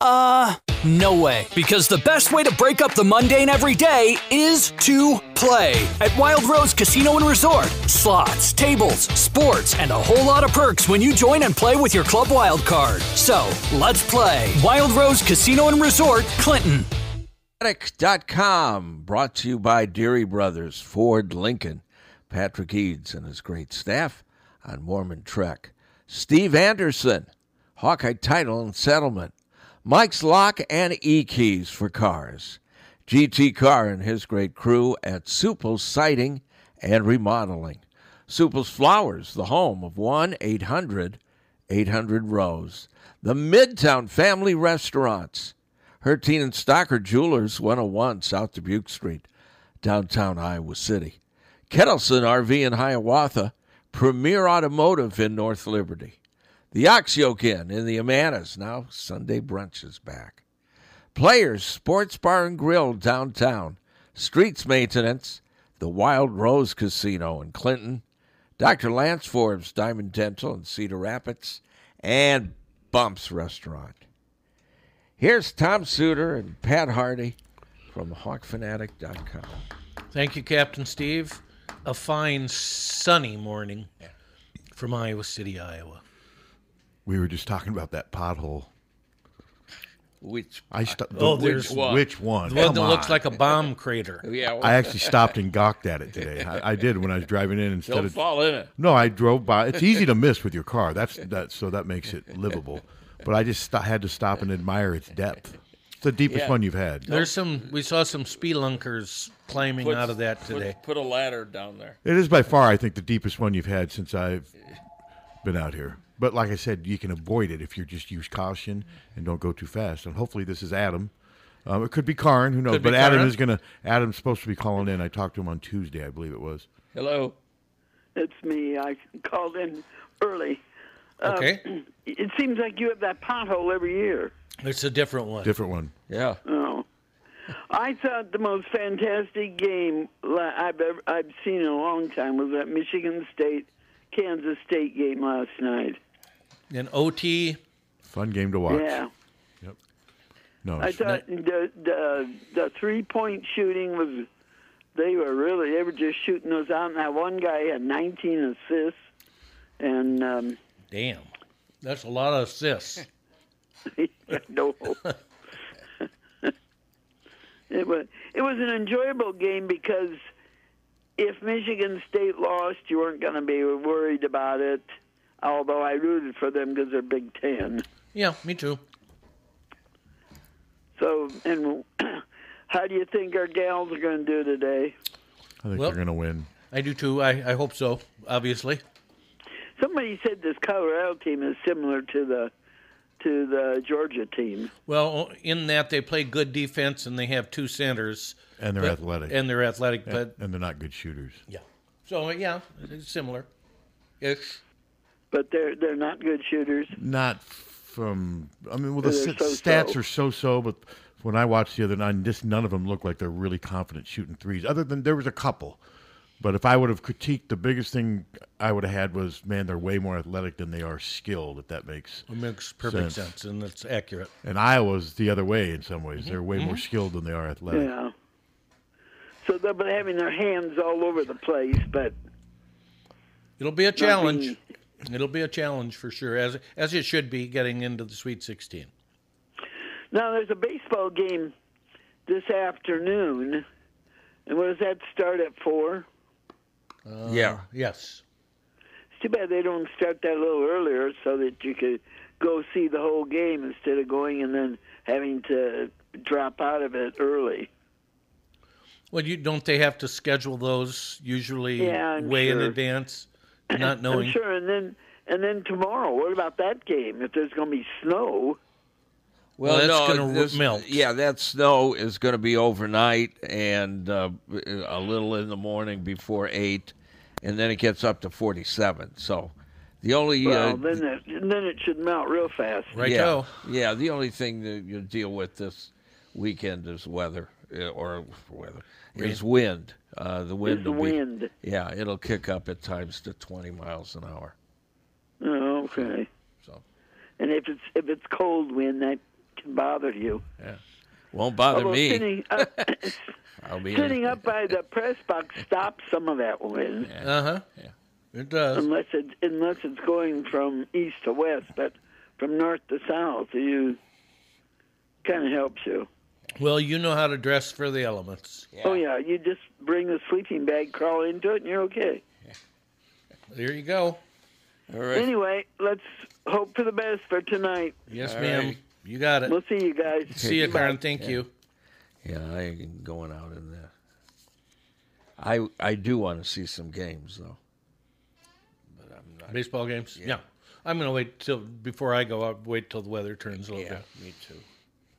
[0.00, 0.54] Uh,
[0.84, 1.46] no way.
[1.54, 6.16] Because the best way to break up the mundane every day is to play at
[6.16, 7.66] Wild Rose Casino and Resort.
[7.86, 11.94] Slots, tables, sports, and a whole lot of perks when you join and play with
[11.94, 13.02] your Club Wild card.
[13.02, 16.84] So, let's play Wild Rose Casino and Resort, Clinton.
[17.60, 21.82] Attic.com, brought to you by Deery Brothers, Ford Lincoln,
[22.28, 24.22] Patrick Eads and his great staff
[24.64, 25.72] on Mormon Trek,
[26.06, 27.26] Steve Anderson,
[27.76, 29.34] Hawkeye Title and Settlement,
[29.84, 32.58] Mike's Lock and E Keys for cars,
[33.06, 36.42] GT Car and his great crew at Supple's Siding
[36.82, 37.78] and Remodeling,
[38.26, 41.18] Supple's Flowers, the home of 1 800
[41.70, 42.88] 800 Rose,
[43.22, 45.54] the Midtown Family Restaurants,
[46.04, 49.28] Herteen and Stocker Jewelers, 101 South Dubuque Street,
[49.82, 51.20] downtown Iowa City.
[51.70, 53.52] Kettleson RV in Hiawatha,
[53.92, 56.17] Premier Automotive in North Liberty.
[56.72, 60.42] The Ox Yoke Inn in the Amanas, now Sunday brunch is back.
[61.14, 63.78] Players Sports Bar and Grill downtown.
[64.12, 65.40] Streets Maintenance,
[65.78, 68.02] the Wild Rose Casino in Clinton.
[68.58, 68.90] Dr.
[68.90, 71.62] Lance Forbes Diamond Dental in Cedar Rapids.
[72.00, 72.52] And
[72.90, 73.94] Bumps Restaurant.
[75.16, 77.36] Here's Tom Suter and Pat Harty
[77.92, 79.42] from HawkFanatic.com.
[80.12, 81.40] Thank you, Captain Steve.
[81.86, 83.86] A fine sunny morning
[84.74, 86.02] from Iowa City, Iowa.
[87.08, 88.66] We were just talking about that pothole.
[90.20, 91.94] Which I sto- Oh, the- there's which, one.
[91.94, 92.48] which one?
[92.50, 93.10] The one Come that looks on.
[93.12, 94.20] like a bomb crater.
[94.30, 96.44] Yeah, I actually stopped and gawked at it today.
[96.44, 98.68] I, I did when I was driving in instead Don't of fall in it.
[98.76, 99.68] No, I drove by.
[99.68, 100.92] It's easy to miss with your car.
[100.92, 101.50] That's that.
[101.50, 102.82] So that makes it livable.
[103.24, 105.56] But I just st- had to stop and admire its depth.
[105.92, 106.50] It's the deepest Yeah.
[106.50, 107.04] one you've had.
[107.04, 107.62] There's some.
[107.72, 110.74] We saw some spelunkers climbing Put- out of that put- today.
[110.82, 111.96] Put, a ladder down there.
[112.04, 114.52] It is by far, I think, the deepest one you've had since I've
[115.44, 115.96] been out here.
[116.18, 118.84] But like I said, you can avoid it if you just use caution
[119.16, 120.06] and don't go too fast.
[120.06, 121.10] And hopefully, this is Adam.
[121.66, 122.74] Um, it could be Karn, who knows?
[122.74, 123.28] Could but Adam Karn.
[123.28, 123.60] is gonna.
[123.84, 125.00] Adam's supposed to be calling in.
[125.00, 126.66] I talked to him on Tuesday, I believe it was.
[126.94, 127.34] Hello.
[128.16, 128.78] It's me.
[128.78, 129.84] I called in
[130.22, 130.60] early.
[131.22, 131.60] Uh, Okay.
[132.06, 134.32] It seems like you have that pothole every year.
[134.64, 135.44] It's a different one.
[135.44, 135.92] Different one.
[136.08, 136.36] Yeah.
[136.48, 136.86] Oh.
[137.70, 142.50] I thought the most fantastic game I've ever I've seen in a long time was
[142.52, 143.68] that Michigan State
[144.10, 145.96] Kansas State game last night.
[146.74, 147.56] An OT.
[148.02, 148.80] Fun game to watch.
[148.80, 149.08] Yeah.
[149.62, 149.76] Yep.
[150.64, 154.26] No, I it's- thought the the the three point shooting was
[154.96, 158.56] they were really they were just shooting those out and that one guy had 19
[158.70, 158.98] assists
[159.80, 160.58] and um
[160.90, 161.20] Damn.
[161.82, 163.04] That's a lot of assists.
[164.48, 164.74] no.
[167.70, 170.16] it was it was an enjoyable game because
[171.16, 174.82] if Michigan State lost, you weren't going to be worried about it.
[175.42, 177.82] Although I rooted for them because they're Big Ten.
[178.12, 178.78] Yeah, me too.
[180.98, 181.84] So, and
[182.66, 184.94] how do you think our gals are going to do today?
[185.64, 186.46] I think Well- they're going to win.
[186.70, 187.22] I do too.
[187.22, 188.00] I, I hope so.
[188.26, 188.80] Obviously.
[189.80, 192.50] Somebody said this Colorado team is similar to the
[193.22, 194.70] to the Georgia team.
[194.86, 198.34] Well, in that they play good defense and they have two centers.
[198.60, 199.30] And they're but- athletic.
[199.32, 201.32] And they're athletic, And- but and they're not good shooters.
[201.48, 201.60] yeah.
[202.04, 202.60] So yeah,
[202.90, 203.46] it's similar.
[204.20, 204.60] Ish.
[205.30, 206.86] But they're they're not good shooters.
[206.98, 208.48] Not from.
[208.72, 209.44] I mean, well, the s- so-so.
[209.44, 210.76] stats are so-so, but
[211.22, 214.06] when I watched the other night, just none of them look like they're really confident
[214.06, 214.64] shooting threes.
[214.64, 215.78] Other than there was a couple,
[216.40, 218.24] but if I would have critiqued, the biggest thing
[218.60, 221.58] I would have had was, man, they're way more athletic than they are skilled.
[221.58, 224.30] If that makes It makes perfect sense, and it's accurate.
[224.44, 226.20] And Iowa's the other way in some ways.
[226.20, 226.30] Mm-hmm.
[226.30, 226.78] They're way more Mhm.
[226.80, 227.82] skilled than they are athletic.
[227.88, 228.10] Yeah.
[229.46, 232.14] So they'll be having their hands all over the place, but
[233.58, 234.40] It'll be a challenge.
[234.42, 234.56] being-
[235.12, 238.42] It'll be a challenge for sure, as as it should be getting into the Sweet
[238.42, 238.86] 16.
[240.10, 241.52] Now there's a baseball game
[242.26, 243.64] this afternoon,
[244.46, 246.06] and what does that start at four?
[247.06, 247.60] Uh, yeah.
[247.72, 248.22] Yes.
[249.12, 252.00] It's too bad they don't start that a little earlier so that you could
[252.38, 255.90] go see the whole game instead of going and then having to
[256.22, 257.70] drop out of it early.
[259.10, 263.27] Well, you don't they have to schedule those usually Yeah, I'm way in advance,
[263.70, 264.26] not knowing.
[264.26, 266.14] I'm sure, and then and then tomorrow.
[266.14, 267.20] What about that game?
[267.22, 268.58] If there's going to be snow,
[269.58, 270.88] Well, Well, that's no, gonna melt.
[270.88, 274.30] Yeah, that snow is going to be overnight and uh,
[274.86, 276.92] a little in the morning before eight,
[277.42, 279.16] and then it gets up to forty-seven.
[279.16, 279.50] So
[280.00, 282.86] the only well, uh, then it, then it should melt real fast.
[282.94, 283.10] Right.
[283.10, 285.90] yeah, yeah, the only thing that you deal with this
[286.34, 288.82] weekend is weather uh, or weather
[289.16, 289.92] is wind.
[290.18, 291.50] Uh, the wind the will be wind?
[291.62, 294.54] yeah, it'll kick up at times to twenty miles an hour.
[295.44, 296.28] Oh, okay.
[296.66, 296.82] So
[297.38, 299.18] And if it's if it's cold wind, that
[299.56, 300.42] can bother you.
[300.60, 300.74] Yeah.
[301.32, 302.08] Won't bother Although me.
[302.10, 302.68] sitting up,
[303.62, 307.60] I'll be sitting up by the press box stops some of that wind, Uh huh.
[308.34, 308.84] It does.
[308.84, 311.92] unless it unless it's going from east to west, but
[312.38, 313.96] from north to south, you
[315.24, 316.06] kind of helps you.
[316.60, 318.66] Well, you know how to dress for the elements.
[318.84, 322.22] Oh yeah, you just bring the sleeping bag, crawl into it, and you're okay.
[323.54, 324.18] There you go.
[324.94, 325.18] All right.
[325.18, 326.02] Anyway, let's
[326.46, 327.94] hope for the best for tonight.
[328.10, 328.64] Yes, All ma'am.
[328.66, 328.78] right.
[329.04, 329.50] You got it.
[329.50, 330.26] We'll see you guys.
[330.36, 330.72] See you, Bye.
[330.80, 330.98] Karen.
[330.98, 331.46] Thank you.
[332.24, 333.90] Yeah, I ain't going out in there.
[335.38, 337.56] I I do want to see some games though.
[339.52, 340.18] Baseball games.
[340.22, 340.38] Yeah.
[340.84, 342.66] I'm gonna wait till before I go out.
[342.66, 344.04] Wait till the weather turns a little bit.
[344.22, 344.54] me too.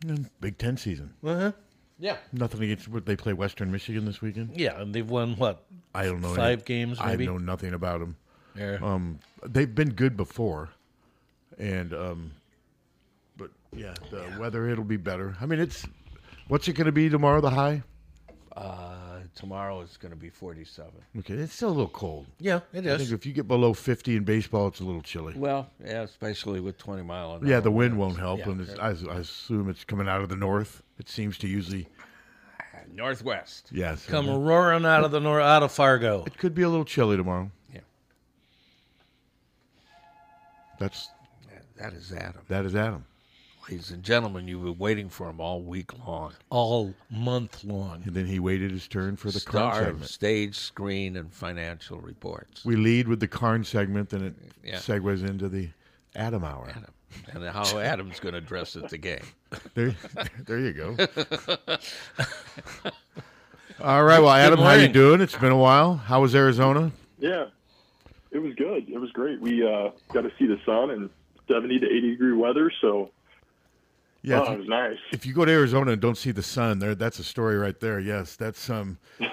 [0.07, 1.13] And Big Ten season.
[1.23, 1.51] Uh huh.
[1.99, 2.17] Yeah.
[2.31, 4.51] Nothing against what they play Western Michigan this weekend.
[4.55, 5.65] Yeah, and they've won what?
[5.93, 6.33] I don't know.
[6.33, 7.25] Five any- games, I maybe?
[7.25, 8.15] know nothing about them.
[8.55, 8.77] Yeah.
[8.81, 10.69] Um, they've been good before,
[11.57, 12.31] and um,
[13.37, 15.35] but yeah, the weather it'll be better.
[15.41, 15.85] I mean, it's
[16.47, 17.41] what's it going to be tomorrow?
[17.41, 17.83] The high?
[18.55, 19.08] Uh,
[19.39, 20.91] tomorrow it's going to be 47.
[21.19, 22.27] Okay, it's still a little cold.
[22.39, 25.33] yeah, it I think if you get below fifty in baseball, it's a little chilly.
[25.35, 28.77] Well, yeah, especially with 20 mile an Yeah, the wind won't help, Yeah, and it's,
[28.77, 30.83] I, I assume it's coming out of the north.
[30.99, 31.87] It seems to usually,
[32.93, 33.69] northwest.
[33.71, 34.05] yes.
[34.05, 34.43] Come mm-hmm.
[34.43, 36.23] roaring out of the north, out of Fargo.
[36.25, 37.49] It could be a little chilly tomorrow.
[37.73, 37.79] Yeah.
[40.79, 41.09] That's
[41.77, 42.41] That is Adam.
[42.49, 43.05] that is Adam.
[43.69, 46.33] Ladies and gentlemen, you've been waiting for him all week long.
[46.49, 48.01] all month long.
[48.03, 50.05] And then he waited his turn for the Karn Star, segment.
[50.09, 52.65] stage, screen, and financial reports.
[52.65, 54.33] We lead with the Karn segment, then it
[54.63, 54.77] Yeah.
[54.77, 55.69] segues into the
[56.15, 56.67] Adam hour.
[56.71, 56.91] Adam.
[57.31, 59.21] And how Adam's going to dress at the game.
[59.75, 59.95] There,
[60.47, 60.95] there you go.
[63.83, 65.21] All right, well, Adam, how you doing?
[65.21, 65.95] It's been a while.
[65.95, 66.91] How was Arizona?
[67.19, 67.45] Yeah,
[68.31, 68.89] it was good.
[68.89, 69.39] It was great.
[69.39, 71.09] We uh, got to see the sun and
[71.47, 73.11] 70 to 80 degree weather, so
[74.21, 74.97] Yeah, oh, if, you, nice.
[75.13, 77.79] if you go to Arizona and don't see the sun, there, that's a story right
[77.79, 77.99] there.
[77.99, 78.97] Yes, that's um.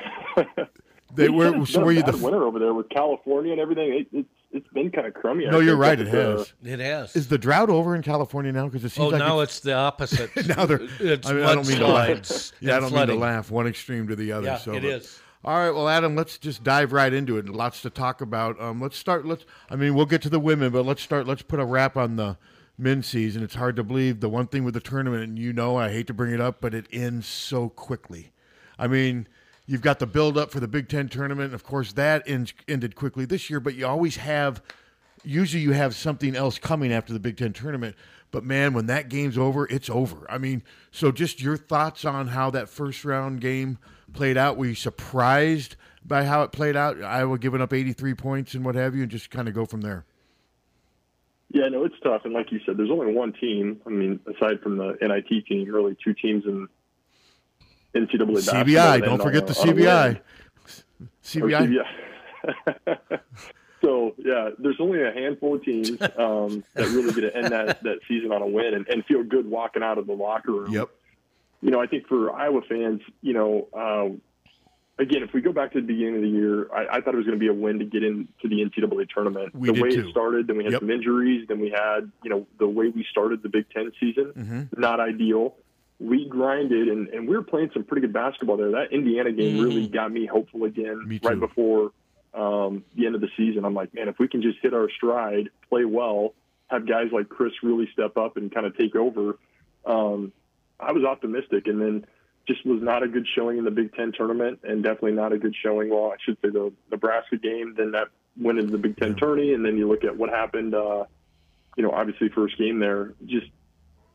[1.15, 3.93] They were so a were you the winter over there with California and everything.
[3.93, 5.47] It, it's it's been kind of crummy.
[5.47, 5.99] I No, you're right.
[5.99, 6.53] It at the- has.
[6.63, 7.17] It has.
[7.17, 8.67] Is the drought over in California now?
[8.67, 10.31] Because it seems oh, like now it's, it's, the opposite.
[10.57, 10.81] now they're.
[11.01, 12.53] it's I, mean, I don't mean to laugh.
[12.61, 13.15] Yeah, I don't flooding.
[13.15, 13.51] mean to laugh.
[13.51, 14.47] One extreme to the other.
[14.47, 15.21] Yeah, so, it but- is.
[15.45, 17.49] All right, well, Adam, let's just dive right into it.
[17.49, 18.61] Lots to talk about.
[18.61, 19.25] Um, let's start.
[19.25, 19.45] Let's.
[19.71, 21.27] I mean, we'll get to the women, but let's start.
[21.27, 22.37] Let's put a wrap on the
[22.79, 23.43] men's season.
[23.43, 26.07] It's hard to believe the one thing with the tournament, and you know, I hate
[26.09, 28.33] to bring it up, but it ends so quickly.
[28.79, 29.27] I mean,
[29.67, 31.55] you've got the build up for the Big Ten tournament.
[31.55, 34.63] Of course, that ended quickly this year, but you always have.
[35.25, 37.97] Usually, you have something else coming after the Big Ten tournament.
[38.31, 40.27] But man, when that game's over, it's over.
[40.31, 43.79] I mean, so just your thoughts on how that first round game
[44.13, 44.57] played out.
[44.57, 47.03] Were you surprised by how it played out?
[47.03, 49.81] Iowa giving up 83 points and what have you, and just kind of go from
[49.81, 50.05] there.
[51.57, 52.27] Yeah, no, it's tough.
[52.27, 53.81] And like you said, there's only one team.
[53.87, 56.69] I mean, aside from the NIT team, really two teams in
[57.95, 58.47] NCAA.
[58.47, 60.21] CBI, don't forget on the a- on a CBI.
[61.25, 61.85] CBI.
[62.85, 63.21] CBI.
[63.83, 67.83] so yeah, there's only a handful of teams um, that really get to end that,
[67.85, 70.71] that season on a win and, and feel good walking out of the locker room.
[70.71, 70.91] Yep.
[71.63, 74.15] you know, I think for Iowa fans, you know, uh,
[74.99, 77.19] again, if we go back to the beginning of the year, I, I thought it
[77.19, 79.55] was going to be a win to get into the NCAA tournament.
[79.55, 80.09] We the way too.
[80.09, 80.81] it started, then we had Yep.
[80.83, 84.33] some injuries, then we had, you know, the way we started the Big Ten season,
[84.37, 84.81] Mm-hmm.
[84.81, 85.57] not ideal.
[85.99, 88.71] We grinded, and, and we were playing some pretty good basketball there.
[88.73, 91.09] That Indiana game really got me hopeful again.
[91.09, 91.93] Me right before
[92.35, 93.65] um, the end of the season.
[93.65, 96.35] I'm like, man, if we can just hit our stride, play well,
[96.69, 99.39] have guys like Chris really step up and kind of take over,
[99.87, 100.33] um,
[100.79, 101.67] I was optimistic.
[101.67, 102.07] And then
[102.47, 105.39] just was not a good showing in the Big Ten tournament, and definitely not a
[105.39, 105.91] good showing.
[105.91, 107.75] Well, I should say the Nebraska game.
[107.77, 110.75] Then that went into the Big Ten tourney, and then you look at what happened.
[110.75, 111.05] Uh,
[111.77, 113.47] you know, obviously first game there, just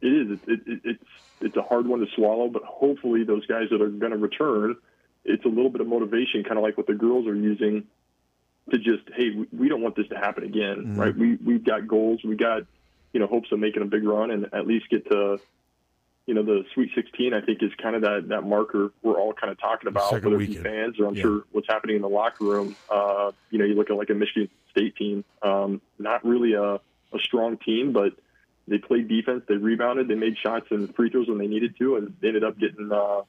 [0.02, 1.04] it is it, it, it's
[1.42, 4.76] it's a hard one to swallow, but hopefully those guys that are going to return,
[5.26, 7.84] it's a little bit of motivation, kind of like what the girls are using
[8.72, 11.00] to just hey, we, we don't want this to happen again, Mm-hmm.
[11.00, 11.16] right?
[11.18, 12.64] We we've got goals, we got
[13.14, 15.40] you know hopes of making a big run and at least get to
[16.28, 17.34] you know the Sweet 16.
[17.34, 20.32] I think is kind of that that marker we're all kind of talking about, Second
[20.32, 20.66] whether it be weekend.
[20.66, 21.24] fans or I'm Yeah.
[21.24, 22.76] sure what's happening in the locker room.
[22.90, 26.76] Uh, you know, you look at like a Michigan State team, um, not really a,
[26.76, 28.14] a strong team, but
[28.68, 31.96] they played defense, they rebounded, they made shots and free throws when they needed to,
[31.98, 33.22] and they ended up getting uh,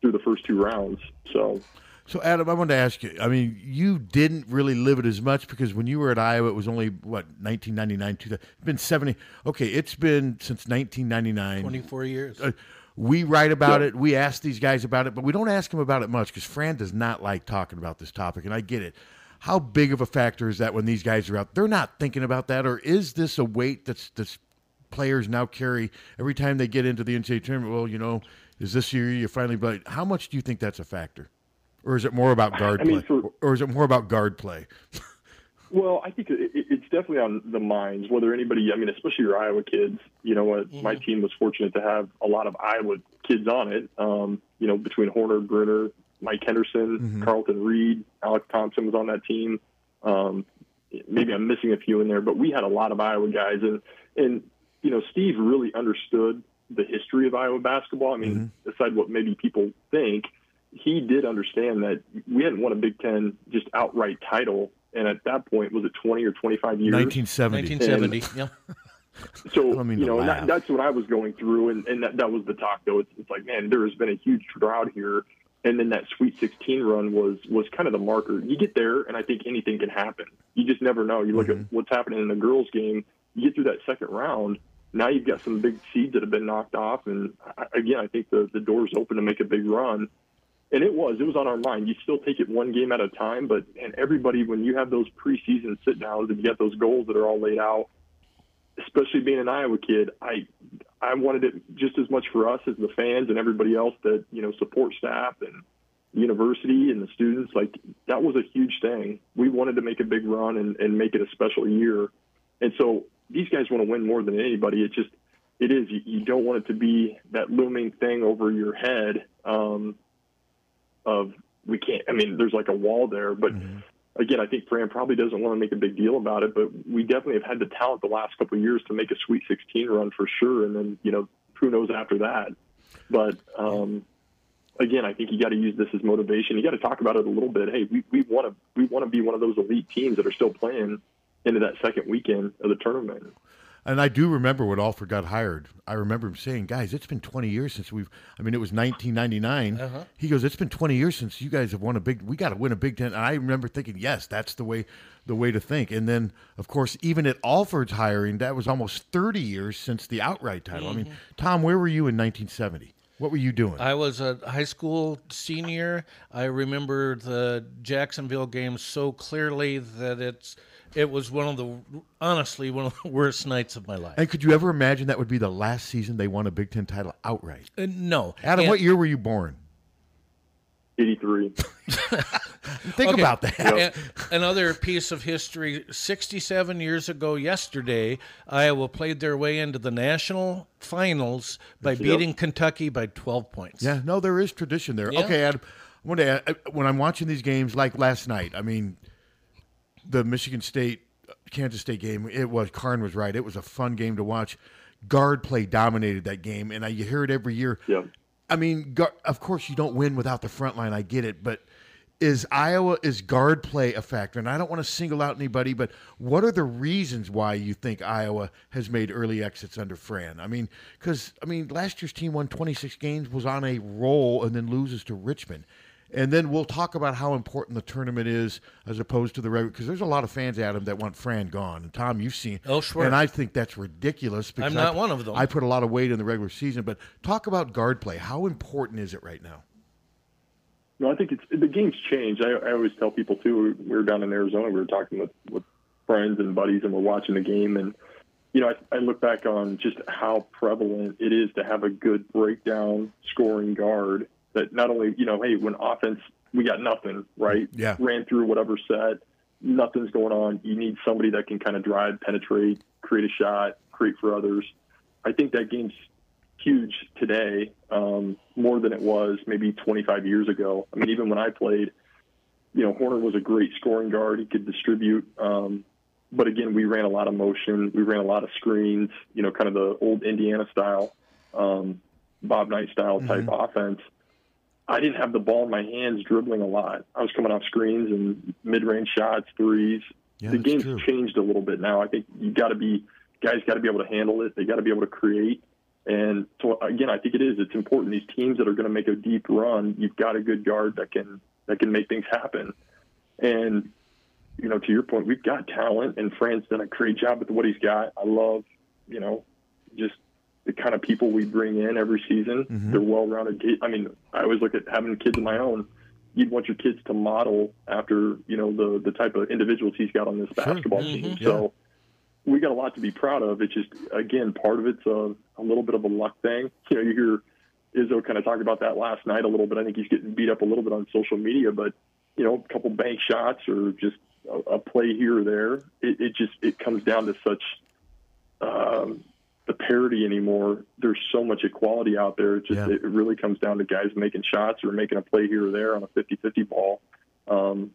[0.00, 0.98] through the first two rounds.
[1.32, 1.60] So
[2.06, 3.16] So, Adam, I wanted to ask you.
[3.20, 6.48] I mean, you didn't really live it as much because when you were at Iowa,
[6.48, 8.38] it was only what 1999, 2000.
[8.42, 9.16] It's been 70.
[9.46, 11.62] Okay, it's been since 1999.
[11.62, 12.40] 24 years.
[12.40, 12.52] Uh,
[12.96, 13.94] we write about it.
[13.94, 16.44] We ask these guys about it, but we don't ask them about it much because
[16.44, 18.94] Fran does not like talking about this topic, and I get it.
[19.40, 21.54] How big of a factor is that when these guys are out?
[21.54, 24.38] They're not thinking about that, or is this a weight that's that's
[24.90, 27.74] players now carry every time they get into the NCAA tournament?
[27.74, 28.22] Well, you know,
[28.60, 29.56] is this year you finally?
[29.56, 31.30] But how much do you think that's a factor,
[31.84, 34.08] or is it more about guard I mean, play, for- or is it more about
[34.08, 34.66] guard play?
[35.70, 38.08] Well, I think it, it- it's definitely on the minds.
[38.08, 39.98] Whether anybody, I mean, especially your Iowa kids.
[40.22, 43.72] You know, what my team was fortunate to have a lot of Iowa kids on
[43.72, 43.88] it.
[43.98, 45.88] Um, you know, between Horner, Brunner,
[46.20, 49.58] Mike Henderson, Carlton Reed, Alex Thompson was on that team.
[50.04, 50.46] Um,
[51.08, 53.58] maybe I'm missing a few in there, but we had a lot of Iowa guys,
[53.62, 53.82] and
[54.16, 54.42] and
[54.82, 58.14] you know, Steve really understood the history of Iowa basketball.
[58.14, 60.26] I mean, aside what maybe people think,
[60.74, 65.22] he did understand that we hadn't won a Big Ten just outright title, and at
[65.24, 66.92] that point, was it 20 or 25 years?
[66.94, 67.76] 1970.
[67.76, 68.38] 1970.
[68.38, 68.48] Yeah.
[69.52, 72.16] So I mean you know, that, that's what I was going through, and, and that,
[72.16, 72.80] that was the talk.
[72.84, 75.24] Though it's, it's like, man, there has been a huge drought here,
[75.62, 78.40] and then that Sweet 16 run was was kind of the marker.
[78.40, 80.24] You get there, and I think anything can happen.
[80.54, 81.22] You just never know.
[81.22, 81.60] You look Mm-hmm.
[81.60, 83.04] at what's happening in the girls' game.
[83.36, 84.58] You get through that second round.
[84.92, 88.08] Now you've got some big seeds that have been knocked off, and I, again, I
[88.08, 90.08] think the the door's open to make a big run.
[90.74, 91.86] And it was, it was on our mind.
[91.86, 94.90] You still take it one game at a time, but and everybody, when you have
[94.90, 97.90] those preseason sit downs and you get those goals that are all laid out,
[98.84, 100.48] especially being an Iowa kid, I
[101.00, 104.24] I wanted it just as much for us as the fans and everybody else that
[104.32, 105.62] you know support staff and
[106.12, 107.52] university and the students.
[107.54, 107.72] Like
[108.08, 109.20] that was a huge thing.
[109.36, 112.08] We wanted to make a big run and, and make it a special year,
[112.60, 114.82] and so these guys want to win more than anybody.
[114.82, 115.10] It just
[115.60, 119.26] it is you, you don't want it to be that looming thing over your head
[119.44, 119.94] um,
[121.06, 121.32] of
[121.66, 122.02] we can't.
[122.08, 123.52] I mean, there's like a wall there, but
[124.16, 126.68] again, I think Fran probably doesn't want to make a big deal about it, but
[126.86, 129.42] we definitely have had the talent the last couple of years to make a Sweet
[129.48, 132.48] 16 run for sure, and then you know who knows after that.
[133.10, 134.04] But um,
[134.78, 136.56] again, I think you got to use this as motivation.
[136.56, 137.68] You got to talk about it a little bit.
[137.70, 140.26] Hey, we we want to we want to be one of those elite teams that
[140.26, 141.00] are still playing
[141.44, 143.34] into that second weekend of the tournament.
[143.86, 145.68] And I do remember when Alford got hired.
[145.86, 148.08] I remember him saying, "Guys, it's been 20 years since we've.
[148.38, 149.78] I mean, it was 1999.
[149.78, 150.04] Uh-huh.
[150.16, 152.22] He goes, "It's been 20 years since you guys have won a big.
[152.22, 154.86] We got to win a Big Ten." And I remember thinking, "Yes, that's the way,
[155.26, 159.10] the way to think." And then, of course, even at Alford's hiring, that was almost
[159.12, 160.88] 30 years since the outright title.
[160.88, 162.94] I mean, Tom, where were you in 1970?
[163.18, 163.80] What were you doing?
[163.80, 166.04] I was a high school senior.
[166.32, 170.56] I remember the Jacksonville game so clearly that it's
[170.94, 171.78] it was one of the
[172.20, 174.14] honestly one of the worst nights of my life.
[174.16, 176.70] and could you ever imagine that would be the last season they won a Big
[176.70, 177.70] Ten title outright?
[177.76, 179.56] Uh, no, Adam, And- what year were you born?
[180.96, 181.48] 83.
[181.88, 183.20] Think Okay.
[183.20, 183.58] about that.
[183.58, 183.92] A-
[184.34, 190.68] Another piece of history 67 years ago, yesterday, Iowa played their way into the national
[190.78, 193.82] finals by beating Kentucky by 12 points.
[193.82, 195.12] Yeah, no, there is tradition there.
[195.12, 195.24] Yeah.
[195.24, 195.60] Okay, Adam,
[196.04, 198.96] I want to add, uh, when I'm watching these games like last night, I mean,
[200.08, 201.02] the Michigan State
[201.50, 203.34] Kansas State game, it was Karn was right.
[203.34, 204.58] It was a fun game to watch.
[205.08, 207.78] Guard play dominated that game, and I, you hear it every year.
[207.86, 208.02] Yeah.
[208.48, 210.92] I mean, of course, you don't win without the front line.
[210.92, 211.62] I get it, but
[212.20, 214.38] is Iowa is guard play a factor?
[214.38, 217.74] And I don't want to single out anybody, but what are the reasons why you
[217.74, 220.40] think Iowa has made early exits under Fran?
[220.40, 220.68] I mean,
[220.98, 224.68] because I mean, last year's team won 26 games, was on a roll, and then
[224.68, 225.64] loses to Richmond.
[226.12, 229.70] And then we'll talk about how important the tournament is as opposed to the regular.
[229.70, 231.82] Because there's a lot of fans, Adam, that want Fran gone.
[231.82, 232.60] And Tom, you've seen.
[232.66, 233.04] Oh, sure.
[233.04, 234.50] And I think that's ridiculous.
[234.52, 235.34] Because I'm not I- one of them.
[235.34, 236.82] I put a lot of weight in the regular season.
[236.82, 238.16] But talk about guard play.
[238.16, 239.62] How important is it right now?
[241.00, 242.44] No, I think it's the game's changed.
[242.44, 243.76] I, I always tell people too.
[243.80, 244.66] We were down in Arizona.
[244.66, 245.64] We were talking with with
[246.06, 247.76] friends and buddies, and we're watching the game.
[247.76, 247.94] And
[248.52, 251.90] you know, I, I look back on just how prevalent it is to have a
[251.90, 254.28] good breakdown scoring guard.
[254.54, 256.20] That not only you know, hey, when offense
[256.52, 257.96] we got nothing right, Yeah.
[257.98, 259.18] ran through whatever set,
[259.60, 260.60] nothing's going on.
[260.62, 264.64] You need somebody that can kind of drive, penetrate, create a shot, create for others.
[265.24, 265.92] I think that game's
[266.58, 270.86] huge today, um, more than it was maybe 25 years ago.
[270.94, 271.90] I mean, even when I played,
[272.72, 274.38] you know, Horner was a great scoring guard.
[274.38, 275.26] He could distribute.
[275.38, 275.84] Um,
[276.30, 277.90] but again, we ran a lot of motion.
[277.92, 281.14] We ran a lot of screens, you know, kind of the old Indiana style,
[281.52, 282.00] um,
[282.42, 283.64] Bob Knight style type Mhm.
[283.64, 284.00] offense.
[284.86, 287.04] I didn't have the ball in my hands dribbling a lot.
[287.14, 290.02] I was coming off screens and mid range shots, threes.
[290.40, 291.00] Yeah, the game's true.
[291.06, 292.02] changed a little bit now.
[292.02, 293.04] I think you got to be,
[293.40, 294.54] guys got to be able to handle it.
[294.56, 295.64] They got to be able to create.
[296.06, 297.58] And so again, I think it is.
[297.58, 298.12] It's important.
[298.12, 300.96] These teams that are going to make a deep run, you've got a good guard
[300.96, 302.74] that can that can make things happen.
[303.38, 303.90] And
[304.58, 307.50] you know, to your point, we've got talent, and Fran's done a great job with
[307.50, 308.12] what he's got.
[308.16, 308.64] I love,
[309.08, 309.44] you know,
[309.96, 310.14] just
[310.64, 312.64] the kind of people we bring in every season.
[312.64, 312.90] Mhm.
[312.92, 313.62] They're well-rounded.
[313.82, 315.86] I mean, I always look at having kids of my own.
[316.34, 320.10] You'd want your kids to model after, you know, the the type of individuals he's
[320.12, 320.64] got on this Sure.
[320.64, 321.12] basketball Mhm.
[321.22, 321.36] team.
[321.38, 321.46] Yeah.
[321.46, 321.72] So
[322.46, 323.60] we got a lot to be proud of.
[323.62, 326.70] It's just again, part of it's a, a little bit of a luck thing.
[326.90, 327.42] You know, you hear
[328.04, 329.78] Izzo kind of talk about that last night a little bit.
[329.78, 331.92] I think he's getting beat up a little bit on social media, but
[332.36, 334.16] you know, a couple bank shots or just
[334.50, 335.74] a, a play here or there.
[336.02, 337.62] It, it just it comes down to such
[338.60, 339.22] um,
[339.66, 340.84] the parity anymore.
[340.98, 342.56] There's so much equality out there.
[342.56, 342.94] It just Yeah.
[342.94, 345.96] it really comes down to guys making shots or making a play here or there
[345.96, 347.00] on a 50-50 ball.
[347.48, 347.90] Um,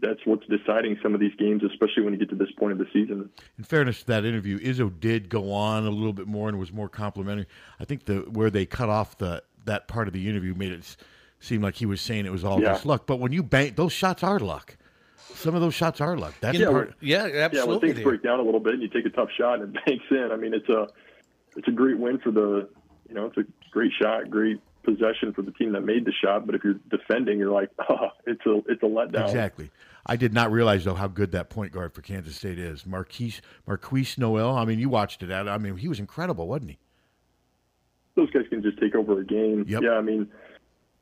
[0.00, 2.78] that's what's deciding some of these games, especially when you get to this point of
[2.78, 3.28] the season.
[3.58, 6.72] In fairness to that interview, Izzo did go on a little bit more and was
[6.72, 7.46] more complimentary.
[7.80, 10.96] I think the where they cut off the that part of the interview made it
[11.40, 12.68] seem like he was saying it was all Yeah.
[12.72, 13.06] just luck.
[13.06, 14.76] But when you bank, those shots are luck.
[15.34, 16.34] Some of those shots are luck.
[16.40, 16.94] That's You know, part.
[17.00, 17.58] yeah, absolutely.
[17.58, 19.76] Yeah, when things break down a little bit and you take a tough shot and
[19.76, 20.30] it banks in.
[20.32, 20.88] I mean, it's a
[21.56, 22.68] it's a great win for the
[23.08, 26.46] you know it's a great shot, great possession for the team that made the shot.
[26.46, 29.24] But if you're defending, you're like, oh, it's a it's a letdown.
[29.26, 29.70] Exactly.
[30.06, 32.84] I did not realize though how good that point guard for Kansas State is.
[32.84, 34.54] Markquis Markquis Nowell.
[34.56, 35.30] I mean, you watched it.
[35.30, 35.48] Ad.
[35.48, 36.78] I mean, he was incredible, wasn't he?
[38.14, 39.64] Those guys can just take over a game.
[39.66, 39.82] Yep.
[39.82, 40.28] Yeah, I mean,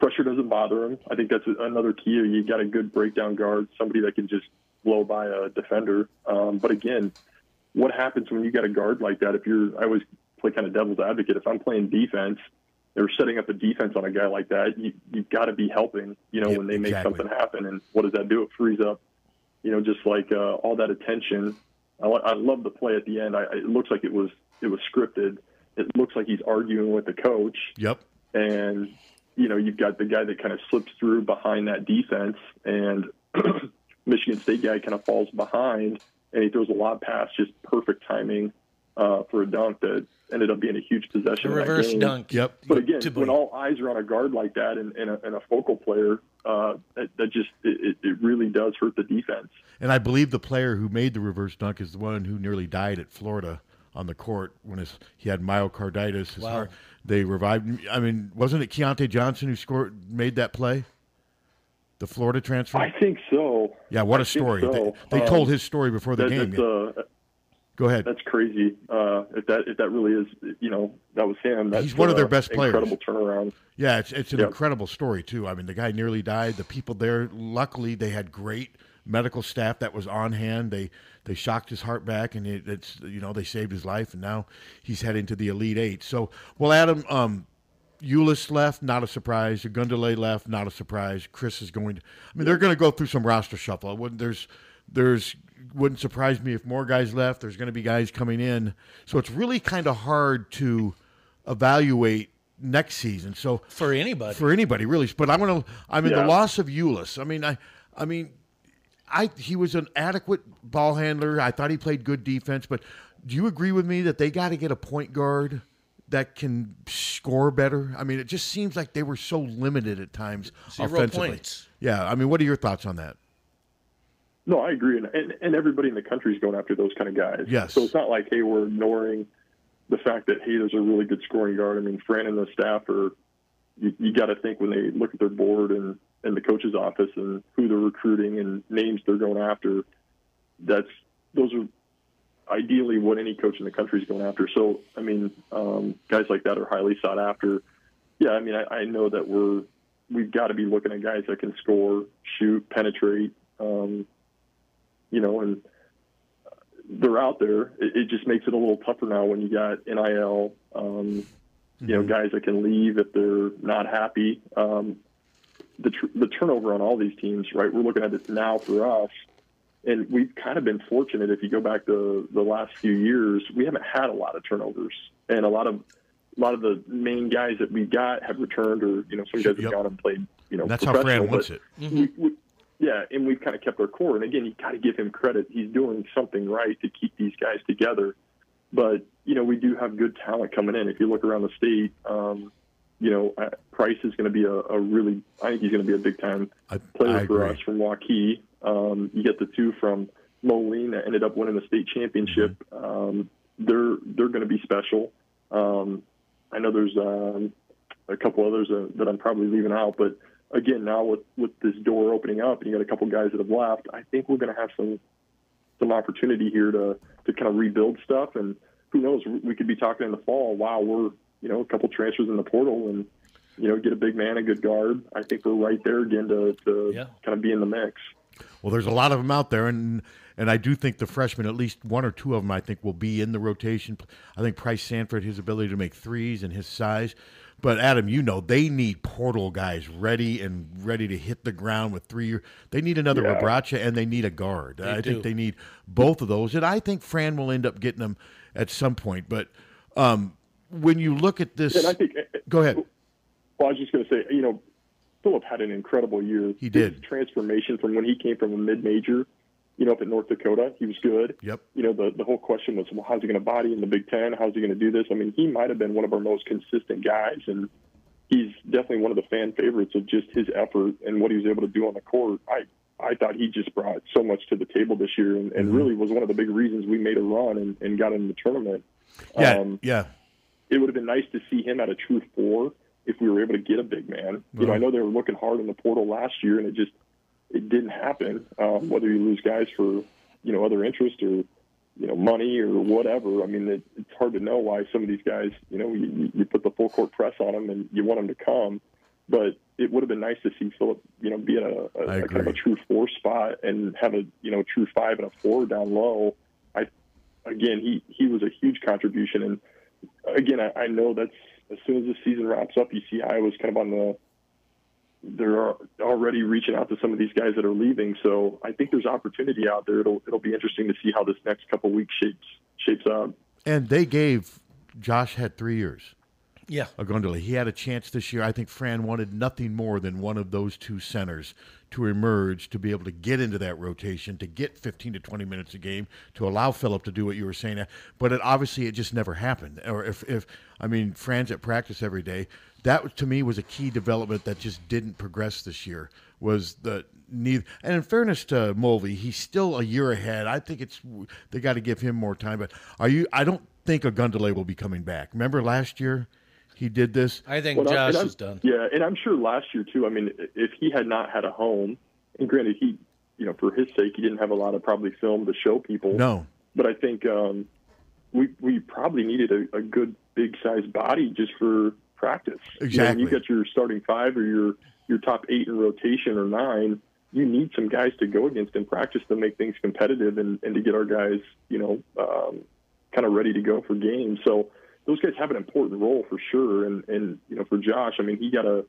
[0.03, 0.99] pressure doesn't bother him.
[1.11, 2.11] I think that's another key.
[2.11, 4.45] You got a good breakdown guard, somebody that can just
[4.85, 6.09] blow by a defender.
[6.27, 7.13] Um, but again,
[7.73, 9.35] what happens when you got a guard like that?
[9.37, 10.03] If you're, I always
[10.41, 11.37] play kind of devil's advocate.
[11.37, 12.39] If I'm playing defense,
[12.95, 14.75] they're setting up a defense on a guy like that.
[14.77, 16.17] You you've got to be helping.
[16.33, 17.17] You know, Yeah, when they make exactly.
[17.17, 17.67] something happen.
[17.67, 18.43] And what does that do?
[18.43, 19.01] It frees up.
[19.63, 21.55] You know, just like uh, all that attention.
[22.03, 23.37] I, I love the play at the end.
[23.37, 25.39] I, it looks like it was it was scripted.
[25.77, 28.01] It looks like he's arguing with the coach Yep.
[28.35, 28.89] and
[29.37, 33.07] you know you've got the guy that kind of slips through behind that defense, and
[34.07, 36.01] Michigan State guy kind of falls behind,
[36.33, 38.53] and he throws a lob pass, just perfect timing
[38.97, 41.51] uh, for a dunk that ended up being a huge possession.
[41.51, 42.33] in that reverse dunk.
[42.33, 42.65] Yep.
[42.67, 45.21] But again, To when all eyes are on a guard like that and, and, a,
[45.25, 49.49] and a focal player, uh, that, that just it, it really does hurt the defense.
[49.81, 52.67] And I believe the player who made the reverse dunk is the one who nearly
[52.67, 53.61] died at Florida
[53.95, 56.35] on the court when his, he had myocarditis.
[56.35, 56.51] His Wow.
[56.51, 56.71] heart,
[57.05, 57.87] they revived.
[57.91, 60.85] I mean, wasn't it Keyontae Johnson who scored made that play?
[61.99, 62.79] The Florida transfer.
[62.79, 63.77] I think so.
[63.91, 64.63] yeah, what I a think story!
[64.63, 64.97] so.
[65.11, 66.55] They, they Um, told his story before the That, game.
[66.99, 67.03] uh,
[67.77, 68.05] Go ahead.
[68.05, 68.75] That's crazy.
[68.89, 71.71] Uh, if that if that really is, you know, that was him.
[71.71, 72.75] That's He's one of their uh, best players.
[72.75, 73.53] Incredible turnaround.
[73.77, 74.49] Yeah, it's it's an Yep.
[74.49, 75.49] incredible story too.
[75.49, 76.57] I mean, the guy nearly died.
[76.57, 80.71] The people there, luckily, they had great medical staff that was on hand.
[80.71, 80.91] They
[81.25, 84.21] they shocked his heart back, and it, it's you know they saved his life, and
[84.23, 84.47] now
[84.83, 86.03] he's heading to the Elite Eight.
[86.03, 87.47] So, well, Adam, um,
[88.03, 89.63] Ulis left, not a surprise.
[89.65, 91.29] Gundele left, not a surprise.
[91.31, 92.03] Chris is going to.
[92.03, 93.91] I mean, they're going to go through some roster shuffle.
[93.91, 94.49] I wouldn't- There's
[94.91, 95.37] there's
[95.75, 97.41] wouldn't surprise me if more guys left.
[97.41, 98.75] There's going to be guys coming in,
[99.07, 100.95] so it's really kind of hard to
[101.47, 103.35] evaluate next season.
[103.35, 104.35] So For anybody.
[104.35, 105.09] for anybody really.
[105.17, 105.65] But I'm gonna.
[105.89, 106.23] I mean, Yeah.
[106.23, 107.21] the loss of Ulis.
[107.21, 107.59] I mean, I.
[107.97, 108.31] I mean,
[109.09, 111.41] I he was an adequate ball handler.
[111.41, 112.67] I thought he played good defense.
[112.67, 112.83] But
[113.27, 115.63] do you agree with me that they got to get a point guard
[116.09, 117.95] that can score better?
[117.97, 121.29] I mean, it just seems like they were so limited at times Zero offensively.
[121.29, 121.69] points.
[121.81, 122.05] Yeah.
[122.05, 123.17] I mean, what are your thoughts on that?
[124.45, 127.09] No, I agree, and, and and everybody in the country is going after those kind
[127.09, 127.47] of guys.
[127.47, 127.75] Yes.
[127.75, 129.27] So it's not like hey, we're ignoring
[129.89, 131.79] the fact that hey, there's a really good scoring guard.
[131.79, 133.11] I mean, Fran and the staff are.
[133.81, 136.75] You, you got to think when they look at their board and and the coach's
[136.75, 139.85] office and who they're recruiting and names they're going after.
[140.61, 140.89] That's
[141.35, 141.67] those are
[142.55, 144.49] ideally what any coach in the country is going after.
[144.55, 147.63] So I mean, um, guys like that are highly sought after.
[148.19, 149.63] Yeah, I mean, I, I know that we're
[150.11, 152.05] we've got to be looking at guys that can score,
[152.39, 153.33] shoot, penetrate.
[153.59, 154.07] Um,
[155.11, 155.63] you know, and
[156.89, 157.63] they're out there.
[157.79, 160.53] It, it just makes it a little tougher now when you got NIL.
[160.75, 161.27] Um,
[161.81, 164.41] You know, guys that can leave if they're not happy.
[164.57, 164.97] Um,
[165.83, 167.73] the tr- the turnover on all these teams, right?
[167.73, 169.11] We're looking at it now for us.
[169.85, 171.31] And we've kind of been fortunate.
[171.31, 174.45] If you go back to the last few years, we haven't had a lot of
[174.49, 174.95] turnovers,
[175.29, 175.77] and a lot of
[176.37, 179.43] a lot of the main guys that we got have returned, or you know, some
[179.43, 179.73] guys have Yep.
[179.73, 180.27] gone and played.
[180.51, 181.93] You know, And that's how Fran professional, wants but it.
[181.93, 182.33] we, we,
[182.79, 184.15] yeah, and we've kind of kept our core.
[184.17, 185.47] And again, you got to give him credit.
[185.51, 188.15] He's doing something right to keep these guys together.
[188.73, 190.89] But you know, we do have good talent coming in.
[190.89, 192.53] If you look around the state, um,
[193.03, 195.23] you know, uh, Pryce is going to be a, a really.
[195.43, 196.53] I think he's going to be a big time
[196.95, 197.57] player I for agree.
[197.57, 198.43] us from Waukee.
[198.63, 200.09] Um, you get the two from
[200.41, 202.65] Moline that ended up winning the state championship.
[202.73, 202.85] Mm-hmm.
[202.85, 205.11] Um, they're they're going to be special.
[205.51, 206.05] Um,
[206.53, 207.53] I know there's um,
[208.09, 210.17] a couple others uh, that I'm probably leaving out, but
[210.53, 213.39] again, now with with this door opening up and you got a couple guys that
[213.39, 215.01] have left, I think we're going to have some
[215.81, 218.37] some opportunity here to to kind of rebuild stuff.
[218.37, 218.55] And
[218.91, 220.55] who knows, we could be talking in the fall.
[220.55, 221.11] Wow, we're
[221.43, 223.05] you know a couple transfers in the portal and
[223.59, 225.03] you know get a big man, a good guard.
[225.15, 227.05] I think we're right there again to to Yeah.
[227.25, 228.01] kind of be in the mix.
[228.63, 230.03] Well, there's a lot of them out there, and
[230.39, 232.83] and I do think the freshmen, at least one or two of them, I think
[232.83, 233.99] will be in the rotation.
[234.37, 237.15] I think Pryce Sandfort, his ability to make threes and his size.
[237.61, 241.93] But Adam, you know they need portal guys ready and ready to hit the ground
[241.93, 242.39] with three.
[242.71, 243.39] They need another Yeah.
[243.41, 244.81] Rebraca and they need a guard.
[244.81, 245.11] I do.
[245.13, 245.55] think they need
[245.87, 248.17] both of those, and I think Fran will end up getting them
[248.55, 249.27] at some point.
[249.29, 249.49] But
[249.97, 250.33] um,
[250.73, 252.13] when you look at this, And I think
[252.49, 252.77] go ahead.
[252.77, 254.61] Well, I was just going to say, you know,
[255.23, 256.53] Filip had an incredible year.
[256.59, 256.95] He did.
[256.95, 259.27] His transformation from when he came from a mid-major,
[259.77, 261.37] you know, up at North Dakota, he was good.
[261.43, 261.61] Yep.
[261.75, 263.87] You know, the the whole question was, well, how's he going to body in the
[263.87, 264.33] Big Ten?
[264.33, 265.05] How's he going to do this?
[265.11, 267.69] I mean, he might have been one of our most consistent guys, and
[268.29, 271.47] he's definitely one of the fan favorites of just his effort and what he was
[271.47, 272.41] able to do on the court.
[272.49, 272.63] I
[272.99, 275.73] I thought he just brought so much to the table this year, and, Mm-hmm.
[275.77, 278.29] really was one of the big reasons we made a run and, and got in
[278.29, 278.85] the tournament.
[279.39, 280.05] Yeah, Um, yeah.
[280.73, 282.73] It would have been nice to see him at a true four
[283.05, 284.43] if we were able to get a big man.
[284.59, 286.75] You know, I know they were looking hard in the portal last year, and it
[286.75, 286.93] just
[287.51, 288.47] it didn't happen.
[288.59, 290.03] Um, whether you lose guys for
[290.43, 294.33] you know other interest or you know money or whatever, I mean, it, it's hard
[294.33, 297.13] to know why some of these guys, you know, you, you put the full court
[297.13, 298.81] press on them and you want them to come.
[299.29, 302.25] But it would have been nice to see Filip, you know, be at a, a,
[302.25, 305.27] a kind of a true four spot and have a you know true five and
[305.27, 306.35] a four down low.
[306.75, 306.87] I
[307.45, 309.61] again, he he was a huge contribution, and
[310.37, 311.31] again, I, I know that's
[311.71, 314.17] as soon as the season wraps up, you see Iowa's kind of on the.
[315.25, 318.91] They're already reaching out to some of these guys that are leaving, so I think
[318.91, 320.01] there's opportunity out there.
[320.01, 322.45] It'll it'll be interesting to see how this next couple weeks shapes
[322.77, 323.31] shapes up.
[323.65, 324.59] And they gave
[324.99, 326.17] Josh had three years.
[326.69, 326.87] Yeah.
[326.99, 327.39] Ogundele.
[327.39, 328.43] He had a chance this year.
[328.43, 331.55] I think Fran wanted nothing more than one of those two centers
[331.91, 335.45] to emerge, to be able to get into that rotation, to get 15 to 20
[335.45, 337.85] minutes a game, to allow Filip to do what you were saying.
[338.19, 339.81] But it obviously it just never happened.
[339.87, 340.47] Or if, if
[340.81, 342.49] I mean, Fran's at practice every day.
[342.85, 346.11] That to me was a key development that just didn't progress this year.
[346.41, 347.65] Was the neither?
[347.85, 350.49] And in fairness to Mulvey, he's still a year ahead.
[350.49, 351.01] I think it's
[351.53, 352.59] they got to give him more time.
[352.59, 353.29] But are you?
[353.33, 355.29] I don't think a Ogundele will be coming back.
[355.33, 356.27] Remember last year?
[356.83, 357.45] He did this.
[357.47, 358.59] I think Well, Josh I'm- is done.
[358.65, 360.05] Yeah, and I'm sure last year too.
[360.05, 361.97] I mean, if he had not had a home,
[362.41, 362.99] and granted, he,
[363.37, 365.79] you know, for his sake, he didn't have a lot of probably film to show
[365.79, 366.15] people.
[366.15, 366.45] No.
[366.75, 367.69] but I think um,
[368.33, 372.59] we we probably needed a, a good big size body just for practice.
[372.81, 373.23] You know, Exactly.
[373.23, 374.75] You, got your starting five or your
[375.07, 377.01] your top eight in rotation or nine.
[377.33, 380.75] You need some guys to go against in practice to make things competitive and, and
[380.75, 382.63] to get our guys, you know, um,
[383.13, 384.41] kind of ready to go for games.
[384.45, 384.67] So
[385.07, 386.87] those guys have an important role for sure.
[386.87, 388.85] And and you know, for Josh, I mean, he got a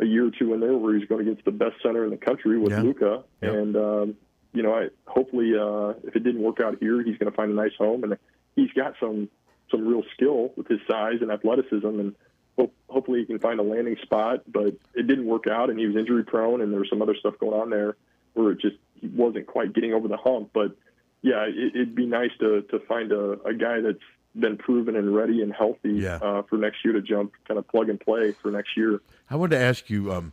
[0.00, 2.16] a year or two in there where he's going against the best center in the
[2.16, 2.82] country with Yeah.
[2.82, 3.50] Luka, Yeah.
[3.52, 4.16] and um,
[4.52, 7.50] you know, I hopefully uh, if it didn't work out here, he's going to find
[7.50, 8.18] a nice home, and
[8.56, 9.28] he's got some
[9.70, 12.14] some real skill with his size and athleticism, and
[12.58, 14.42] hope, hopefully he can find a landing spot.
[14.46, 17.14] But it didn't work out, and he was injury prone, and there was some other
[17.14, 17.96] stuff going on there
[18.34, 20.50] where it just he wasn't quite getting over the hump.
[20.52, 20.76] But
[21.22, 23.98] yeah, it, it'd be nice to to find a, a guy that's
[24.36, 26.16] been proven and ready and healthy Yeah.
[26.16, 29.00] uh, for next year to jump, kind of plug and play for next year.
[29.30, 30.12] I wanted to ask you.
[30.12, 30.32] Um,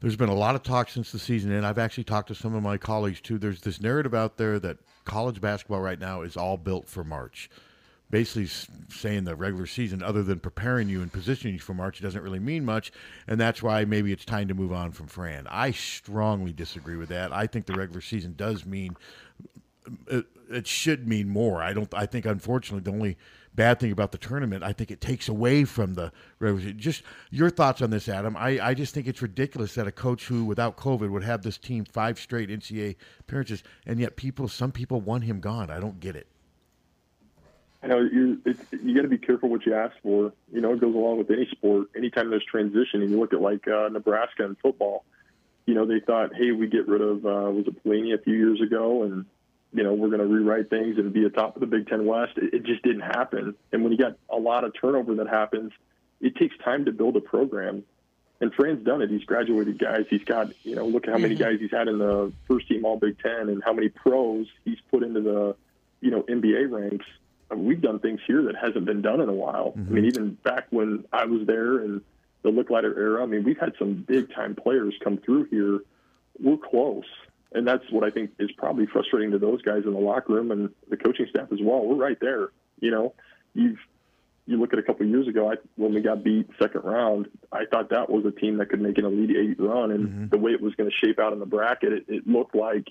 [0.00, 2.56] there's been a lot of talk since the season, and I've actually talked to some
[2.56, 3.38] of my colleagues too.
[3.38, 7.48] There's this narrative out there that college basketball right now is all built for March.
[8.10, 8.46] Basically,
[8.90, 12.40] saying the regular season, other than preparing you and positioning you for March, doesn't really
[12.40, 12.92] mean much,
[13.28, 15.46] and that's why maybe it's time to move on from Fran.
[15.48, 17.32] I strongly disagree with that.
[17.32, 18.96] I think the regular season does mean
[20.06, 21.62] it, it should mean more.
[21.62, 21.92] I don't.
[21.94, 23.16] I think unfortunately the only
[23.54, 26.12] bad thing about the tournament, I think it takes away from the.
[26.76, 28.36] Just your thoughts on this, Adam?
[28.36, 31.58] I, I just think it's ridiculous that a coach who without COVID would have this
[31.58, 35.70] team five straight NCAA appearances, and yet people, some people want him gone.
[35.70, 36.26] I don't get it.
[37.82, 38.40] I know you
[38.70, 40.32] you got to be careful what you ask for.
[40.52, 41.88] You know, it goes along with any sport.
[41.96, 45.04] Anytime there's transition, and you look at like uh, Nebraska and football,
[45.66, 48.34] you know, they thought, hey, we get rid of uh, was it Pelini a few
[48.34, 49.26] years ago, and
[49.72, 52.32] you know, we're going to rewrite things and be atop of the Big Ten West.
[52.36, 53.54] It, it just didn't happen.
[53.72, 55.72] And when you got a lot of turnover that happens,
[56.20, 57.84] it takes time to build a program.
[58.40, 59.10] And Fran's done it.
[59.10, 60.04] He's graduated guys.
[60.10, 61.44] He's got, you know, look at how many mm-hmm.
[61.44, 64.78] guys he's had in the first team All Big Ten and how many pros he's
[64.90, 65.56] put into the,
[66.00, 67.06] you know, NBA ranks.
[67.50, 69.74] I mean, we've done things here that hasn't been done in a while.
[69.76, 69.94] I mm-hmm.
[69.94, 72.00] mean, even back when I was there and
[72.42, 75.80] the Lickliter era, I mean, we've had some big time players come through here.
[76.40, 77.04] We're close.
[77.54, 80.50] And that's what I think is probably frustrating to those guys in the locker room
[80.50, 81.84] and the coaching staff as well.
[81.84, 82.48] We're right there.
[82.80, 83.14] You know,
[83.54, 83.78] you've
[84.46, 87.28] you look at a couple of years ago I, when we got beat second round.
[87.52, 90.38] I thought that was a team that could make an Elite Eight run, and the
[90.38, 92.88] way it was going to shape out in the bracket, it, it looked like,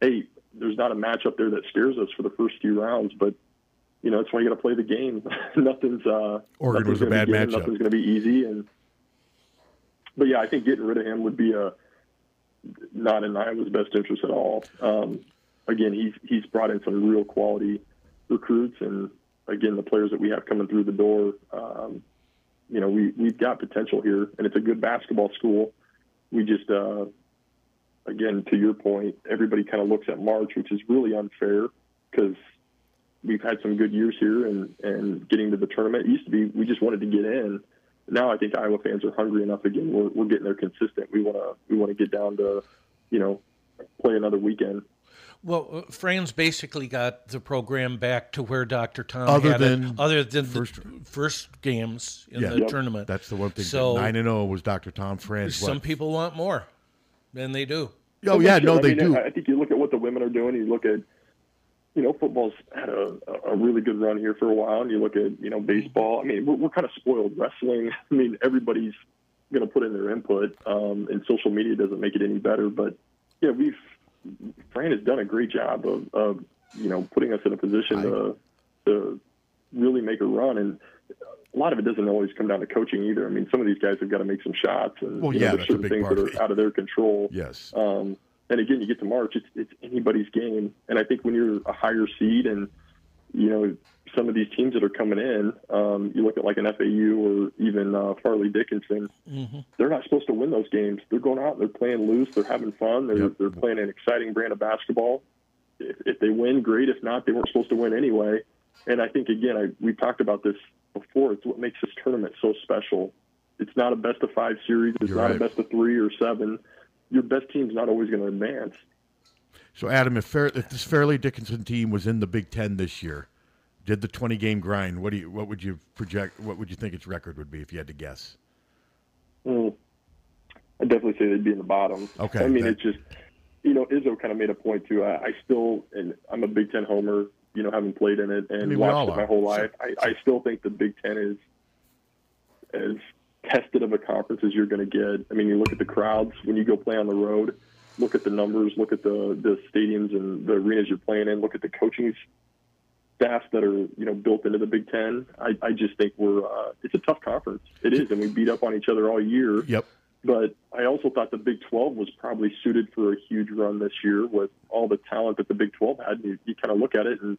[0.00, 3.34] hey, there's not a matchup there that scares us for the first few rounds, but
[4.02, 5.26] you know, that's why you got to play the game.
[5.56, 7.58] nothing's uh, Oregon nothing's was a bad matchup.
[7.58, 8.66] Nothing's going to be easy, and
[10.16, 11.72] but yeah, I think getting rid of him would be a
[12.92, 14.64] not in Iowa's best interest at all.
[14.80, 15.20] Um,
[15.66, 17.80] again, he's he's brought in some real quality
[18.28, 19.10] recruits, and
[19.48, 22.02] again, the players that we have coming through the door, um,
[22.70, 25.72] you know, we we've got potential here, and it's a good basketball school.
[26.30, 27.06] We just, uh,
[28.06, 31.68] again, to your point, everybody kind of looks at March, which is really unfair
[32.10, 32.36] because
[33.22, 36.30] we've had some good years here, and and getting to the tournament it used to
[36.30, 37.60] be we just wanted to get in.
[38.08, 39.92] Now I think Iowa fans are hungry enough again.
[39.92, 41.10] We're we're getting there consistent.
[41.12, 42.62] We want to we want to get down to,
[43.10, 43.40] you know,
[44.02, 44.82] play another weekend.
[45.42, 49.04] Well, uh, Franz basically got the program back to where Dr.
[49.04, 52.50] Tom Other had than it, other than first- the first games in Yeah.
[52.50, 52.68] the Yep.
[52.68, 53.06] tournament.
[53.06, 53.64] That's the one thing.
[53.66, 54.90] So Nine and zero was Dr.
[54.90, 55.56] Tom Franz.
[55.56, 55.82] some what?
[55.82, 56.64] people want more,
[57.34, 57.90] and they do.
[58.26, 59.16] Oh yeah, no, I they mean, do.
[59.18, 60.54] I think you look at what the women are doing.
[60.56, 61.00] You look at,
[61.94, 65.00] you know, football's had a, a really good run here for a while, and you
[65.00, 66.20] look at, you know, baseball.
[66.20, 67.32] I mean, we're, we're kind of spoiled.
[67.36, 67.90] Wrestling.
[68.10, 68.94] I mean, everybody's
[69.52, 72.68] going to put in their input, um, and social media doesn't make it any better.
[72.68, 72.96] But
[73.40, 73.76] yeah, we've
[74.72, 76.44] Fran has done a great job of, of
[76.76, 78.36] you know, putting us in a position to
[78.86, 79.20] to
[79.72, 80.78] really make a run and.
[81.52, 83.24] A lot of it doesn't always come down to coaching either.
[83.28, 85.38] I mean, some of these guys have got to make some shots, and Well, you
[85.38, 87.28] know, yeah, there's certain things that are out of their control.
[87.30, 87.72] Yes.
[87.76, 88.16] Um,
[88.50, 90.74] and again, you get to March, it's, it's anybody's game.
[90.88, 92.68] And I think when you're a higher seed and,
[93.32, 93.76] you know,
[94.14, 97.16] some of these teams that are coming in, um, you look at like an FAU
[97.16, 99.08] or even uh, Fairleigh Dickinson,
[99.76, 101.00] they're not supposed to win those games.
[101.10, 103.32] They're going out, they're playing loose, they're having fun, they're, Yep.
[103.38, 105.22] they're playing an exciting brand of basketball.
[105.80, 106.88] If, if they win, great.
[106.88, 108.42] If not, they weren't supposed to win anyway.
[108.86, 110.56] And I think, again, I, we talked about this
[110.92, 111.32] before.
[111.32, 113.12] It's what makes this tournament so special.
[113.58, 114.94] It's not a best of five series.
[115.00, 115.36] It's You're not right.
[115.36, 116.58] a best of three or seven.
[117.14, 118.74] Your best team's not always going to advance.
[119.72, 123.04] So, Adam, if, Fair, if this Fairleigh Dickinson team was in the Big Ten this
[123.04, 123.28] year,
[123.86, 126.40] did the twenty game grind, what do you what would you project?
[126.40, 128.36] What would you think its record would be if you had to guess?
[129.46, 129.74] Mm.
[130.80, 132.08] I definitely say they'd be in the bottom.
[132.18, 132.98] Okay, I mean, that- it's just,
[133.62, 135.04] you know, Izzo kind of made a point too.
[135.04, 138.46] I, I still, and I'm a Big Ten homer, you know, having played in it
[138.50, 139.70] and I mean, watched it my whole life.
[139.80, 141.36] I, I still think the Big Ten is
[142.72, 142.96] as
[143.50, 145.26] tested of a conference as you're going to get.
[145.30, 147.56] I mean, you look at the crowds when you go play on the road.
[147.98, 148.72] Look at the numbers.
[148.76, 151.40] Look at the the stadiums and the arenas you're playing in.
[151.40, 152.14] Look at the coaching
[153.16, 155.26] staffs that are you know built into the Big Ten.
[155.38, 157.62] I, I just think we're uh, it's a tough conference.
[157.82, 159.64] It is, and we beat up on each other all year.
[159.64, 159.84] Yep.
[160.24, 163.92] But I also thought the Big 12 was probably suited for a huge run this
[164.02, 166.24] year with all the talent that the Big 12 had.
[166.24, 167.36] You, you kind of look at it, and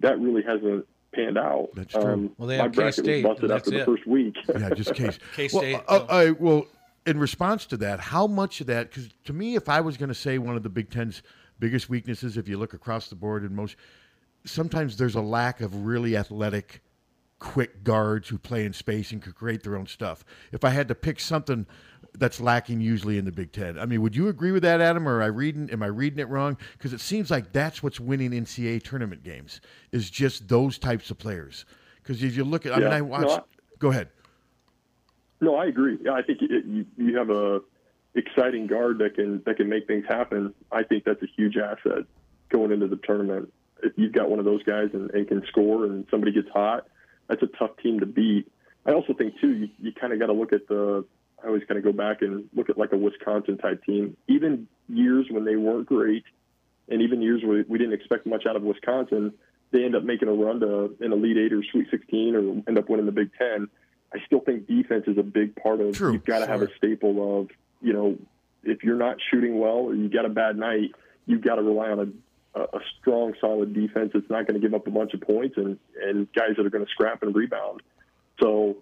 [0.00, 1.68] that really hasn't panned out.
[1.74, 2.32] That's true.
[2.38, 4.36] Well, they my have bracket K-State, was busted after that's the first week.
[4.48, 5.18] Yeah, just case.
[5.36, 6.66] K-State, Well, uh, I, well,
[7.06, 8.90] in response to that, how much of that?
[8.90, 11.22] Because to me, if I was going to say one of the Big Ten's
[11.58, 13.76] biggest weaknesses, if you look across the board in most,
[14.44, 16.82] sometimes there's a lack of really athletic,
[17.38, 20.24] quick guards who play in space and could create their own stuff.
[20.52, 21.66] If I had to pick something
[22.14, 25.08] that's lacking usually in the Big Ten, I mean, would you agree with that, Adam?
[25.08, 25.70] Or am I reading?
[25.70, 26.56] Am I reading it wrong?
[26.72, 29.60] Because it seems like that's what's winning NCAA tournament games
[29.92, 31.64] is just those types of players.
[32.02, 32.92] Because if you look at, I mean.
[32.92, 33.30] I No.
[33.30, 33.42] I-
[33.78, 34.08] go ahead.
[35.40, 35.98] No, I agree.
[36.10, 37.60] I think it, you, you have a
[38.14, 40.52] exciting guard that can that can make things happen.
[40.72, 42.04] I think that's a huge asset
[42.48, 43.52] going into the tournament.
[43.82, 46.88] If you've got one of those guys and, and can score and somebody gets hot,
[47.28, 48.50] that's a tough team to beat.
[48.86, 51.04] I also think too, you, you kind of got to look at the.
[51.42, 54.16] I always kind of go back and look at like a Wisconsin type team.
[54.26, 56.24] Even years when they weren't great,
[56.88, 59.32] and even years where we didn't expect much out of Wisconsin,
[59.70, 62.78] they end up making a run to an Elite Eight or Sweet 16 or end
[62.78, 63.68] up winning the Big Ten.
[64.12, 65.94] I still think defense is a big part of.
[65.94, 67.48] True, you've got to have a staple of
[67.80, 68.16] you know
[68.64, 70.92] if you're not shooting well or you got a bad night,
[71.26, 72.00] you've got to rely on
[72.62, 75.78] a, strong, solid defense that's not going to give up a bunch of points and
[76.02, 77.82] and guys that are going to scrap and rebound.
[78.40, 78.76] So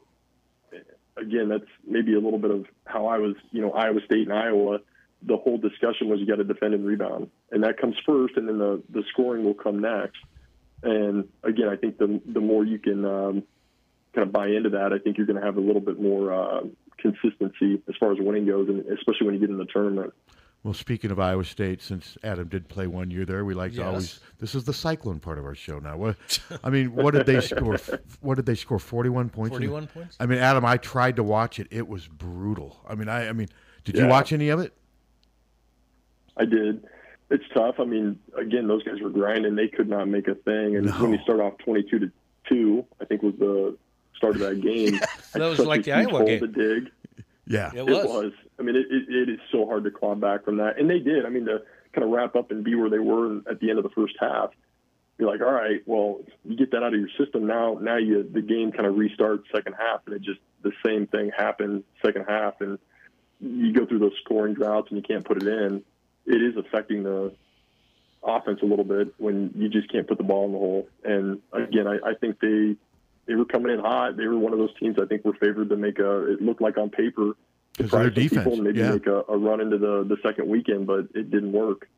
[1.16, 4.32] again, that's maybe a little bit of how I was, you know, Iowa State and
[4.32, 4.78] Iowa.
[5.22, 8.48] the whole discussion was you got to defend and rebound, and that comes first, and
[8.48, 10.18] then the the scoring will come next.
[10.82, 13.42] And again, I think the the more you can um,
[14.14, 16.32] kind of buy into that, I think you're going to have a little bit more
[16.32, 16.60] uh,
[16.98, 20.12] consistency as far as winning goes, and especially when you get in the tournament.
[20.66, 23.86] Well, speaking of Iowa State, since Adam did play one year there, we like to
[23.86, 24.18] always.
[24.40, 25.96] This is the cyclone part of our show now.
[25.96, 26.16] What?
[26.64, 27.78] I mean, what did they score?
[28.18, 28.80] What did they score?
[28.80, 29.54] Forty-one points.
[29.54, 30.16] in 41 points?
[30.18, 31.68] I mean, Adam, I tried to watch it.
[31.70, 32.80] It was brutal.
[32.84, 33.46] I mean, I, I mean,
[33.84, 34.72] did you watch any of it?
[36.36, 36.84] I did.
[37.30, 37.76] It's tough.
[37.78, 39.54] I mean, again, those guys were grinding.
[39.54, 40.74] They could not make a thing.
[40.74, 42.12] And when you start off 22 to
[42.48, 43.78] 2, I think was the
[44.16, 44.98] start of that game.
[45.32, 46.40] That was like the Iowa game.
[46.40, 46.90] To dig.
[47.46, 47.70] Yeah.
[47.72, 48.06] It It was.
[48.06, 48.32] was.
[48.58, 50.78] I mean, it, it, it is so hard to claw back from that.
[50.78, 51.24] And they did.
[51.24, 53.78] I mean, to kind of wrap up and be where they were at the end
[53.78, 54.50] of the first half,
[55.18, 57.78] you're like, all right, well, you get that out of your system now.
[57.80, 61.30] Now you the game kind of restarts second half, and it just the same thing
[61.36, 62.78] happened second half, and
[63.40, 65.82] you go through those scoring droughts and you can't put it in.
[66.26, 67.32] It is affecting the
[68.22, 70.88] offense a little bit when you just can't put the ball in the hole.
[71.04, 72.76] And again, I, I think they
[73.26, 74.16] they were coming in hot.
[74.16, 76.32] They were one of those teams I think were favored to make a.
[76.32, 77.32] It looked like on paper
[77.76, 78.90] Because of their surprise some people defense, and maybe yeah.
[78.92, 81.88] make a, a run into the the second weekend, but it didn't work.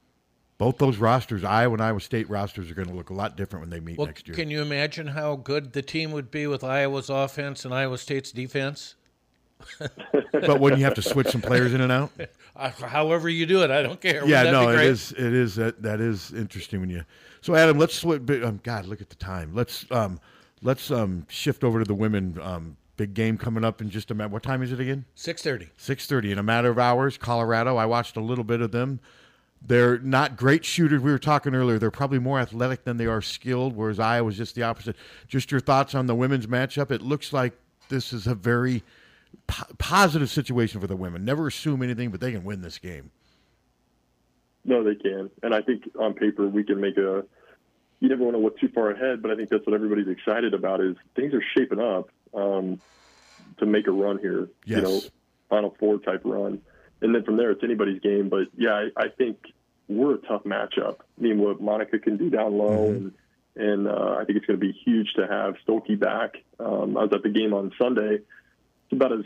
[0.59, 3.63] Both those rosters, Iowa and Iowa State rosters, are going to look a lot different
[3.63, 4.35] when they meet Well, next year.
[4.35, 8.33] can you imagine how good the team would be with Iowa's offense and Iowa State's
[8.33, 8.97] defense?
[10.33, 12.11] but when you have to switch some players in and out,
[12.59, 14.27] Uh, however you do it, I don't care.
[14.27, 14.89] yeah, Wouldn't that no, be it great?
[14.89, 15.13] is.
[15.13, 17.05] It is that that is interesting when you.
[17.41, 18.21] So Adam, let's switch.
[18.43, 19.55] Um, God, look at the time.
[19.55, 20.19] Let's um,
[20.63, 22.39] let's um, shift over to the women.
[22.41, 24.33] Um, big game coming up in just a minute.
[24.33, 25.05] What time is it again?
[25.17, 25.71] 6:30.
[25.77, 27.17] Six thirty in a matter of hours.
[27.17, 27.77] Colorado.
[27.77, 29.01] I watched a little bit of them.
[29.61, 31.01] They're not great shooters.
[31.01, 31.79] We were talking earlier.
[31.79, 34.97] They're probably more athletic than they are skilled, whereas Iowa's just the opposite.
[35.27, 36.91] Just your thoughts on the women's matchup.
[36.91, 37.55] It looks like
[37.89, 38.85] this is a very
[39.49, 41.25] po- positive situation for the women.
[41.25, 43.11] Never assume anything, but they can win this game.
[44.65, 47.25] No, they can, and I think on paper we can make a.
[48.01, 50.55] You never want to look too far ahead, but I think that's what everybody's excited
[50.55, 50.81] about.
[50.81, 52.81] Is things are shaping up um,
[53.59, 54.49] to make a run here.
[54.65, 54.77] Yes.
[54.77, 55.01] You know,
[55.49, 56.61] Final Four type run,
[57.01, 58.29] and then from there it's anybody's game.
[58.29, 59.39] But yeah, I, I think
[59.89, 60.97] we're a tough matchup.
[61.01, 63.13] I mean, what Monika can do down low, and
[63.57, 66.37] and uh, I think it's going to be huge to have Stokey back.
[66.61, 68.21] Um, I was at the game on Sunday.
[68.21, 69.25] It's about as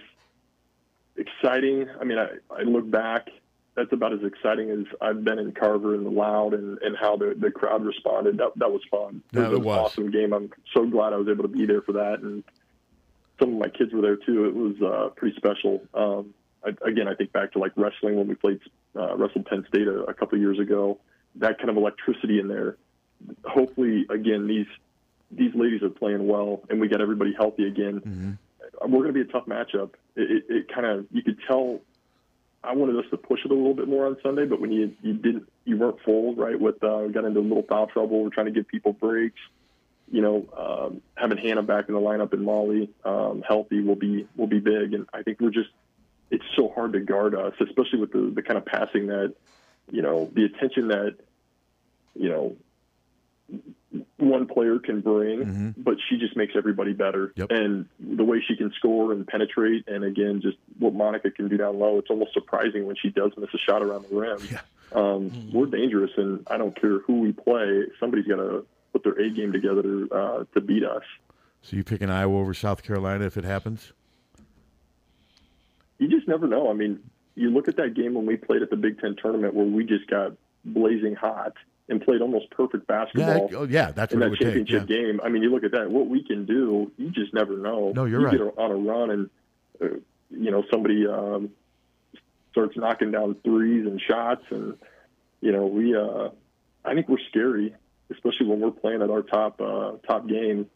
[1.16, 1.87] exciting.
[2.00, 3.28] I mean, I, I look back.
[3.74, 7.16] That's about as exciting as I've been in Carver and the Loud and, and how
[7.16, 8.37] the, the crowd responded.
[8.38, 9.22] That that was fun.
[9.32, 10.32] No, was it an awesome game.
[10.35, 12.44] I'm so glad I was able to be there for that, and
[13.40, 14.44] some of my kids were there too.
[14.44, 15.82] It was uh, pretty special.
[15.94, 18.61] Um, I, again, I think back to like wrestling when we played
[18.94, 20.98] uh, wrestled Penn State a, a couple of years ago.
[21.37, 22.76] That kind of electricity in there.
[23.44, 24.66] Hopefully, again, these
[25.30, 28.02] these ladies are playing well, and we got everybody healthy again.
[28.82, 29.94] We're going to be a tough matchup.
[30.14, 31.80] It, it, it kind of you could tell.
[32.64, 34.94] I wanted us to push it a little bit more on Sunday, but when you
[35.03, 36.59] you didn't, you weren't full right.
[36.59, 38.22] With uh, got into a little foul trouble.
[38.22, 39.40] We're trying to give people breaks.
[40.11, 44.29] You know, um, having Hannah back in the lineup and Molly um, healthy will be
[44.37, 44.94] will be big.
[44.94, 45.70] And I think we're just
[46.31, 49.35] it's so hard to guard us, especially with the the kind of passing that
[49.90, 51.16] you know the attention that
[52.14, 52.57] you know
[54.16, 57.33] one player can bring, but she just makes everybody better.
[57.37, 57.50] Yep.
[57.50, 61.57] And the way she can score and penetrate, and again, just what Monika can do
[61.57, 64.38] down low, it's almost surprising when she does miss a shot around the rim.
[64.92, 67.85] Um, We're dangerous, and I don't care who we play.
[67.98, 71.02] Somebody's got to put their A game together to, uh, to beat us.
[71.62, 73.92] So you picking Iowa over South Carolina if it happens?
[75.98, 76.68] You just never know.
[76.68, 76.98] I mean,
[77.37, 79.85] you look at that game when we played at the Big Ten tournament where we
[79.85, 80.33] just got
[80.64, 81.55] blazing hot
[81.92, 83.48] and played almost perfect Yeah, basketball.
[83.62, 84.66] oh, yeah, that's in what it that would take.
[84.66, 84.96] championship Yeah.
[84.96, 85.20] game.
[85.22, 85.90] I mean, you look at that.
[85.90, 87.92] What we can do, you just never know.
[87.94, 88.38] No, you're you right.
[88.38, 89.31] Get on a run, and
[89.81, 89.96] uh,
[90.31, 91.50] you know somebody um,
[92.50, 94.76] starts knocking down threes and shots, and
[95.40, 95.94] you know we.
[95.96, 96.31] Uh,
[96.85, 97.74] I think we're scary,
[98.11, 100.66] especially when we're playing at our top uh, top game.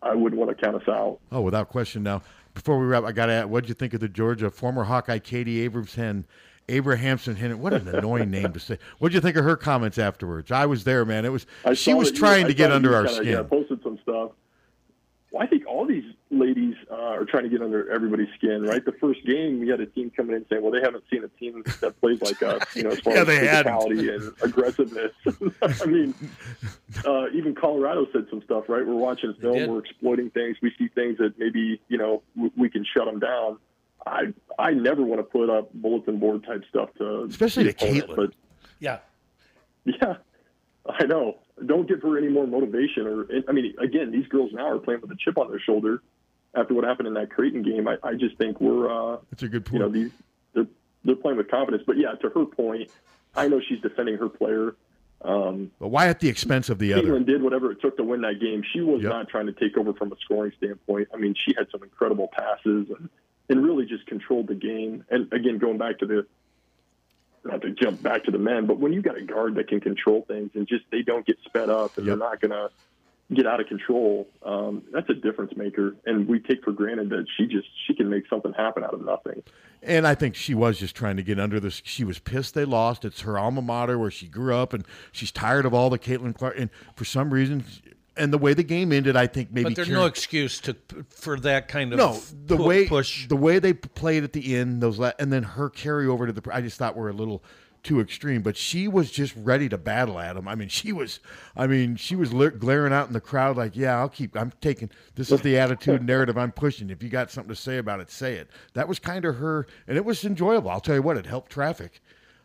[0.00, 1.18] I, wouldn't want to count us out.
[1.32, 2.02] Oh, without question.
[2.04, 2.22] Now,
[2.54, 4.84] before we wrap, I got to ask, what did you think of the Georgia former
[4.84, 6.24] Hawkeye Katie Abrahamson?
[6.68, 7.56] Abrahamson Hennon.
[7.56, 8.78] What an annoying name to say.
[8.98, 10.50] What did you think of her comments afterwards?
[10.52, 11.24] I was there, man.
[11.24, 13.26] It was I she was that you- trying I to get under our kinda, skin.
[13.32, 14.32] Yeah, posted some stuff.
[15.30, 18.82] Well, I think all these ladies uh, are trying to get under everybody's skin, right?
[18.82, 21.28] The first game, we had a team coming in saying, "Well, they haven't seen a
[21.28, 23.74] team that plays like us," you know, as far Yeah, as they hadn't.
[23.74, 25.12] physicality and aggressiveness.
[25.82, 26.14] I mean,
[27.06, 28.86] uh, even Colorado said some stuff, right?
[28.86, 29.40] We're watching did.
[29.42, 33.04] film, we're exploiting things, we see things that maybe you know w- we can shut
[33.04, 33.58] them down.
[34.08, 38.08] I I never want to put up bulletin board type stuff to Especially to opponent,
[38.10, 38.16] Caitlin.
[38.16, 38.30] but
[38.80, 38.98] Yeah.
[39.84, 40.16] yeah,
[40.88, 41.38] I know.
[41.64, 43.06] Don't give her any more motivation.
[43.06, 46.02] Or I mean, again, these girls now are playing with a chip on their shoulder
[46.54, 47.88] after what happened in that Creighton game.
[47.88, 49.74] I, I just think we're, uh, That's a good point.
[49.74, 49.94] you point.
[49.94, 50.12] know, these
[50.54, 50.66] they're
[51.04, 51.82] they're playing with confidence.
[51.86, 52.90] But yeah, to her point,
[53.36, 54.74] I know she's defending her player.
[55.22, 57.02] Um, But why at the expense of the other?
[57.02, 58.62] Caitlin did whatever it took to win that game.
[58.72, 59.10] She was Yep.
[59.10, 61.08] not trying to take over from a scoring standpoint.
[61.12, 63.08] I mean, she had some incredible passes and,
[63.48, 65.04] and really just controlled the game.
[65.10, 66.26] And again, going back to the
[67.44, 69.80] not to jump back to the men, but when you got a guard that can
[69.80, 72.18] control things and just they don't get sped up and Yep.
[72.18, 72.70] they're not going to
[73.32, 75.94] get out of control, um, that's a difference maker.
[76.04, 79.04] And we take for granted that she just she can make something happen out of
[79.04, 79.42] nothing.
[79.82, 81.80] And I think she was just trying to get under this.
[81.84, 83.04] She was pissed they lost.
[83.04, 86.34] It's her alma mater where she grew up, and she's tired of all the Caitlin
[86.36, 86.58] Clark.
[86.58, 87.64] And for some reason,
[88.18, 90.76] and the way the game ended, I think maybe But there's Karen- no excuse to
[91.08, 93.28] for that kind of no the pu- way push.
[93.28, 96.32] the way they played at the end those la- and then her carry over to
[96.32, 97.42] the I just thought were a little
[97.84, 101.20] too extreme but she was just ready to battle at him I mean she was
[101.56, 104.52] I mean she was lir- glaring out in the crowd like yeah I'll keep I'm
[104.60, 106.90] taking this is the attitude narrative I'm pushing.
[106.90, 108.50] If you got something to say about it say it.
[108.74, 110.70] That was kind of her and it was enjoyable.
[110.70, 112.00] I'll tell you what it helped traffic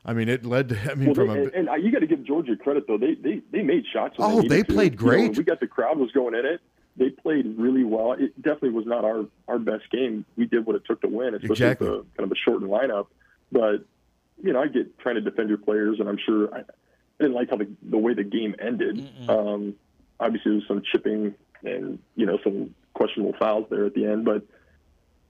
[0.06, 2.00] I mean it led to I mean Well, from they, a and, and you got
[2.00, 2.98] to give Georgia credit though.
[2.98, 4.16] They they they made shots.
[4.20, 4.74] Oh, needed they to.
[4.74, 5.38] played You know, great.
[5.38, 6.62] we got the crowd was going in it.
[6.96, 8.12] They played really well.
[8.14, 10.26] It definitely was not our our best game.
[10.38, 11.90] We did what it took to win, especially Exactly.
[11.90, 13.08] with the, kind of a shortened lineup.
[13.52, 13.86] But
[14.44, 16.64] you know, I get trying to defend your players, and I'm sure I, I
[17.20, 19.10] didn't like how the the way the game ended.
[19.30, 19.76] Um,
[20.20, 21.34] obviously, there was some chipping
[21.64, 24.44] and you know some questionable fouls there at the end, but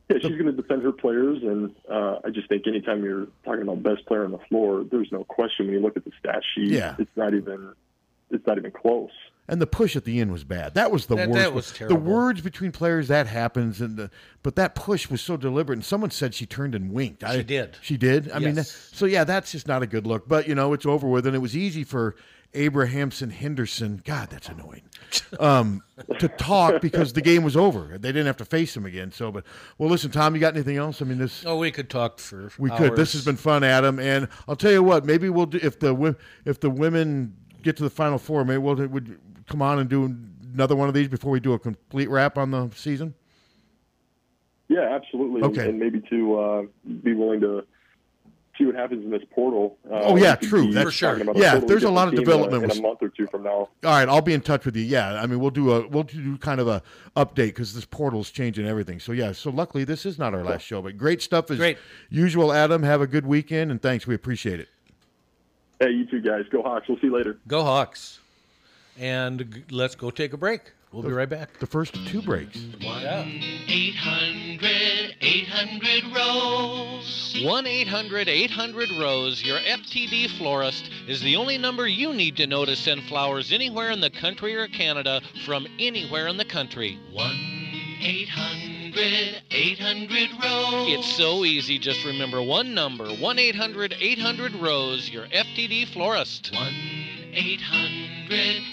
[0.10, 3.62] yeah, she's going to defend her players, and uh, I just think anytime you're talking
[3.64, 6.42] about best player on the floor, there's no question when you look at the stat
[6.56, 6.70] sheet.
[6.72, 6.96] Yeah.
[7.00, 7.74] it's not even
[8.32, 9.12] it's not even close.
[9.48, 10.74] And the push at the end was bad.
[10.76, 11.40] That was the That- worst.
[11.44, 11.98] that was terrible.
[11.98, 14.10] The words between players that happens, and the
[14.42, 15.76] but that push was so deliberate.
[15.78, 17.24] And someone said she turned and winked.
[17.24, 17.78] I, She did.
[17.82, 18.32] She did.
[18.32, 18.72] I mean, Yes.
[18.94, 20.28] so yeah, that's just not a good look.
[20.28, 22.16] But you know, it's over with, and it was easy for
[22.54, 24.02] Abrahamson Henderson.
[24.06, 24.84] God, that's annoying.
[25.40, 25.84] Um,
[26.20, 27.98] to talk because the game was over.
[27.98, 29.12] They didn't have to face him again.
[29.12, 29.44] So, but
[29.78, 31.02] well, listen, Tom, you got anything else?
[31.02, 31.44] I mean, this.
[31.46, 32.96] oh, we could talk for We could.
[32.96, 35.06] This has been fun, Adam, and I'll tell you what.
[35.06, 38.44] Maybe we'll do if the wo- if the women get to the final four.
[38.46, 40.16] Maybe we'll would come on and do
[40.54, 43.14] another one of these before we do a complete wrap on the season.
[44.70, 45.42] Yeah, absolutely.
[45.42, 45.70] And- Okay.
[45.70, 46.62] And, maybe to uh,
[47.04, 47.66] be willing to
[48.58, 49.78] see what happens in this portal.
[49.90, 50.68] Uh, Oh, yeah, true.
[50.68, 51.16] That's- For sure.
[51.22, 52.82] about a Yeah, totally there's a lot of different team in a- development in a
[52.88, 53.50] month or two from now.
[53.52, 54.84] All right, I'll be in touch with you.
[54.84, 56.84] Yeah, I mean we'll do a we'll do kind of a
[57.18, 59.00] update because this portal's changing everything.
[59.00, 61.78] So yeah, so luckily this is not our last show, but great stuff as Great.
[62.10, 62.54] usual.
[62.54, 64.06] Adam, have a good weekend and thanks.
[64.06, 64.70] We appreciate it.
[65.80, 66.88] Hey, you two guys, go Hawks.
[66.88, 67.38] We'll see you later.
[67.48, 68.20] Go Hawks.
[69.00, 70.62] And g- let's go take a break.
[70.94, 71.58] We'll be right back.
[71.58, 72.56] The first two breaks.
[73.68, 77.42] 800 800 Rose.
[77.44, 82.64] 1 800 800 Rose, your FTD florist, is the only number you need to know
[82.64, 87.00] to send flowers anywhere in the country or Canada from anywhere in the country.
[87.12, 87.32] 1
[88.00, 90.94] 800 800 Rose.
[90.94, 91.80] It's so easy.
[91.80, 96.52] Just remember one number 1 800 800 Rose, your FTD florist.
[96.54, 96.68] 1
[97.34, 98.73] 800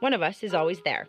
[0.00, 1.08] One of us is always there.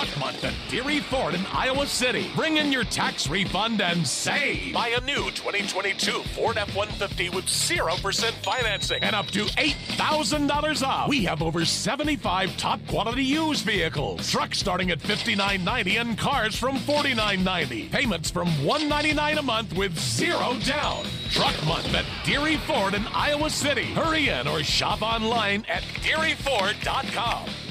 [0.01, 2.31] Truck Month at Deery Ford in Iowa City.
[2.35, 4.73] Bring in your tax refund and save.
[4.73, 11.07] Buy a new 2022 Ford F-150 with 0% financing and up to $8,000 off.
[11.07, 14.27] We have over 75 top quality used vehicles.
[14.31, 17.91] Trucks starting at $59.90 and cars from $49.90.
[17.91, 21.05] Payments from 199 a month with zero down.
[21.29, 23.85] Truck Month at Deery Ford in Iowa City.
[23.93, 27.70] Hurry in or shop online at DeeryFord.com.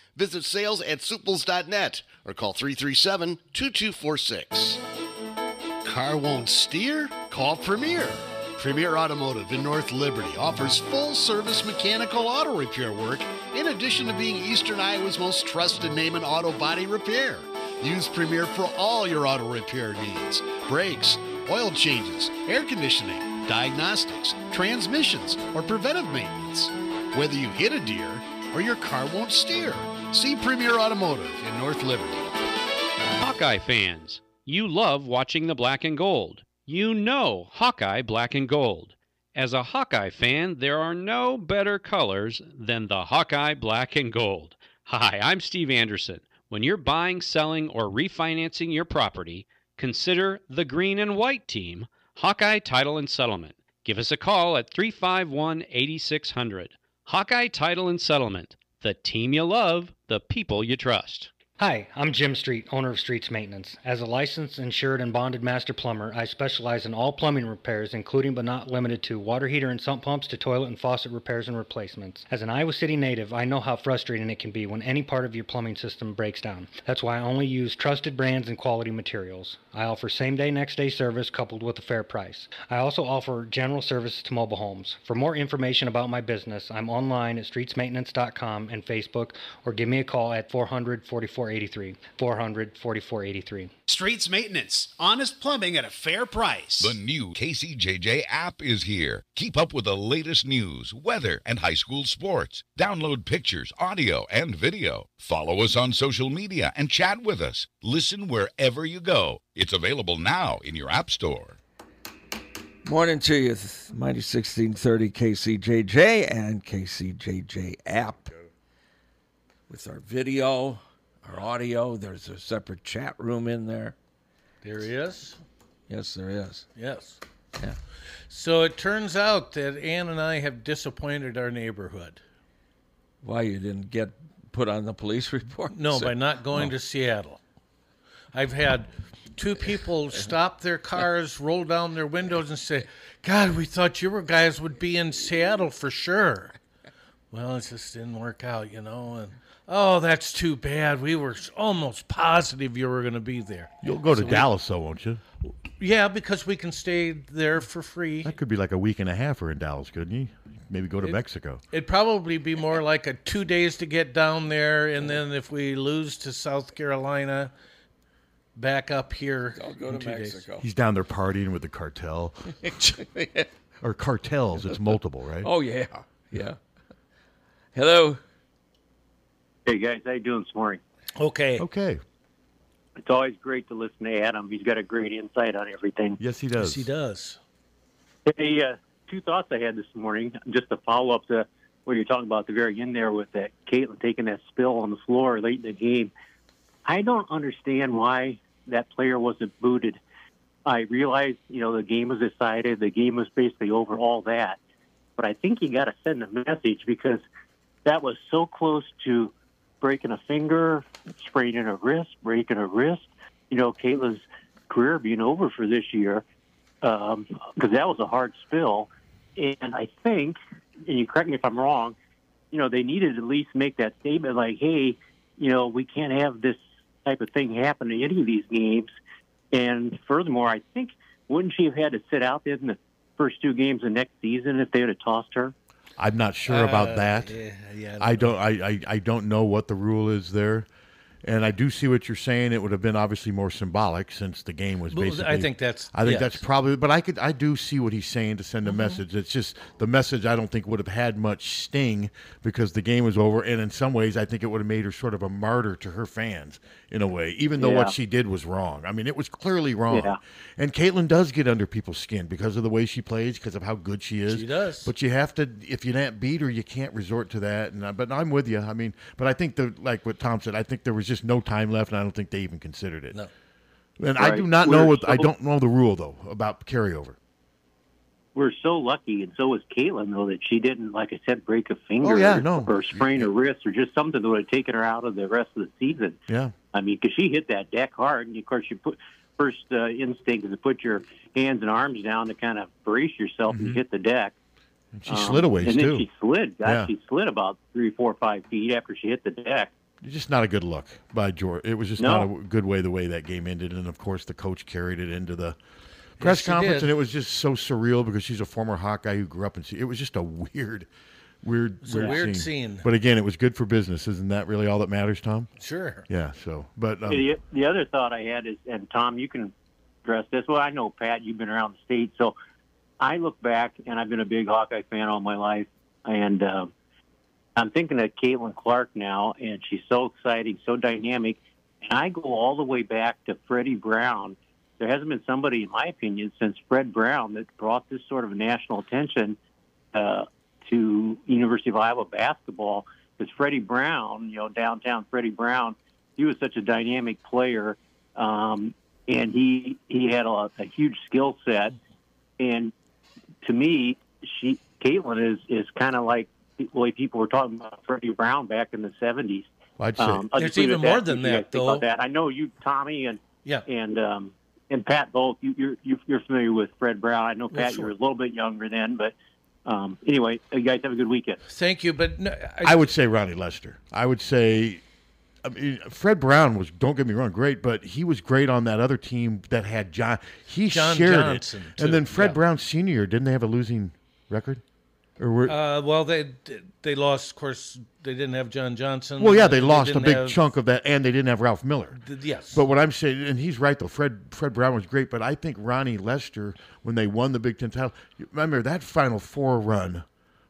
[0.15, 4.77] Visit sales at suples.net or call 337 2246.
[5.85, 7.09] Car won't steer?
[7.29, 8.07] Call Premier.
[8.59, 13.19] Premier Automotive in North Liberty offers full service mechanical auto repair work
[13.55, 17.39] in addition to being Eastern Iowa's most trusted name in auto body repair.
[17.81, 21.17] Use Premier for all your auto repair needs brakes,
[21.49, 26.69] oil changes, air conditioning, diagnostics, transmissions, or preventive maintenance.
[27.17, 28.09] Whether you hit a deer
[28.53, 29.73] or your car won't steer,
[30.13, 32.11] see Premier Automotive in North Liberty.
[33.21, 36.41] Hawkeye fans, you love watching the black and gold.
[36.65, 38.95] You know Hawkeye Black and Gold.
[39.33, 44.55] As a Hawkeye fan, there are no better colors than the Hawkeye Black and Gold.
[44.83, 46.19] Hi, I'm Steve Anderson.
[46.49, 49.47] When you're buying, selling, or refinancing your property,
[49.77, 51.87] consider the green and white team,
[52.17, 53.55] Hawkeye Title and Settlement.
[53.85, 56.73] Give us a call at 351 8600.
[57.05, 58.57] Hawkeye Title and Settlement.
[58.81, 61.30] The team you love, the people you trust.
[61.63, 63.77] Hi, I'm Jim Street, owner of Streets Maintenance.
[63.85, 68.33] As a licensed, insured, and bonded master plumber, I specialize in all plumbing repairs, including
[68.33, 71.55] but not limited to water heater and sump pumps to toilet and faucet repairs and
[71.55, 72.25] replacements.
[72.31, 75.23] As an Iowa City native, I know how frustrating it can be when any part
[75.23, 76.67] of your plumbing system breaks down.
[76.87, 79.57] That's why I only use trusted brands and quality materials.
[79.71, 82.47] I offer same day, next day service coupled with a fair price.
[82.71, 84.95] I also offer general services to mobile homes.
[85.05, 89.33] For more information about my business, I'm online at streetsmaintenance.com and Facebook,
[89.63, 91.05] or give me a call at 400
[91.51, 91.95] 4483.
[92.17, 93.69] 400 4483.
[93.87, 96.79] Streets Maintenance, honest plumbing at a fair price.
[96.79, 99.23] The new KCJJ app is here.
[99.35, 102.63] Keep up with the latest news, weather, and high school sports.
[102.79, 105.07] Download pictures, audio, and video.
[105.19, 107.67] Follow us on social media and chat with us.
[107.83, 109.39] Listen wherever you go.
[109.55, 111.57] It's available now in your App Store.
[112.89, 113.55] Morning to you,
[113.93, 118.29] Mighty 1630 KCJJ and KCJJ app.
[119.69, 120.79] With our video,
[121.33, 123.95] our audio, there's a separate chat room in there.
[124.63, 125.35] There is.
[125.89, 126.65] Yes, there is.
[126.75, 127.19] Yes.
[127.61, 127.73] Yeah.
[128.29, 132.21] So it turns out that Ann and I have disappointed our neighborhood.
[133.23, 134.09] Why you didn't get
[134.51, 135.77] put on the police report?
[135.77, 136.71] No, by not going Oh.
[136.71, 137.39] to Seattle.
[138.33, 138.85] I've had
[139.35, 142.85] two people stop their cars, roll down their windows, and say,
[143.23, 146.51] God, we thought you were guys would be in Seattle for sure.
[147.31, 149.15] Well, it just didn't work out, you know.
[149.15, 149.31] And
[149.71, 151.01] oh, that's too bad.
[151.01, 153.69] We were almost positive you were going to be there.
[153.83, 155.17] You'll go to So we- Dallas, though, won't you?
[155.79, 158.21] yeah, because we can stay there for free.
[158.23, 160.27] That could be like a week and a half or in Dallas, couldn't you?
[160.69, 161.59] Maybe go to It- Mexico.
[161.71, 165.51] It'd probably be more like a two days to get down there, and then if
[165.51, 167.51] we lose to South Carolina,
[168.57, 169.55] back up here.
[169.63, 170.33] I'll go in to two days.
[170.33, 170.59] Mexico.
[170.61, 172.33] He's down there partying with the cartel.
[173.83, 174.65] or cartels.
[174.65, 175.43] It's multiple, right?
[175.45, 175.87] Oh, yeah.
[176.31, 176.55] Yeah.
[177.73, 178.17] Hello.
[179.71, 180.81] Hey guys, how you doing this morning?
[181.17, 181.57] Okay.
[181.57, 181.97] Okay.
[182.97, 184.49] It's always great to listen to Adam.
[184.49, 186.17] He's got a great insight on everything.
[186.19, 186.75] Yes, he does.
[186.75, 187.39] Yes, he does.
[188.35, 188.75] Hey, uh,
[189.09, 191.47] two thoughts I had this morning, just to follow up to
[191.85, 194.79] what you're talking about at the very end there with that Caitlin taking that spill
[194.79, 196.11] on the floor late in the game.
[196.85, 199.97] I don't understand why that player wasn't booted.
[200.65, 204.59] I realize, you know, the game was decided, the game was basically over, all that.
[205.15, 207.21] But I think you got to send a message because
[207.85, 209.31] that was so close to
[209.81, 210.85] breaking a finger,
[211.27, 213.01] spraining a wrist, breaking a wrist.
[213.49, 214.21] You know, Caitlin's
[214.69, 216.23] career being over for this year
[216.81, 218.89] um, because that was a hard spill.
[219.35, 220.37] And I think,
[220.87, 221.95] and you correct me if I'm wrong,
[222.51, 224.97] you know, they needed to at least make that statement like, hey,
[225.37, 226.57] you know, we can't have this
[227.05, 228.89] type of thing happen in any of these games.
[229.51, 230.91] And furthermore, I think,
[231.27, 232.77] wouldn't she have had to sit out in the
[233.17, 235.53] first two games of next season if they would have tossed her?
[235.97, 237.29] I'm not sure about Uh, that.
[237.29, 238.35] yeah, yeah, I don't.
[238.35, 240.65] I, I, I don't know what the rule is there,
[241.23, 242.53] and I do see what you're saying.
[242.53, 245.41] It would have been obviously more symbolic since the game was Well, I basically.
[245.41, 246.21] think that's- I think yes.
[246.21, 246.75] that's probably.
[246.75, 247.19] But I could.
[247.19, 248.77] I do see what he's saying to send a mm-hmm.
[248.77, 249.15] message.
[249.15, 250.25] It's just the message.
[250.25, 252.09] I don't think would have had much sting
[252.41, 254.85] because the game was over, and in some ways, I think it would have made
[254.85, 256.59] her sort of a martyr to her fans
[256.89, 257.29] in a way.
[257.37, 257.77] Even though Yeah.
[257.77, 258.83] what she did was wrong.
[258.85, 260.01] I mean, it was clearly wrong.
[260.03, 260.17] Yeah.
[260.57, 263.63] And Caitlin does get under people's skin because of the way she plays, because of
[263.63, 264.39] how good she is.
[264.39, 264.83] She does.
[264.83, 267.73] But you have to, if you can't beat her, you can't resort to that.
[267.73, 268.59] And but I'm with you.
[268.59, 270.55] I mean, but I think the like what Tom said.
[270.55, 273.03] I think there was just no time left, and I don't think they even considered
[273.05, 273.15] it.
[273.15, 273.27] No.
[274.03, 277.15] And I do not know We're what I don't know the rule though about carryover.
[278.33, 281.69] We're so lucky, and so was Caitlin, though, that she didn't, like I said, break
[281.69, 282.63] a finger Oh, yeah, or, no.
[282.65, 285.27] or sprain her wrist or just something that would have taken her out of the
[285.27, 286.17] rest of the season.
[286.29, 286.51] Yeah.
[286.73, 288.97] I mean, because she hit that deck hard, and of course, you put
[289.37, 291.03] first uh, instinct is to put your
[291.35, 294.31] hands and arms down to kind of brace yourself and hit the deck.
[294.93, 295.15] And Mm-hmm.
[295.15, 295.97] she slid away, ways, and then too.
[295.97, 296.57] she slid.
[296.57, 296.87] God, Yeah.
[296.87, 299.71] She slid about three, four, five feet after she hit the deck.
[300.03, 301.61] Just not a good look by George.
[301.63, 302.25] It was just No.
[302.25, 304.99] not a good way the way that game ended, and of course the coach carried
[304.99, 305.55] it into the
[306.19, 309.25] press she conference, and it was just so surreal because she's a former Hawkeye who
[309.25, 309.65] grew up in.
[309.77, 310.87] It was just a weird,
[311.43, 312.79] weird, was a weird scene.
[312.83, 314.07] But again, it was good for business.
[314.07, 315.47] Isn't that really all that matters, Tom?
[315.59, 316.03] Sure.
[316.09, 316.31] Yeah.
[316.43, 319.53] So, but um, the, the other thought I had is, and Tom, you can
[320.03, 320.45] address this.
[320.47, 322.35] Well, I know Pat, you've been around the state, so
[322.99, 325.67] I look back, and I've been a big Hawkeye fan all my life,
[326.05, 326.65] and uh,
[327.55, 331.37] I'm thinking of Caitlin Clark now, and she's so exciting, so dynamic,
[331.81, 334.37] and I go all the way back to Freddie Brown.
[334.77, 338.31] There hasn't been somebody, in my opinion, since Fred Brown that brought this sort of
[338.31, 339.37] national attention
[339.93, 340.25] uh,
[340.69, 342.85] to University of Iowa basketball.
[343.17, 345.75] Because Freddie Brown, you know, downtown Freddie Brown,
[346.17, 347.77] he was such a dynamic player,
[348.15, 348.73] um,
[349.07, 351.73] and he he had a, a huge skill set.
[352.39, 352.71] And
[353.45, 356.27] to me, she Caitlin is is kind of like
[356.73, 359.45] the way people were talking about Freddie Brown back in the seventies.
[359.79, 361.51] I'd say Um, There's just leave it even more that, than what you guys that,
[361.51, 361.87] think about though.
[361.87, 362.01] that.
[362.01, 363.61] I know you, Tommy, and Yeah.
[363.67, 364.31] and um,
[364.69, 365.37] and Pat both.
[365.41, 367.23] You, you're you- you're familiar with Fred Brown.
[367.25, 367.79] I know Yeah, Pat, sure.
[367.79, 369.13] you were a little bit younger then, but
[369.65, 371.37] um, anyway, you guys have a good weekend.
[371.49, 372.35] Thank you, but no,
[372.65, 373.77] I would say Ronnie Lester.
[373.91, 374.79] I would say,
[375.45, 376.69] I mean, Fred Brown was.
[376.71, 379.91] Don't get me wrong, great, but he was great on that other team that had
[379.91, 380.19] John.
[380.45, 382.33] He John shared Johnson, it, too, and then Fred yeah.
[382.33, 383.91] Brown Senior didn't they have a losing
[384.29, 384.61] record?
[385.21, 386.31] Or were, Uh, well, they
[386.81, 387.29] they lost.
[387.31, 389.21] Of course, they didn't have John Johnson.
[389.21, 391.63] well, yeah, they lost a big have- chunk of that, and they didn't have Ralph
[391.63, 391.99] Miller.
[392.21, 392.55] Yes.
[392.55, 393.87] But what I'm saying, and he's right though.
[393.87, 397.59] Fred Fred Brown was great, but I think Ronnie Lester, when they won the Big
[397.59, 397.93] Ten title,
[398.31, 400.05] remember that Final Four run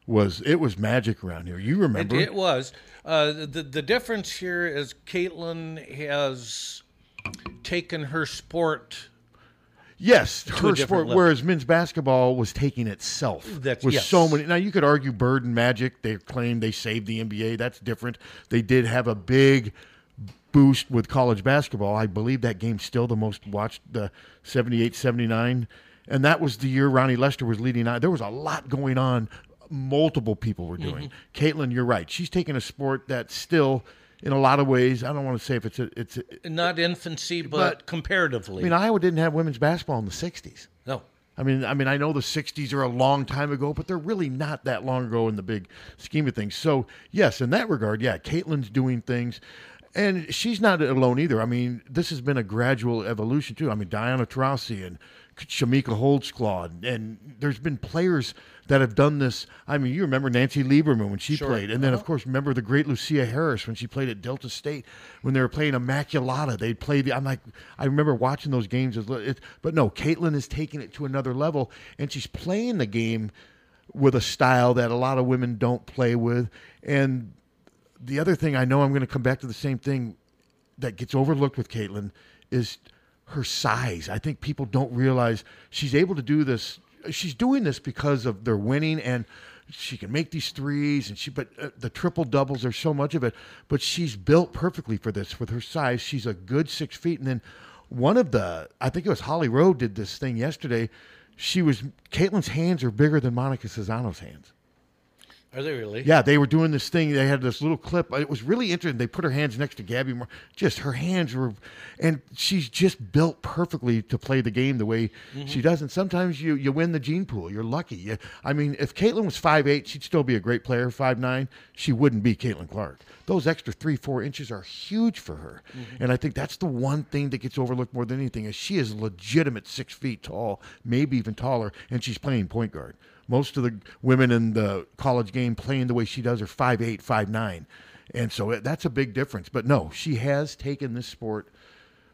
[0.06, 1.58] was it was magic around here.
[1.58, 2.16] You remember?
[2.16, 2.72] It, it was.
[3.04, 6.82] Uh, the the difference here is Caitlin has
[7.62, 9.10] taken her sport.
[10.04, 11.06] Yes, her sport.
[11.06, 11.14] level.
[11.16, 13.46] Whereas men's basketball was taking itself.
[13.46, 14.06] That's- was yes.
[14.06, 14.44] so many.
[14.44, 16.02] Now you could argue Bird and Magic.
[16.02, 17.56] They claim they saved the NBA.
[17.56, 18.18] That's different.
[18.48, 19.72] They did have a big
[20.50, 21.94] boost with college basketball.
[21.94, 24.10] I believe that game's still the most watched, the
[24.42, 25.68] 78, 79.
[26.08, 27.86] and that was the year Ronnie Lester was leading.
[27.86, 28.00] on.
[28.00, 29.28] There was a lot going on.
[29.70, 31.10] Multiple people were doing.
[31.10, 31.44] Mm-hmm.
[31.60, 32.10] Caitlin, you're right.
[32.10, 33.84] She's taking a sport that's still,
[34.22, 36.18] in a lot of ways, I don't want to say if it's a, it's.
[36.44, 38.62] A, Not infancy, but, But- comparatively.
[38.62, 40.68] I mean, Iowa didn't have women's basketball in the '60s.
[40.86, 41.02] no.
[41.38, 43.96] I mean, I mean, I know the '60s are a long time ago, but they're
[43.96, 45.66] really not that long ago in the big
[45.96, 46.54] scheme of things.
[46.54, 49.40] So, yes, in that regard, yeah, Caitlin's doing things,
[49.94, 51.40] and she's not alone either.
[51.40, 53.70] I mean, this has been a gradual evolution too.
[53.70, 54.98] I mean, Diana Taurasi and
[55.36, 58.34] Chamique Holdsclaw, and, and there's been players
[58.68, 59.46] that have done this.
[59.66, 61.48] I mean, you remember Nancy Lieberman when she Sure.
[61.48, 62.06] played, and then of Uh-huh.
[62.06, 64.84] course remember the great Lusia Harris when she played at Delta State
[65.22, 66.58] when they were playing Immaculata.
[66.58, 67.06] They played.
[67.06, 67.14] the.
[67.16, 67.40] I'm like,
[67.78, 68.96] I remember watching those games.
[68.96, 72.86] As, it, but no, Caitlin is taking it to another level, and she's playing the
[72.86, 73.30] game
[73.94, 76.48] with a style that a lot of women don't play with.
[76.82, 77.32] And
[78.00, 80.16] the other thing I know I'm going to come back to the same thing
[80.78, 82.10] that gets overlooked with Caitlin
[82.50, 82.78] is
[83.26, 84.08] her size.
[84.08, 86.78] I think people don't realize she's able to do this.
[87.10, 89.24] She's doing this because of their winning and
[89.70, 93.14] she can make these threes and she but uh, the triple doubles there's so much
[93.14, 93.34] of it
[93.68, 97.26] but she's built perfectly for this with her size she's a good six feet and
[97.26, 97.40] then
[97.88, 100.90] one of the i think it was holly rowe did this thing yesterday
[101.36, 104.52] she was caitlin's hands are bigger than monica Czinano's hands
[105.54, 106.02] Are they really?
[106.02, 107.12] yeah, they were doing this thing.
[107.12, 108.10] They had this little clip.
[108.14, 108.96] It was really interesting.
[108.96, 110.28] They put her hands next to Gabby Moore.
[110.56, 111.52] Just her hands were,
[112.00, 115.60] and she's just built perfectly to play the game the way she mm-hmm.
[115.60, 115.82] does.
[115.82, 117.52] And sometimes you you win the gene pool.
[117.52, 117.96] You're lucky.
[117.96, 120.90] You, I mean, if Caitlin was five eight, she'd still be a great player.
[120.90, 123.00] Five nine, she wouldn't be Caitlin Clark.
[123.26, 125.62] Those extra three four inches are huge for her.
[125.76, 126.02] Mm-hmm.
[126.02, 128.78] And I think that's the one thing that gets overlooked more than anything is she
[128.78, 132.96] is a legitimate six feet tall, maybe even taller, and she's playing point guard.
[133.28, 136.82] Most of the women in the college game playing the way she does are five
[136.82, 137.66] eight, five nine,
[138.14, 139.48] and so that's a big difference.
[139.48, 141.48] But no, she has taken this sport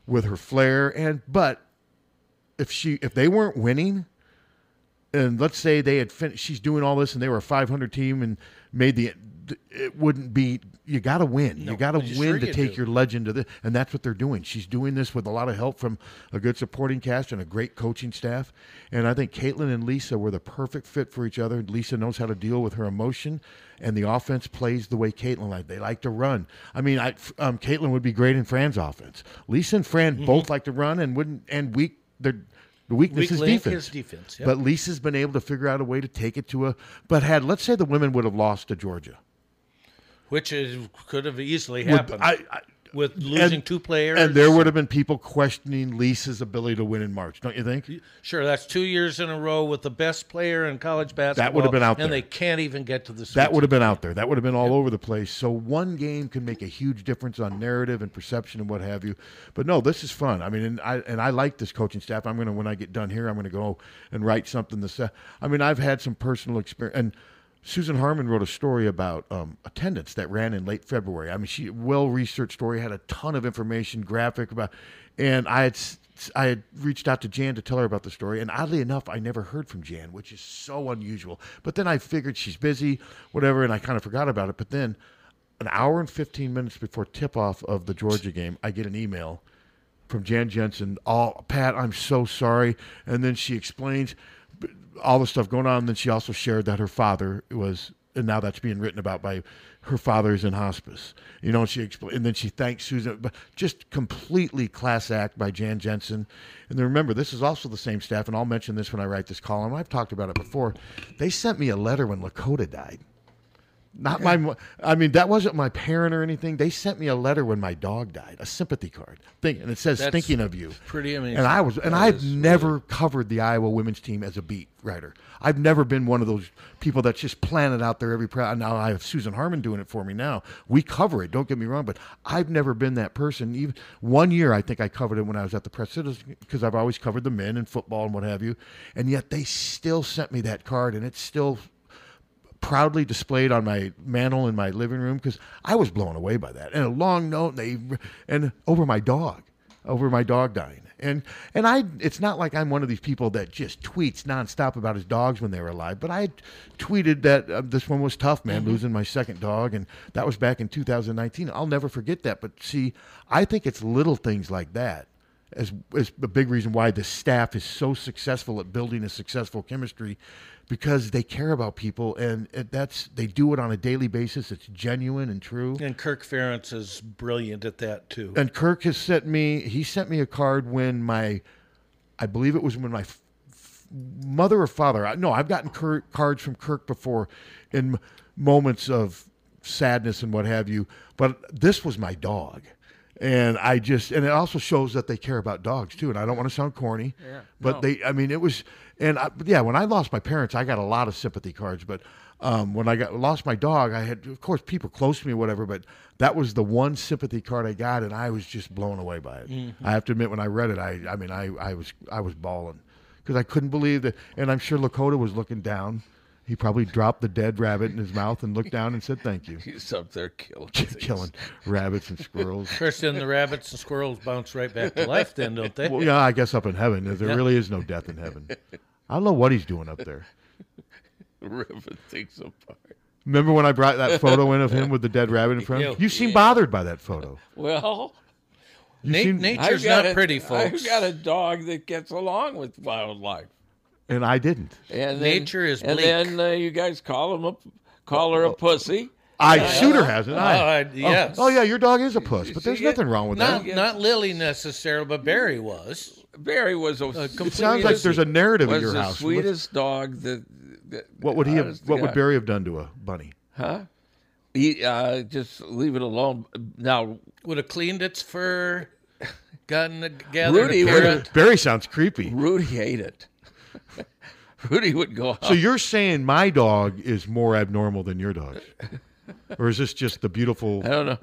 [0.07, 1.63] with her flair, and but
[2.59, 4.07] if she if they weren't winning,
[5.13, 7.93] and let's say they had finished, she's doing all this and they were a 500
[7.93, 8.37] team and
[8.73, 9.17] made the th-
[9.71, 10.61] it wouldn't be.
[10.85, 11.65] You got to win.
[11.65, 12.77] No, you got to win sure to take do.
[12.79, 14.43] your legend to the, and that's what they're doing.
[14.43, 15.99] She's doing this with a lot of help from
[16.33, 18.53] a good supporting cast and a great coaching staff.
[18.91, 21.63] And I think Caitlin and Lisa were the perfect fit for each other.
[21.63, 23.41] Lisa knows how to deal with her emotion,
[23.81, 25.67] and the offense plays the way Caitlin like.
[25.67, 26.47] They like to run.
[26.75, 29.23] I mean, I um, Caitlin would be great in Fran's offense.
[29.47, 30.25] Lisa and Fran Mm-hmm.
[30.25, 31.99] both like to run and wouldn't and weak.
[32.21, 32.41] They're
[32.89, 33.91] the weakness Weak is defense.
[33.91, 34.47] defense, yep.
[34.47, 36.77] But Lisa's been able to figure out a way to take it to a.
[37.07, 39.19] But had let's say the women would have lost to Georgia,
[40.29, 42.23] which is could have easily happened.
[42.23, 42.61] I- I-
[42.95, 46.85] with losing and- two players, and there would have been people questioning Lisa's ability to
[46.87, 47.39] win in March.
[47.43, 47.91] Don't you think?
[48.23, 51.45] Sure, that's two years in a row with the best player in college basketball.
[51.45, 52.21] That would have been out and there.
[52.21, 53.27] they can't even get to the.
[53.27, 54.15] Sweet That would have been out there.
[54.15, 55.31] That would have been all over the place.
[55.31, 59.05] So one game can make a huge difference on narrative and perception and what have
[59.05, 59.15] you.
[59.53, 60.41] But no, this is fun.
[60.41, 62.27] I mean, and I and I like this coaching staff.
[62.27, 63.77] I'm gonna when I get done here, I'm gonna go
[64.13, 65.11] and write something to say.
[65.43, 67.13] I mean, I've had some personal experience and.
[67.63, 71.31] Susan Harmon wrote a story about um, attendance that ran in late February.
[71.31, 74.73] I mean, she well researched story had a ton of information, graphic about,
[75.19, 75.79] and I had
[76.35, 79.09] I had reached out to Jan to tell her about the story, and oddly enough,
[79.09, 81.41] I never heard from Jan, which is so unusual.
[81.63, 83.01] But then I figured she's busy,
[83.33, 84.57] whatever, and I kind of forgot about it.
[84.57, 84.97] But then,
[85.61, 88.97] an hour and fifteen minutes before tip off of the Georgia game, I get an
[88.97, 89.43] email
[90.09, 90.97] from Jan Jensen.
[91.05, 94.15] All Pat, I'm so sorry, and then she explains
[95.03, 95.79] all the stuff going on.
[95.79, 99.23] And then she also shared that her father was, and now that's being written about
[99.23, 99.43] by
[99.83, 101.15] her father's in hospice.
[101.41, 105.51] You know, she explained, and then she thanked Susan, but just completely class act by
[105.51, 106.27] Jan Jensen.
[106.69, 109.07] And then remember, this is also the same staff, and I'll mention this when I
[109.07, 109.75] write this column.
[109.75, 110.75] I've talked about it before.
[111.19, 113.01] They sent me a letter when Lakota died.
[114.01, 114.55] Not my.
[114.83, 116.57] I mean, that wasn't my parent or anything.
[116.57, 119.79] They sent me a letter when my dog died, a sympathy card, thing, and it
[119.79, 121.39] says That's "thinking of you." pretty amazing.
[121.39, 124.69] And I was, and That I've never covered the Iowa women's team as a beat
[124.85, 125.15] writer.
[125.41, 128.29] I've never been one of those people that's just planted out there every.
[128.57, 130.15] Now I have Susan Harmon doing it for me.
[130.15, 131.33] Now we cover it.
[131.33, 133.57] Don't get me wrong, but I've never been that person.
[133.57, 136.37] Even one year, I think I covered it when I was at the Press Citizen
[136.39, 138.55] because I've always covered the men and football and what have you.
[138.95, 141.59] And yet they still sent me that card, and it's still
[142.61, 146.53] proudly displayed on my mantle in my living room because I was blown away by
[146.53, 146.73] that.
[146.73, 147.99] And a long note, and they
[148.29, 149.43] and over my dog,
[149.85, 150.83] over my dog dying.
[151.01, 151.23] And
[151.55, 154.97] and I, it's not like I'm one of these people that just tweets nonstop about
[154.97, 156.01] his dogs when they were alive.
[156.01, 156.29] But I
[156.79, 160.37] tweeted that uh, this one was tough, man, losing my second dog, and that was
[160.37, 161.51] back in 2019.
[161.55, 162.41] I'll never forget that.
[162.41, 162.95] But see,
[163.31, 165.07] I think it's little things like that
[165.53, 169.63] as is a big reason why the staff is so successful at building a successful
[169.63, 170.19] chemistry
[170.69, 174.53] because they care about people and it, that's they do it on a daily basis.
[174.53, 175.77] It's genuine and true.
[175.81, 178.33] And Kirk Ferentz is brilliant at that too.
[178.37, 181.41] and Kirk has sent me he sent me a card when my
[182.19, 183.21] I believe it was when my f-
[184.25, 187.29] mother or father I- no I've gotten Kirk, cards from Kirk before
[187.73, 187.99] in m-
[188.37, 189.25] moments of
[189.63, 192.63] sadness and what have you but this was my dog
[193.21, 196.25] and I just and it also shows that they care about dogs too and I
[196.27, 197.41] don't want to sound corny Yeah.
[197.61, 197.81] but No.
[197.81, 198.65] they I mean it was
[199.01, 201.85] and I, yeah when I lost my parents I got a lot of sympathy cards
[201.85, 202.01] but
[202.41, 205.33] um, when I got lost my dog I had of course people close to me
[205.33, 205.83] or whatever but
[206.19, 209.39] that was the one sympathy card I got and I was just blown away by
[209.39, 209.75] it Mhm.
[209.83, 212.21] I have to admit when I read it I I mean I I was I
[212.21, 212.79] was bawling
[213.17, 216.03] because I couldn't believe that and I'm sure Lakota was looking down
[216.49, 219.47] he probably dropped the dead rabbit in his mouth and looked down and said thank
[219.47, 221.31] you He's up there killing killing
[221.67, 225.35] rabbits and squirrels Of course, then the rabbits and squirrels bounce right back to life,
[225.35, 225.89] then, don't they?
[225.89, 227.05] Well, yeah, I guess up in heaven.
[227.05, 227.35] There Yeah.
[227.35, 228.49] really is no death in heaven.
[229.11, 230.27] I don't know what he's doing up there.
[231.41, 232.79] Ripping things apart.
[233.27, 235.85] Remember when I brought that photo in of him with the dead rabbit in front?
[235.85, 235.95] Yeah.
[235.99, 236.35] You seem Yeah.
[236.35, 237.39] bothered by that photo.
[237.57, 238.15] Well,
[239.03, 240.11] You seem- I've got a-
[240.55, 243.49] I've got a dog that gets along with wildlife.
[244.09, 244.73] And I didn't.
[244.91, 247.57] And then, Nature is And then uh, you guys call him a,
[248.07, 249.11] call her a pussy.
[249.41, 250.37] I Uh, Shooter hasn't.
[250.37, 251.37] Oh, I, I- yes.
[251.39, 253.65] Oh, oh, yeah, your dog is a puss, but there's See, nothing wrong with Not
[253.65, 253.77] that.
[253.77, 256.25] not Lily necessarily, but Barry was.
[256.39, 257.13] Barry was a.
[257.13, 257.47] Complete.
[257.49, 259.19] It sounds like there's a narrative was in your the house.
[259.19, 260.45] sweetest dog that.
[260.91, 261.67] that What would he have?
[261.67, 263.33] honest to What would Barry have done to a bunny?
[263.57, 263.83] Huh?
[264.55, 266.45] He uh, just leave it alone.
[266.77, 268.89] Now Would have cleaned its fur,
[269.69, 271.23] gotten a, gathered Rudy a.
[271.33, 272.31] Barry sounds creepy.
[272.31, 273.28] Rudy ate it.
[274.71, 275.31] Rudy would go.
[275.31, 275.45] Out.
[275.45, 278.61] So you're saying my dog is more abnormal than your dog,
[279.59, 280.83] or is this just the beautiful?
[280.85, 281.19] I don't know.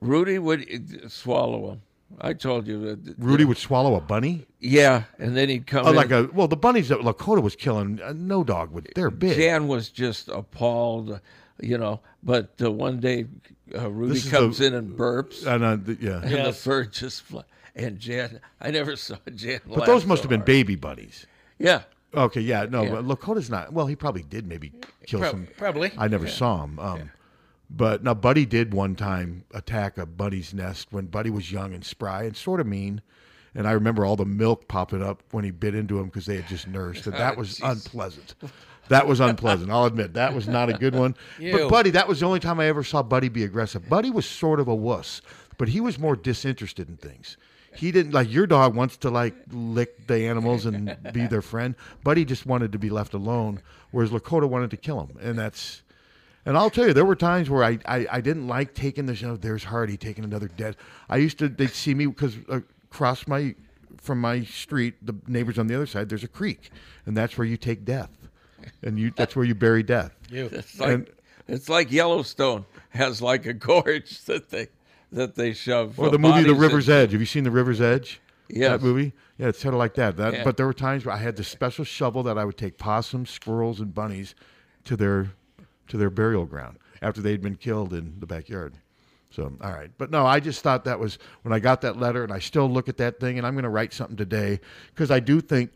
[0.00, 0.62] Rudy would
[1.04, 1.82] uh, swallow him.
[2.20, 3.14] I told you that.
[3.18, 4.46] Rudy would swallow a bunny.
[4.58, 5.96] Yeah, and then he'd come Oh, in.
[5.96, 8.90] like a well, the bunnies that Lakota was killing, uh, no dog would.
[8.96, 9.36] They're big.
[9.36, 11.20] Jan was just appalled,
[11.60, 12.00] you know.
[12.24, 13.26] But uh, one day,
[13.74, 16.20] uh, Rudy This comes the- in and burps, and uh, the- yeah.
[16.22, 17.44] and the fur just fly.
[17.76, 19.60] And Jan, I never saw Jan.
[19.68, 20.46] But laugh those must so have been hard.
[20.46, 21.26] baby bunnies.
[21.58, 21.82] Yeah.
[22.14, 22.40] Okay.
[22.40, 22.66] Yeah.
[22.68, 22.82] No.
[22.82, 22.90] Yeah.
[23.02, 23.72] Lakota's not.
[23.72, 24.72] Well, he probably did maybe
[25.06, 25.48] kill Prob- some.
[25.56, 25.92] probably.
[25.96, 26.32] I never Yeah.
[26.32, 26.78] saw him.
[26.78, 27.10] Um,
[27.72, 31.84] But now Buddy did one time attack a Buddy's nest when Buddy was young and
[31.84, 33.00] spry and sort of mean.
[33.54, 36.34] And I remember all the milk popping up when he bit into him because they
[36.36, 38.34] had just nursed, and that was unpleasant.
[38.88, 39.70] That was unpleasant.
[39.70, 41.14] I'll admit that was not a good one.
[41.38, 41.52] Ew.
[41.52, 43.88] But Buddy, that was the only time I ever saw Buddy be aggressive.
[43.88, 45.20] Buddy was sort of a wuss,
[45.56, 47.36] but he was more disinterested in things.
[47.74, 51.74] He didn't like your dog wants to like lick the animals and be their friend.
[52.02, 53.60] Buddy just wanted to be left alone,
[53.92, 55.82] whereas Lakota wanted to kill him, and that's.
[56.46, 59.14] And I'll tell you, there were times where I, I, I didn't like taking the
[59.14, 59.36] show.
[59.36, 60.74] There's Harty taking another dead.
[61.08, 63.54] I used to they'd see me because across my
[64.00, 66.70] from my street, the neighbors on the other side, there's a creek,
[67.06, 68.10] and that's where you take death,
[68.82, 70.16] and you that's where you bury death.
[70.30, 71.10] It's like, And-
[71.46, 74.68] it's like Yellowstone has like a gorge that they
[75.12, 75.98] that they shove.
[75.98, 76.94] Or uh, the movie The River's in.
[76.94, 77.12] Edge.
[77.12, 78.20] Have you seen The River's Edge?
[78.48, 78.80] Yes.
[78.80, 79.12] That movie?
[79.38, 80.16] Yeah, it's sort of like that.
[80.16, 80.44] that Yeah.
[80.44, 83.30] But there were times where I had this special shovel that I would take possums,
[83.30, 84.34] squirrels, and bunnies
[84.84, 85.32] to their
[85.88, 88.74] to their burial ground after they'd been killed in the backyard.
[89.30, 89.90] So, all right.
[89.96, 92.68] But no, I just thought that was when I got that letter, and I still
[92.68, 95.70] look at that thing, and I'm going to write something today because I do think,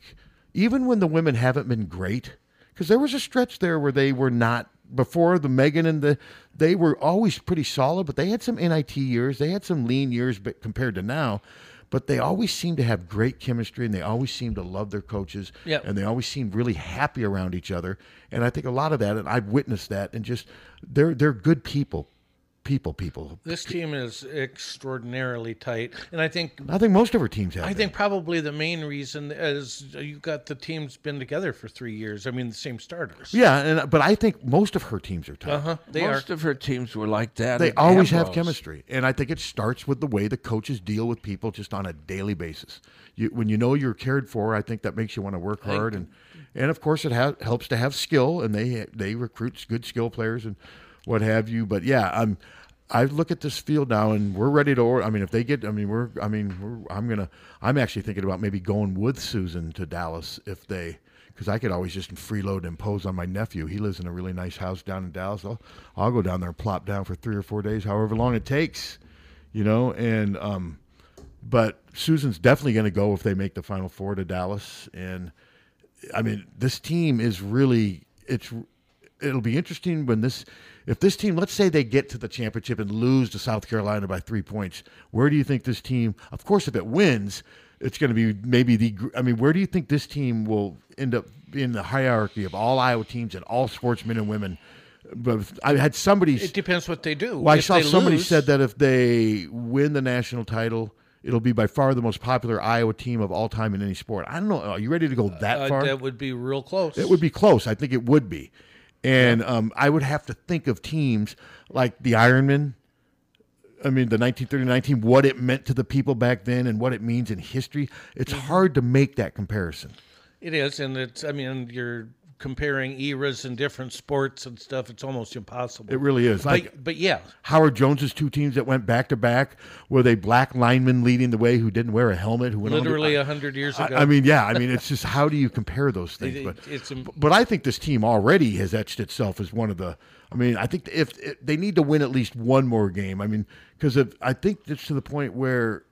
[0.52, 2.36] even when the women haven't been great,
[2.72, 6.18] because there was a stretch there where they were not before the Megan and the
[6.56, 10.12] they were always pretty solid, but they had some NIT years, they had some lean
[10.12, 11.40] years, but compared to now.
[11.90, 15.02] But they always seemed to have great chemistry, and they always seemed to love their
[15.02, 15.84] coaches, Yep.
[15.84, 17.98] and they always seemed really happy around each other.
[18.32, 20.48] And I think a lot of that, and I've witnessed that, and just
[20.82, 22.08] they're they're good people,
[22.64, 23.38] people, people.
[23.44, 27.64] This team is extraordinarily tight, and I think I think most of our teams have.
[27.64, 27.76] I that.
[27.76, 32.26] think probably the main reason is you've got the teams been together for three years.
[32.26, 33.32] I mean, the same starters.
[33.32, 35.52] Yeah, and but I think most of her teams are tight.
[35.52, 37.58] Uh-huh, they Most of her teams were like that.
[37.58, 40.80] They at always have chemistry, and I think it starts with the way the coaches
[40.80, 42.80] deal with people just on a daily basis.
[43.14, 45.62] You, when you know you're cared for, I think that makes you want to work
[45.62, 46.08] hard, and
[46.54, 50.10] and of course it ha- helps to have skill, and they they recruit good skill
[50.10, 50.56] players and
[51.04, 51.66] what have you.
[51.66, 52.38] But yeah, I'm.
[52.90, 54.80] I look at this field now, and we're ready to.
[54.82, 56.10] Or, I mean, if they get, I mean, we're.
[56.20, 57.30] I mean, we're, I'm gonna.
[57.62, 60.98] I'm actually thinking about maybe going with Susan to Dallas if they,
[61.28, 63.66] because I could always just freeload and pose on my nephew.
[63.66, 65.44] He lives in a really nice house down in Dallas.
[65.44, 65.60] I'll,
[65.96, 68.44] I'll go down there and plop down for three or four days, however long it
[68.44, 68.98] takes,
[69.52, 69.92] you know.
[69.92, 70.78] And um,
[71.42, 74.90] but Susan's definitely to go if they make the Final Four to Dallas.
[74.92, 75.32] And
[76.14, 78.52] I mean, this team is really it's.
[79.24, 80.44] It'll be interesting when this,
[80.86, 84.06] if this team, let's say they get to the championship and lose to South Carolina
[84.06, 84.82] by three points.
[85.10, 86.14] Where do you think this team?
[86.32, 87.42] Of course, if it wins,
[87.80, 88.94] it's going to be maybe the.
[89.16, 92.54] I mean, where do you think this team will end up in the hierarchy of
[92.54, 94.58] all Iowa teams and all sportsmen and women?
[95.14, 96.36] But I had somebody.
[96.36, 97.38] It depends what they do.
[97.38, 100.94] Well, I If saw they somebody lose- said that if they win the national title,
[101.22, 104.24] it'll be by far the most popular Iowa team of all time in any sport.
[104.28, 104.62] I don't know.
[104.62, 105.84] Are you ready to go that uh, far?
[105.84, 106.96] that would be real close.
[106.96, 107.66] It would be close.
[107.66, 108.50] I think it would be.
[109.04, 111.36] And um, I would have to think of teams
[111.68, 112.74] like the Ironman.
[113.84, 116.94] I mean, the 1939 team, what it meant to the people back then and what
[116.94, 117.88] it means in history.
[118.16, 118.46] It's Mm-hmm.
[118.46, 119.92] hard to make that comparison.
[120.40, 121.22] It is, and it's.
[121.24, 122.08] I mean, you're
[122.38, 124.90] comparing eras and different sports and stuff.
[124.90, 125.92] It's almost impossible.
[125.92, 126.44] It really is.
[126.44, 129.56] Like but yeah, Howard Jones's two teams that went back to back
[129.88, 133.14] were they black linemen leading the way who didn't wear a helmet who went literally
[133.14, 133.96] a hundred years I- ago.
[133.96, 134.44] I, mean, yeah.
[134.44, 136.36] I mean, it's just how do you compare those things?
[136.36, 139.76] It- but it's but I think this team already has etched itself as one of
[139.76, 139.96] the.
[140.32, 143.20] I mean, I think if, if they need to win at least one more game,
[143.20, 143.46] I mean,
[143.78, 145.84] because I think it's to the point where,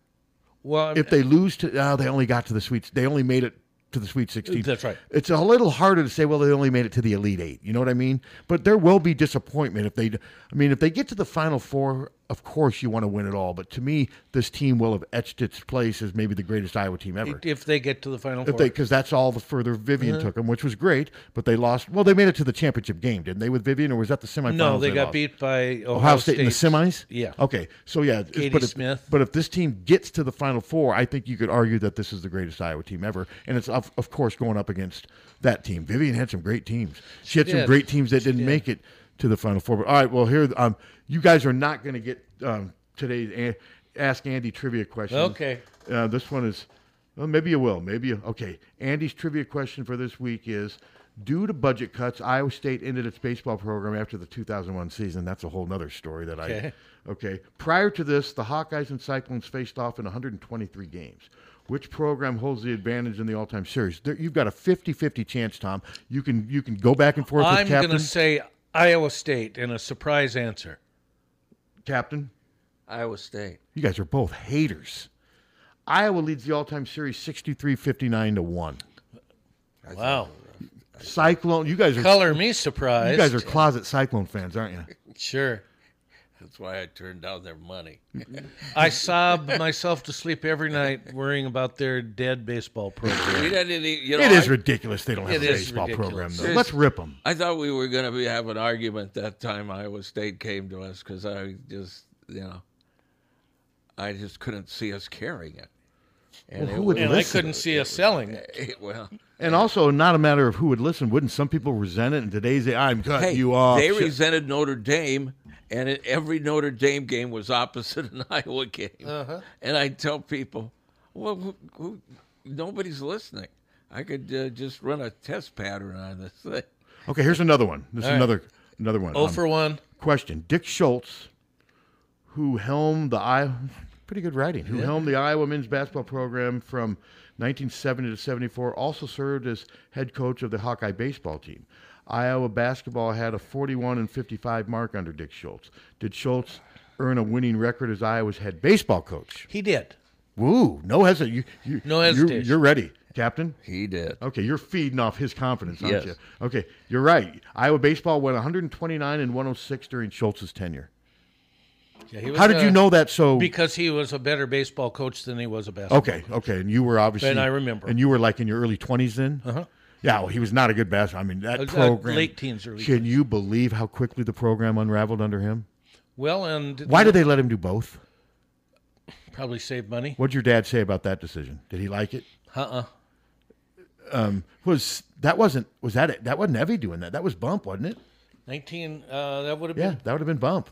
[0.65, 2.91] well, if they lose to, oh, they only got to the sweet.
[2.93, 3.55] They only made it
[3.93, 4.59] to the Sweet 16.
[4.59, 4.97] Uh, that's right.
[5.11, 7.61] It's a little harder to say, well, they only made it to the Elite Eight.
[7.63, 8.21] You know what I mean?
[8.49, 10.07] But there will be disappointment if they.
[10.07, 13.27] I mean, if they get to the Final Four, of course you want to win
[13.27, 13.53] it all.
[13.53, 16.97] But to me, this team will have etched its place as maybe the greatest Iowa
[16.97, 17.39] team ever.
[17.43, 20.25] if they get to the final If four, because that's all the further Vivian Uh-huh.
[20.25, 21.11] took them, which was great.
[21.35, 21.91] But they lost.
[21.91, 24.21] Well, they made it to the championship game, didn't they, with Vivian, or was that
[24.23, 24.55] the semifinals?
[24.57, 25.13] no, they got lost?
[25.13, 27.05] beat by Ohio, Ohio State, in the semis.
[27.11, 27.33] Yeah.
[27.39, 27.69] Okay.
[27.85, 29.07] So yeah, Katie but if, Smith.
[29.11, 31.97] But if this team gets to the Final Four, I think you could argue that
[31.97, 35.07] this is the greatest Iowa team ever, and it's of, of course going up against
[35.43, 35.85] that team.
[35.85, 37.03] Vivian had some great teams.
[37.25, 37.67] She had some did.
[37.67, 38.47] great teams that She didn't did.
[38.47, 38.81] make it
[39.23, 39.79] to the Final Four.
[39.79, 43.31] But all right, well here, um, you guys are not going to get um, today's
[43.31, 43.57] a-
[44.01, 45.19] Ask Andy trivia question.
[45.19, 45.61] Okay.
[45.91, 46.67] Uh, this one is,
[47.17, 47.81] well, maybe you will.
[47.81, 48.59] Maybe you, okay.
[48.81, 50.79] Andy's trivia question for this week is:
[51.25, 55.25] Due to budget cuts, Iowa State ended its baseball program after the 2001 season.
[55.27, 56.73] That's a whole nother story that Okay.
[57.07, 57.11] I.
[57.11, 57.41] Okay.
[57.59, 61.29] Prior to this, the Hawkeyes and Cyclones faced off in 123 games.
[61.67, 64.01] Which program holds the advantage in the all-time series?
[64.01, 65.81] There, you've got a 50-50 chance, Tom.
[66.09, 68.41] You can you can go back and forth I'm going to say
[68.75, 70.79] Iowa State in a surprise answer.
[71.85, 72.31] Captain.
[72.89, 73.59] Iowa State.
[73.75, 75.09] You guys are both haters.
[75.87, 78.79] Iowa leads the all-time series 63-59 to one.
[79.95, 80.29] Wow.
[81.01, 81.67] Cyclone.
[81.67, 83.13] You guys are Color me surprised.
[83.13, 84.85] You guys are closet Cyclone fans, aren't you?
[85.17, 85.63] Sure.
[86.43, 88.01] That's why I turned down their money.
[88.77, 93.43] I sob myself to sleep every night worrying about their dead baseball program.
[93.43, 96.31] We didn't you know, it is I- ridiculous they don't have a is baseball program,
[96.31, 96.39] ridiculous.
[96.41, 96.53] though.
[96.53, 97.17] Let's rip them.
[97.25, 100.69] I thought we were going to be have an argument that time Iowa State came
[100.71, 102.61] to us because I just, you know,
[103.97, 105.69] I just couldn't see us carrying it.
[106.51, 108.77] Well, who would was- And I couldn't see us selling it.
[108.81, 111.09] Well, And also, not a matter of who would listen.
[111.11, 112.23] Wouldn't some people resent it?
[112.25, 113.79] In today's day, I'm cutting hey, you off.
[113.79, 115.35] they resented Notre Dame,
[115.73, 118.91] and it, every Notre Dame game was opposite an Iowa game.
[119.05, 119.41] Uh-huh.
[119.63, 120.71] And I tell people,
[121.15, 121.99] well, who, who,
[122.45, 123.49] nobody's listening.
[123.91, 126.63] I could uh, just run a test pattern on this thing.
[127.09, 127.85] Okay, here's another one.
[127.93, 128.17] This is All right.
[128.17, 128.43] another
[128.79, 129.13] another one.
[129.17, 129.79] Oh for one.
[129.99, 131.29] Question: Dick Schultz,
[132.27, 133.57] who helmed the Iowa,
[134.07, 134.85] pretty good writing, who Yeah.
[134.87, 136.97] helmed the Iowa men's basketball program from
[137.39, 141.67] 1970 to 74, also served as head coach of the Hawkeye baseball team.
[142.07, 145.71] Iowa basketball had a 41 and 55 mark under Dick Schultz.
[146.01, 146.61] Did Schultz
[146.99, 149.47] earn a winning record as Iowa's head baseball coach?
[149.49, 149.95] He did.
[150.37, 150.81] Woo!
[150.85, 151.45] No hesitation.
[151.65, 152.49] You, you, No you're- hesitation.
[152.49, 153.55] You're, ready, Captain.
[153.63, 154.17] He did.
[154.23, 156.05] Okay, you're feeding off his confidence, aren't Yes.
[156.07, 156.15] you?
[156.47, 157.41] Okay, you're right.
[157.55, 160.91] Iowa baseball went 129 and 106 during Schultz's tenure.
[162.11, 163.11] Yeah, he was How did a- you know that?
[163.11, 165.99] So Because he was a better baseball coach than he was a basketball.
[165.99, 167.31] okay, okay, and you were obviously.
[167.31, 167.87] And I remember.
[167.87, 169.41] And you were like in your early 20s then.
[169.45, 169.65] Uh-huh.
[170.03, 171.21] Yeah, well, he was not a good basketball.
[171.21, 172.17] I mean, that Uh, uh, program.
[172.17, 175.67] late teens, early Can you believe how quickly the program unraveled under him?
[176.17, 177.99] Well, and Why did they let him do both?
[179.33, 180.13] probably save money?
[180.19, 181.61] What'd your dad say about that decision?
[181.71, 182.25] Did he like it?
[182.55, 182.85] Uh-uh.
[184.13, 186.25] Um, was that wasn't was that it?
[186.25, 187.13] That wasn't Evie doing that.
[187.13, 187.99] That was Bump, wasn't it?
[188.47, 189.05] Nineteen.
[189.11, 190.01] Uh, that would have Yeah, been.
[190.05, 190.69] that would have been Bump.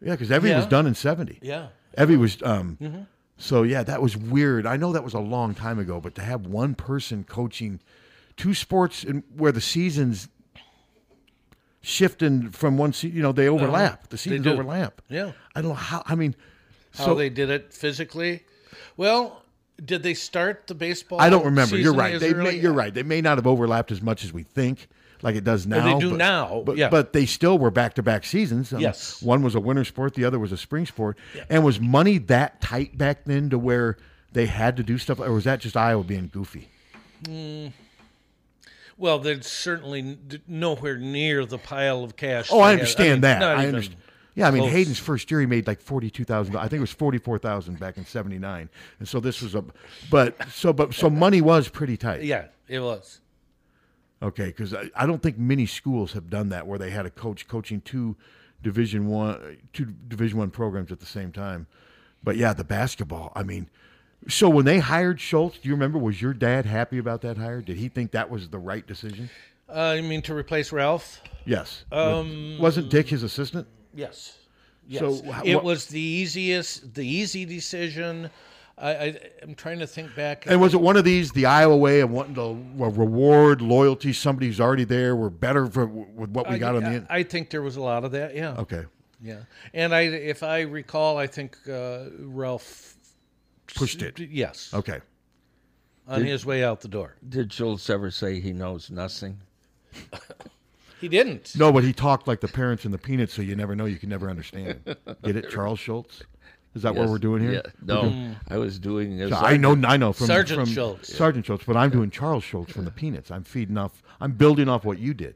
[0.00, 1.38] Yeah, because Evie was done in seventy.
[1.42, 1.68] Yeah.
[1.98, 2.40] Evie was.
[2.42, 3.06] Um, Mhm.
[3.40, 4.66] So yeah, that was weird.
[4.66, 7.80] I know that was a long time ago, but to have one person coaching
[8.36, 10.28] two sports and where the seasons
[11.80, 13.92] shifting from one se- you know they overlap.
[13.92, 14.06] Uh-huh.
[14.10, 15.00] The seasons overlap.
[15.08, 15.32] Yeah.
[15.54, 16.02] I don't know how.
[16.04, 16.36] I mean,
[16.94, 18.44] How so they did it physically?
[18.98, 19.42] Well,
[19.82, 21.18] did they start the baseball?
[21.18, 21.78] I don't remember.
[21.78, 22.20] You're right.
[22.20, 22.56] They early?
[22.56, 22.92] may, you're right.
[22.92, 24.86] They may not have overlapped as much as we think,
[25.22, 25.94] like it does now.
[25.94, 26.88] they do but, now, but, yeah.
[26.88, 28.72] but they still were back to back seasons.
[28.72, 29.22] Um, Yes.
[29.22, 31.16] one was a winter sport, the other was a spring sport.
[31.48, 33.96] And was money that tight back then to where
[34.32, 36.68] they had to do stuff, or was that just Iowa being goofy?
[37.24, 37.72] Mm.
[38.96, 42.48] Well, there's certainly nowhere near the pile of cash.
[42.52, 43.42] Oh, I understand mean, that.
[43.42, 43.96] I understand.
[44.34, 44.72] Yeah, I mean close.
[44.72, 46.56] Hayden's first year he made like forty two thousand.
[46.56, 48.68] I think it was forty four thousand back in seventy nine,
[48.98, 49.64] and so this was a,
[50.10, 52.22] but so but so money was pretty tight.
[52.22, 53.20] Yeah, it was.
[54.22, 57.10] Okay, because I, I don't think many schools have done that where they had a
[57.10, 58.16] coach coaching two
[58.62, 61.66] Division one two Division one programs at the same time.
[62.22, 63.32] But yeah, the basketball.
[63.34, 63.70] I mean,
[64.28, 65.98] so when they hired Schultz, do you remember?
[65.98, 67.62] Was your dad happy about that hire?
[67.62, 69.30] Did he think that was the right decision?
[69.68, 71.22] Uh, you mean to replace Ralph?
[71.46, 71.84] Yes.
[71.90, 73.66] Um, wasn't Dick his assistant?
[73.94, 74.36] Yes.
[74.86, 75.00] Yes.
[75.00, 78.28] So it was the easiest, the easy decision.
[78.80, 80.46] I, I, I'm trying to think back.
[80.46, 84.12] And was it one of these, the Iowa way of wanting to reward loyalty?
[84.12, 85.14] Somebody who's already there.
[85.14, 87.06] We're better for, with what we I- got on the I, end.
[87.10, 88.34] I think there was a lot of that.
[88.34, 88.56] Yeah.
[88.58, 88.84] Okay.
[89.22, 89.40] Yeah,
[89.74, 92.96] and I, if I recall, I think uh, Ralph
[93.74, 94.18] Pushed it.
[94.18, 94.70] Yes.
[94.72, 95.00] Okay.
[96.08, 97.16] On Did- his way out the door.
[97.28, 99.38] Did Schultz ever say he knows nothing?
[101.00, 101.56] He didn't.
[101.56, 103.86] No, but he talked like the parents in the Peanuts, so you never know.
[103.86, 104.96] You can never understand him.
[105.24, 106.22] Get it, Charles Schultz?
[106.74, 107.52] Is that what we're doing here?
[107.52, 107.62] Yeah.
[107.82, 109.28] No, doing- I was doing.
[109.28, 111.12] So I know, I know from Sergeant from Schultz.
[111.12, 113.30] Sergeant Schultz, but I'm doing Charles Schultz from the Peanuts.
[113.30, 114.02] I'm feeding off.
[114.20, 115.34] I'm building off what you did.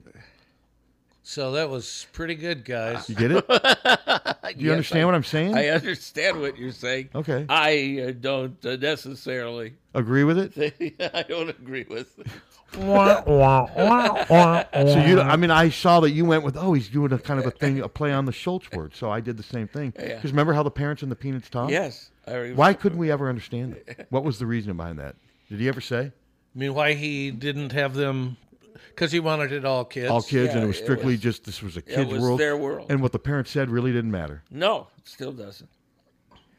[1.26, 3.08] So that was pretty good, guys.
[3.08, 3.48] You get it?
[3.48, 5.54] Do you Yes, understand I- what I'm saying?
[5.56, 7.08] I understand what you're saying.
[7.14, 7.46] Okay.
[7.48, 9.74] I uh, don't uh, necessarily.
[9.94, 10.94] Agree with it?
[11.14, 12.14] I don't agree with.
[14.72, 17.40] So you, I mean, I saw that you went with, oh, he's doing a kind
[17.40, 18.94] of a thing, a play on the Schultz word.
[18.94, 19.92] So I did the same thing.
[19.98, 20.16] Yeah.
[20.16, 21.70] Because remember how the parents in the Peanuts talk?
[21.70, 24.06] Yes, Why couldn't we ever understand it?
[24.10, 25.16] What was the reason behind that?
[25.48, 26.12] Did he ever say?
[26.54, 28.36] I mean, why he didn't have them?
[28.88, 30.08] Because he wanted it all kids.
[30.10, 32.20] All kids, and it was it strictly was- just this was a it kid's was
[32.22, 32.38] world.
[32.40, 32.86] their world.
[32.90, 34.42] And what the parents said really didn't matter.
[34.50, 35.68] No, it still doesn't.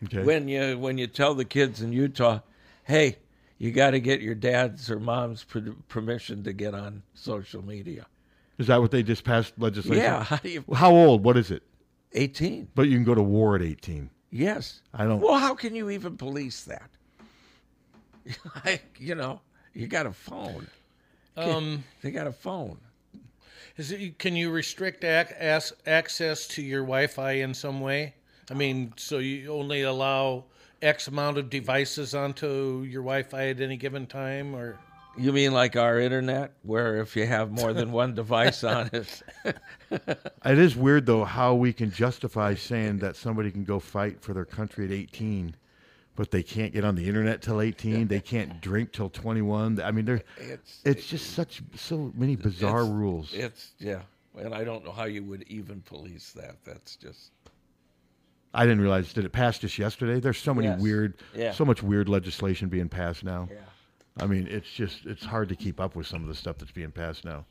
[0.03, 0.23] Okay.
[0.23, 2.39] When you when you tell the kids in Utah,
[2.83, 3.17] hey,
[3.57, 8.05] you got to get your dad's or mom's per- permission to get on social media.
[8.57, 10.03] Is that what they just passed legislation?
[10.03, 11.23] Yeah, how do you- How old?
[11.23, 11.63] What is it?
[12.13, 12.69] 18.
[12.75, 14.09] But you can go to war at 18.
[14.31, 14.81] Yes.
[14.93, 15.19] I don't.
[15.19, 16.89] Well, how can you even police that?
[18.65, 19.41] I, you know,
[19.73, 20.67] you got a phone.
[21.37, 22.77] Um, they got a phone.
[23.77, 28.13] Is it, can you restrict ac- as, access to your Wi-Fi in some way?
[28.49, 30.45] I mean, so you only allow
[30.85, 34.77] X amount of devices onto your Wi-Fi at any given time, or
[35.17, 39.21] You mean like our internet, where if you have more than one device on it?
[40.45, 44.33] It is weird though how we can justify saying that somebody can go fight for
[44.33, 45.55] their country at 18,
[46.15, 48.07] but they can't get on the internet till 18.
[48.07, 49.81] They can't drink till 21.
[49.81, 53.33] I mean, they're It's- it's just such so many bizarre It's- rules.
[53.33, 54.01] It's yeah,
[54.37, 56.57] and I don't know how you would even police that.
[56.63, 57.31] That's just
[58.55, 60.19] I didn't realize did it pass just yesterday?
[60.19, 60.79] There's so many Yes.
[60.79, 61.51] weird, Yeah.
[61.51, 63.47] so much weird legislation being passed now.
[63.51, 63.57] Yeah.
[64.23, 66.71] I mean, it's just it's hard to keep up with some of the stuff that's
[66.71, 67.45] being passed now.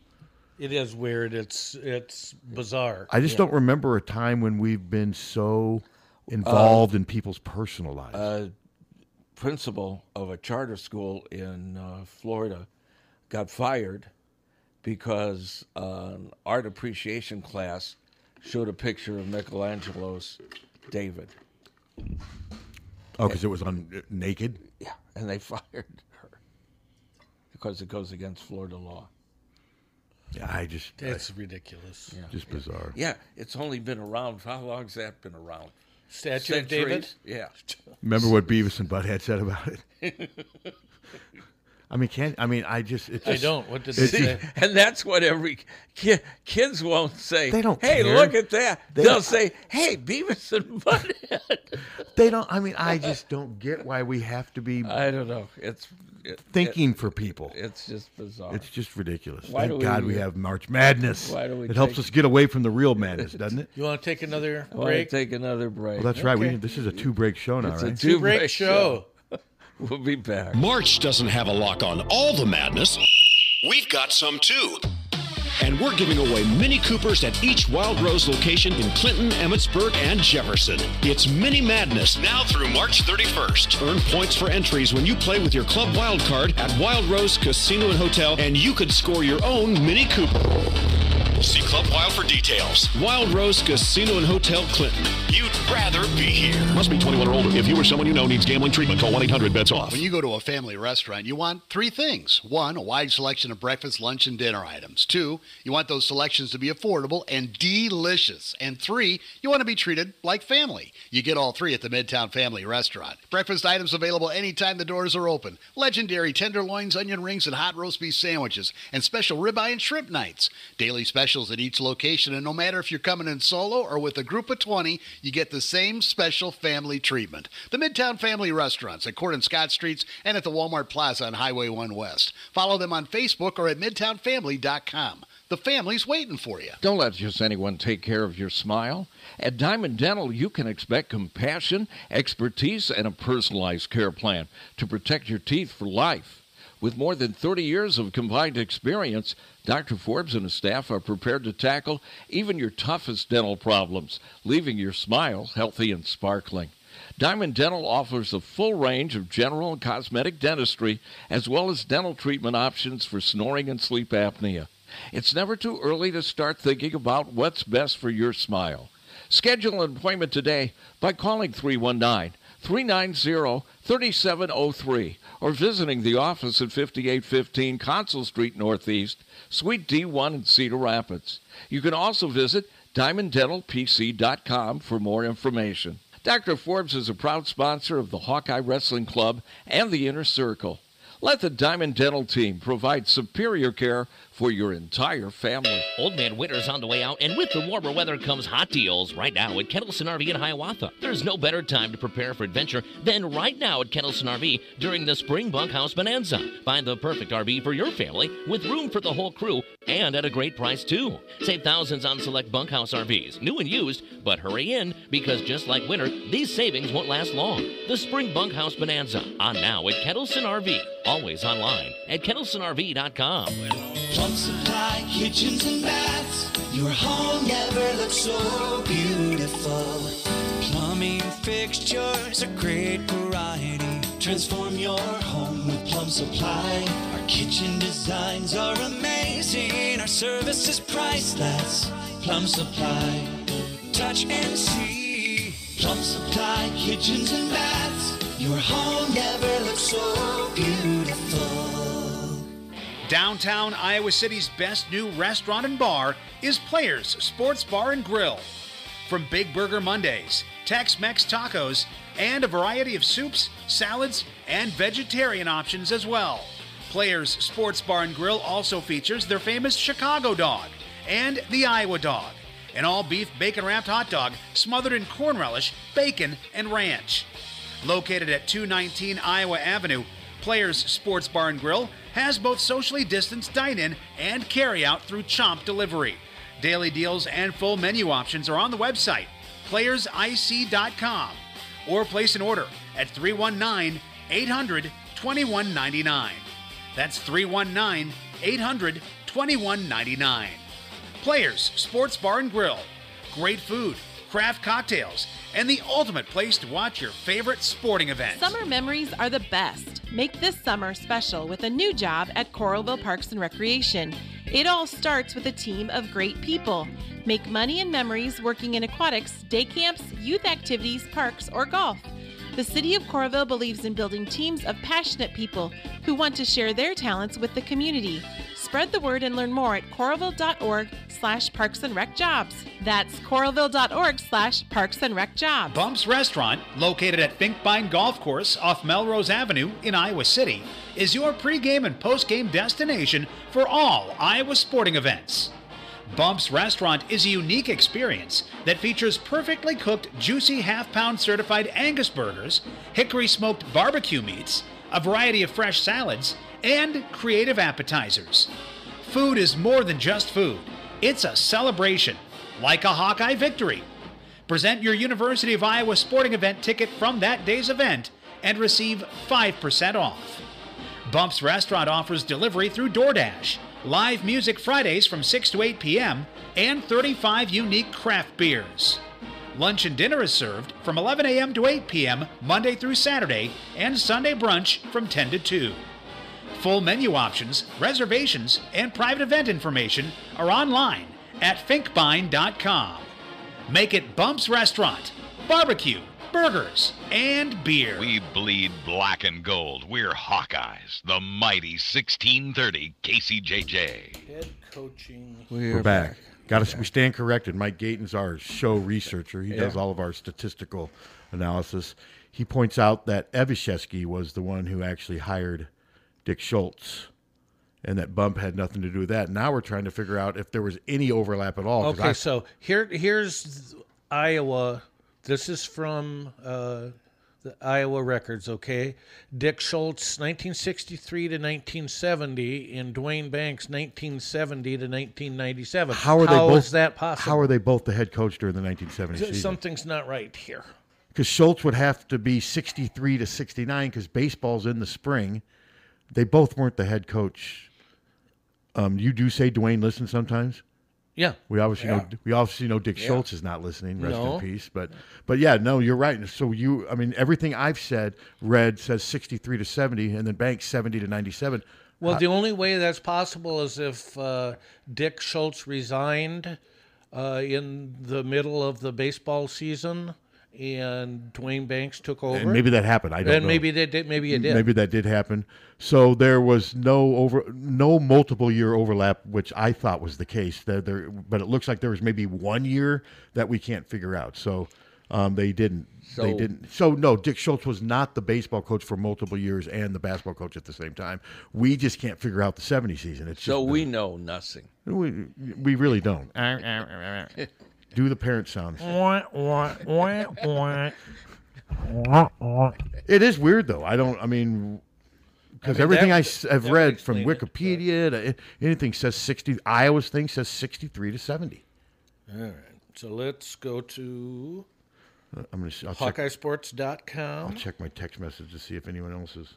[0.59, 1.35] It is weird.
[1.35, 3.07] It's it's bizarre.
[3.11, 5.83] I just don't remember a time when we've been so
[6.29, 8.15] involved in people's personal lives.
[8.17, 8.49] uh,
[9.35, 12.67] principal of a charter school in uh, Florida
[13.29, 14.07] got fired
[14.83, 17.97] because an art appreciation class
[18.43, 20.39] showed a picture of Michelangelo's
[20.91, 21.29] David.
[23.19, 24.59] oh, because it was on uh, naked.
[24.81, 26.31] Yeah, and they fired her
[27.53, 29.09] because it goes against Florida law.
[30.33, 32.13] Yeah, I just It's ridiculous.
[32.17, 32.25] Yeah.
[32.31, 32.93] just bizarre.
[32.97, 34.41] Yeah, it's only been around.
[34.43, 35.71] How long's that been around?
[36.09, 37.05] Statue of David?
[37.05, 37.15] Centuries?
[37.25, 37.49] Yeah.
[38.03, 39.69] Remember what Beavis and Butthead said about
[40.01, 40.31] it?
[41.91, 42.65] I mean, can't I mean?
[42.67, 43.69] I just it's I don't.
[43.69, 44.39] What did it's they say?
[44.57, 45.59] And that's what every
[45.95, 47.51] kid, kids won't say.
[47.51, 48.15] They don't Hey, care.
[48.17, 48.81] look at that.
[48.95, 51.41] They They will say, "Hey, Beavis and Butthead."
[52.17, 52.47] They don't.
[52.51, 55.49] I mean, I just don't get why we have to be I don't know.
[55.57, 55.89] It's
[56.25, 57.51] it, thinking it- for people.
[57.57, 58.55] It's just bizarre.
[58.55, 59.49] It's just ridiculous.
[59.49, 61.31] Why Thank do God we- we have March Madness.
[61.31, 63.69] why do we it helps us get away from the real madness, doesn't it?
[63.75, 65.11] You want to take another I break?
[65.11, 66.03] take another break.
[66.03, 66.39] Well, that's right.
[66.39, 69.07] We this is a two break show now, It's a two break break show.
[69.81, 70.55] We'll be back.
[70.55, 72.97] March doesn't have a lock on all the madness.
[73.69, 74.79] We've got some too.
[75.63, 80.21] And we're giving away Mini Coopers at each Wild Rose location in Clinton, Emmetsburg, and
[80.21, 80.79] Jefferson.
[81.03, 83.89] It's Mini Madness now through March 31st.
[83.89, 87.39] Earn points for entries when you play with your Club Wild card at Wild Rose
[87.39, 91.04] Casino and Hotel, and you could score your own Mini Cooper.
[91.43, 92.89] See Club Wild for details.
[93.01, 95.05] Wild Rose Casino and Hotel, Clinton.
[95.29, 96.75] You'd rather be here.
[96.75, 97.49] Must be 21 or older.
[97.57, 99.93] If you or someone you know needs gambling treatment, call 1 800 bets off.
[99.93, 102.41] When you go to a family restaurant, you want three things.
[102.45, 105.05] One, a wide selection of breakfast, lunch, and dinner items.
[105.05, 108.55] Two, you want those selections to be affordable and delicious.
[108.61, 110.93] And three, you want to be treated like family.
[111.11, 113.19] You get all three at the Midtown Family Restaurant.
[113.31, 115.59] Breakfast items available anytime the doors are open.
[115.77, 118.73] Legendary tenderloins, onion rings, and hot roast beef sandwiches.
[118.93, 120.49] And special ribeye and shrimp nights.
[120.79, 122.35] Daily specials at each location.
[122.35, 125.33] And no matter if you're coming in solo or with a group of 20, you
[125.33, 127.49] get the same special family treatment.
[127.71, 131.33] The Midtown Family Restaurants at Court and Scott Streets and at the Walmart Plaza on
[131.33, 132.35] Highway 1 West.
[132.53, 135.25] Follow them on Facebook or at midtownfamily.com.
[135.49, 136.73] The family's waiting for you.
[136.83, 139.07] Don't let just anyone take care of your smile.
[139.41, 144.47] At Diamond Dental, you can expect compassion, expertise, and a personalized care plan
[144.77, 146.44] to protect your teeth for life.
[146.85, 149.97] With more than 30 years of combined experience, Dr.
[149.97, 154.93] Forbes and his staff are prepared to tackle even your toughest dental problems, leaving your
[154.93, 156.69] smile healthy and sparkling.
[157.17, 162.15] Diamond Dental offers a full range of general and cosmetic dentistry, as well as dental
[162.15, 164.69] treatment options for snoring and sleep apnea.
[165.11, 168.91] It's never too early to start thinking about what's best for your smile.
[169.31, 172.35] Schedule an appointment today by calling 319
[172.65, 180.77] 390 3703 or visiting the office at 5815 Council Street Northeast, Suite D1 in Cedar
[180.77, 181.41] Rapids.
[181.69, 185.99] You can also visit diamonddentalpc.com for more information.
[186.23, 186.57] Dr.
[186.57, 190.81] Forbes is a proud sponsor of the Hawkeye Wrestling Club and the Inner Circle.
[191.21, 195.81] Let the Diamond Dental team provide superior care for your entire family.
[195.97, 199.15] Old man winter's on the way out, and with the warmer weather comes hot deals
[199.15, 200.91] right now at Kettleson RV in Hiawatha.
[201.01, 205.07] There's no better time to prepare for adventure than right now at Kettleson RV during
[205.07, 206.41] the Spring Bunkhouse Bonanza.
[206.65, 210.25] Find the perfect RV for your family with room for the whole crew and at
[210.25, 211.19] a great price too.
[211.41, 215.89] Save thousands on select bunkhouse RVs, new and used, but hurry in because just like
[215.89, 217.65] winter, these savings won't last long.
[217.89, 220.81] The Spring Bunkhouse Bonanza on now at Kettleson RV.
[221.07, 224.24] Always online at kettlesonrv.com.
[224.25, 226.51] Plumb Supply kitchens and baths.
[226.73, 229.85] Your home never looks so beautiful.
[230.63, 234.01] Plumbing fixtures, a great variety.
[234.21, 236.87] Transform your home with Plumb Supply.
[237.13, 240.01] Our kitchen designs are amazing.
[240.01, 241.93] Our service is priceless.
[242.23, 243.29] Plumb Supply.
[243.93, 245.55] Touch and see.
[245.77, 248.41] Plumb Supply kitchens and baths.
[248.41, 250.94] Your home never looks so beautiful.
[253.09, 258.39] Downtown Iowa City's best new restaurant and bar is Players Sports Bar and Grill.
[259.11, 261.85] From Big Burger Mondays, Tex Mex tacos,
[262.19, 266.45] and a variety of soups, salads, and vegetarian options as well.
[266.89, 270.71] Players Sports Bar and Grill also features their famous Chicago dog
[271.07, 272.33] and the Iowa dog,
[272.75, 277.27] an all beef bacon wrapped hot dog smothered in corn relish, bacon, and ranch.
[277.85, 280.05] Located at 219 Iowa Avenue,
[280.45, 285.23] Players Sports Bar and Grill has both socially distanced dine in and carry out through
[285.23, 286.17] Chomp delivery.
[286.61, 289.25] Daily deals and full menu options are on the website,
[289.71, 291.31] playersic.com,
[291.89, 293.99] or place an order at 319
[294.29, 296.33] 800 2199.
[296.95, 298.13] That's 319
[298.43, 300.51] 800 2199.
[301.23, 302.81] Players Sports Bar and Grill.
[303.33, 303.97] Great food,
[304.31, 308.41] craft cocktails, and the ultimate place to watch your favorite sporting event.
[308.41, 310.03] Summer memories are the best.
[310.13, 314.15] Make this summer special with a new job at Coralville Parks and Recreation.
[314.47, 316.87] It all starts with a team of great people.
[317.25, 321.99] Make money and memories working in aquatics, day camps, youth activities, parks, or golf.
[322.57, 325.73] The City of Coralville believes in building teams of passionate people
[326.05, 328.23] who want to share their talents with the community.
[328.55, 332.55] Spread the word and learn more at coralville.org slash parks and rec jobs.
[332.85, 335.75] That's coralville.org slash parks and rec jobs.
[335.75, 340.63] Bumps Restaurant, located at Finkbine Golf Course off Melrose Avenue in Iowa City,
[340.95, 345.51] is your pregame and postgame destination for all Iowa sporting events.
[346.17, 352.09] Bumps Restaurant is a unique experience that features perfectly cooked, juicy half pound certified Angus
[352.09, 352.61] burgers,
[352.93, 354.63] hickory smoked barbecue meats,
[354.93, 358.49] a variety of fresh salads, and creative appetizers.
[359.11, 360.59] Food is more than just food,
[361.03, 362.17] it's a celebration,
[362.63, 363.83] like a Hawkeye victory.
[364.47, 368.11] Present your University of Iowa sporting event ticket from that day's event
[368.43, 370.41] and receive 5% off.
[371.11, 376.83] Bumps Restaurant offers delivery through DoorDash, live music Fridays from 6 to 8 p.m., and
[376.85, 378.99] 35 unique craft beers.
[379.59, 381.53] Lunch and dinner is served from 11 a.m.
[381.55, 382.27] to 8 p.m.
[382.41, 385.73] Monday through Saturday, and Sunday brunch from 10 to 2.
[386.61, 391.07] Full menu options, reservations, and private event information are online
[391.43, 393.03] at finkbine.com.
[393.71, 395.13] Make it Bumps Restaurant,
[395.47, 396.01] barbecue,
[396.35, 397.97] burgers, and beer.
[398.01, 399.89] We bleed black and gold.
[399.89, 404.27] We're Hawkeyes, the mighty 1630 KCJJ.
[404.27, 405.47] Head coaching.
[405.49, 406.17] We're, back.
[406.49, 406.77] Got us.
[406.77, 407.55] We stand corrected.
[407.55, 409.45] Mike Gayton's our show researcher.
[409.45, 410.91] He does all of our statistical
[411.31, 411.95] analysis.
[412.33, 415.69] He points out that Evashevski was the one who actually hired
[416.25, 417.07] Dick Schultz,
[417.85, 419.29] and that Bump had nothing to do with that.
[419.29, 421.85] Now we're trying to figure out if there was any overlap at all.
[421.87, 423.77] Okay, I- so here here's
[424.11, 424.83] Iowa.
[425.25, 426.89] This is from uh,
[427.43, 428.49] the Iowa records.
[428.49, 428.97] Okay,
[429.37, 435.95] Dick Schultz, 1963 to 1970, and Duane Banks, 1970 to 1997.
[435.95, 436.59] how are they How both?
[436.65, 437.31] is that possible?
[437.33, 439.35] How are they both the head coach during the 1970s season?
[439.35, 440.65] Something's not right here.
[441.09, 445.43] because Schultz would have to be 63 to 69 because baseball's in the spring.
[446.13, 447.71] They both weren't the head coach.
[448.75, 450.63] Um, you do say Duane listens sometimes.
[451.17, 451.35] Yeah.
[451.49, 453.07] we obviously know we obviously know Dick Yeah.
[453.07, 454.01] Schultz is not listening.
[454.01, 454.35] Rest No.
[454.35, 454.69] in peace.
[454.73, 454.91] But
[455.27, 456.29] but yeah, no, you're right.
[456.29, 460.65] So you, I mean, everything I've said, read says 63 to 70, and then Banks
[460.67, 461.63] 70 to 97.
[462.01, 464.55] Well, How- the only way that's possible is if uh,
[464.93, 466.59] Dick Schultz resigned
[467.13, 470.15] uh, in the middle of the baseball season
[470.59, 472.37] and Duane Banks took over.
[472.37, 473.15] and maybe that happened.
[473.15, 473.49] I don't and know.
[473.49, 474.09] maybe they did.
[474.09, 474.55] Maybe it did.
[474.55, 475.45] Maybe that did happen.
[475.79, 480.63] So there was no over, no multiple year overlap, which I thought was the case.
[480.63, 483.03] There, there, but it looks like there was maybe one year
[483.35, 484.37] that we can't figure out.
[484.37, 484.69] So
[485.11, 485.87] um, they didn't.
[486.17, 486.71] they didn't.
[486.71, 490.35] So no, Dick Schultz was not the baseball coach for multiple years and the basketball
[490.35, 491.21] coach at the same time.
[491.53, 493.29] We just can't figure out the '70 season.
[493.29, 494.69] It's So just, we know nothing.
[494.87, 495.27] we
[495.61, 496.31] we really don't.
[497.95, 498.81] Do the parent sounds.
[503.07, 503.85] It is weird though.
[503.85, 504.21] I don't.
[504.21, 504.81] I mean,
[505.53, 509.15] because I mean, everything that I have read from explain it, Wikipedia, to anything says
[509.17, 509.57] sixty.
[509.65, 511.65] Iowa's thing says sixty-three to seventy.
[512.35, 512.55] All right.
[512.95, 514.65] So let's go to
[515.37, 515.67] Uh, I'm gonna.
[515.67, 516.17] s- I'll check,
[517.19, 519.55] I'll check my text message to see if anyone else is.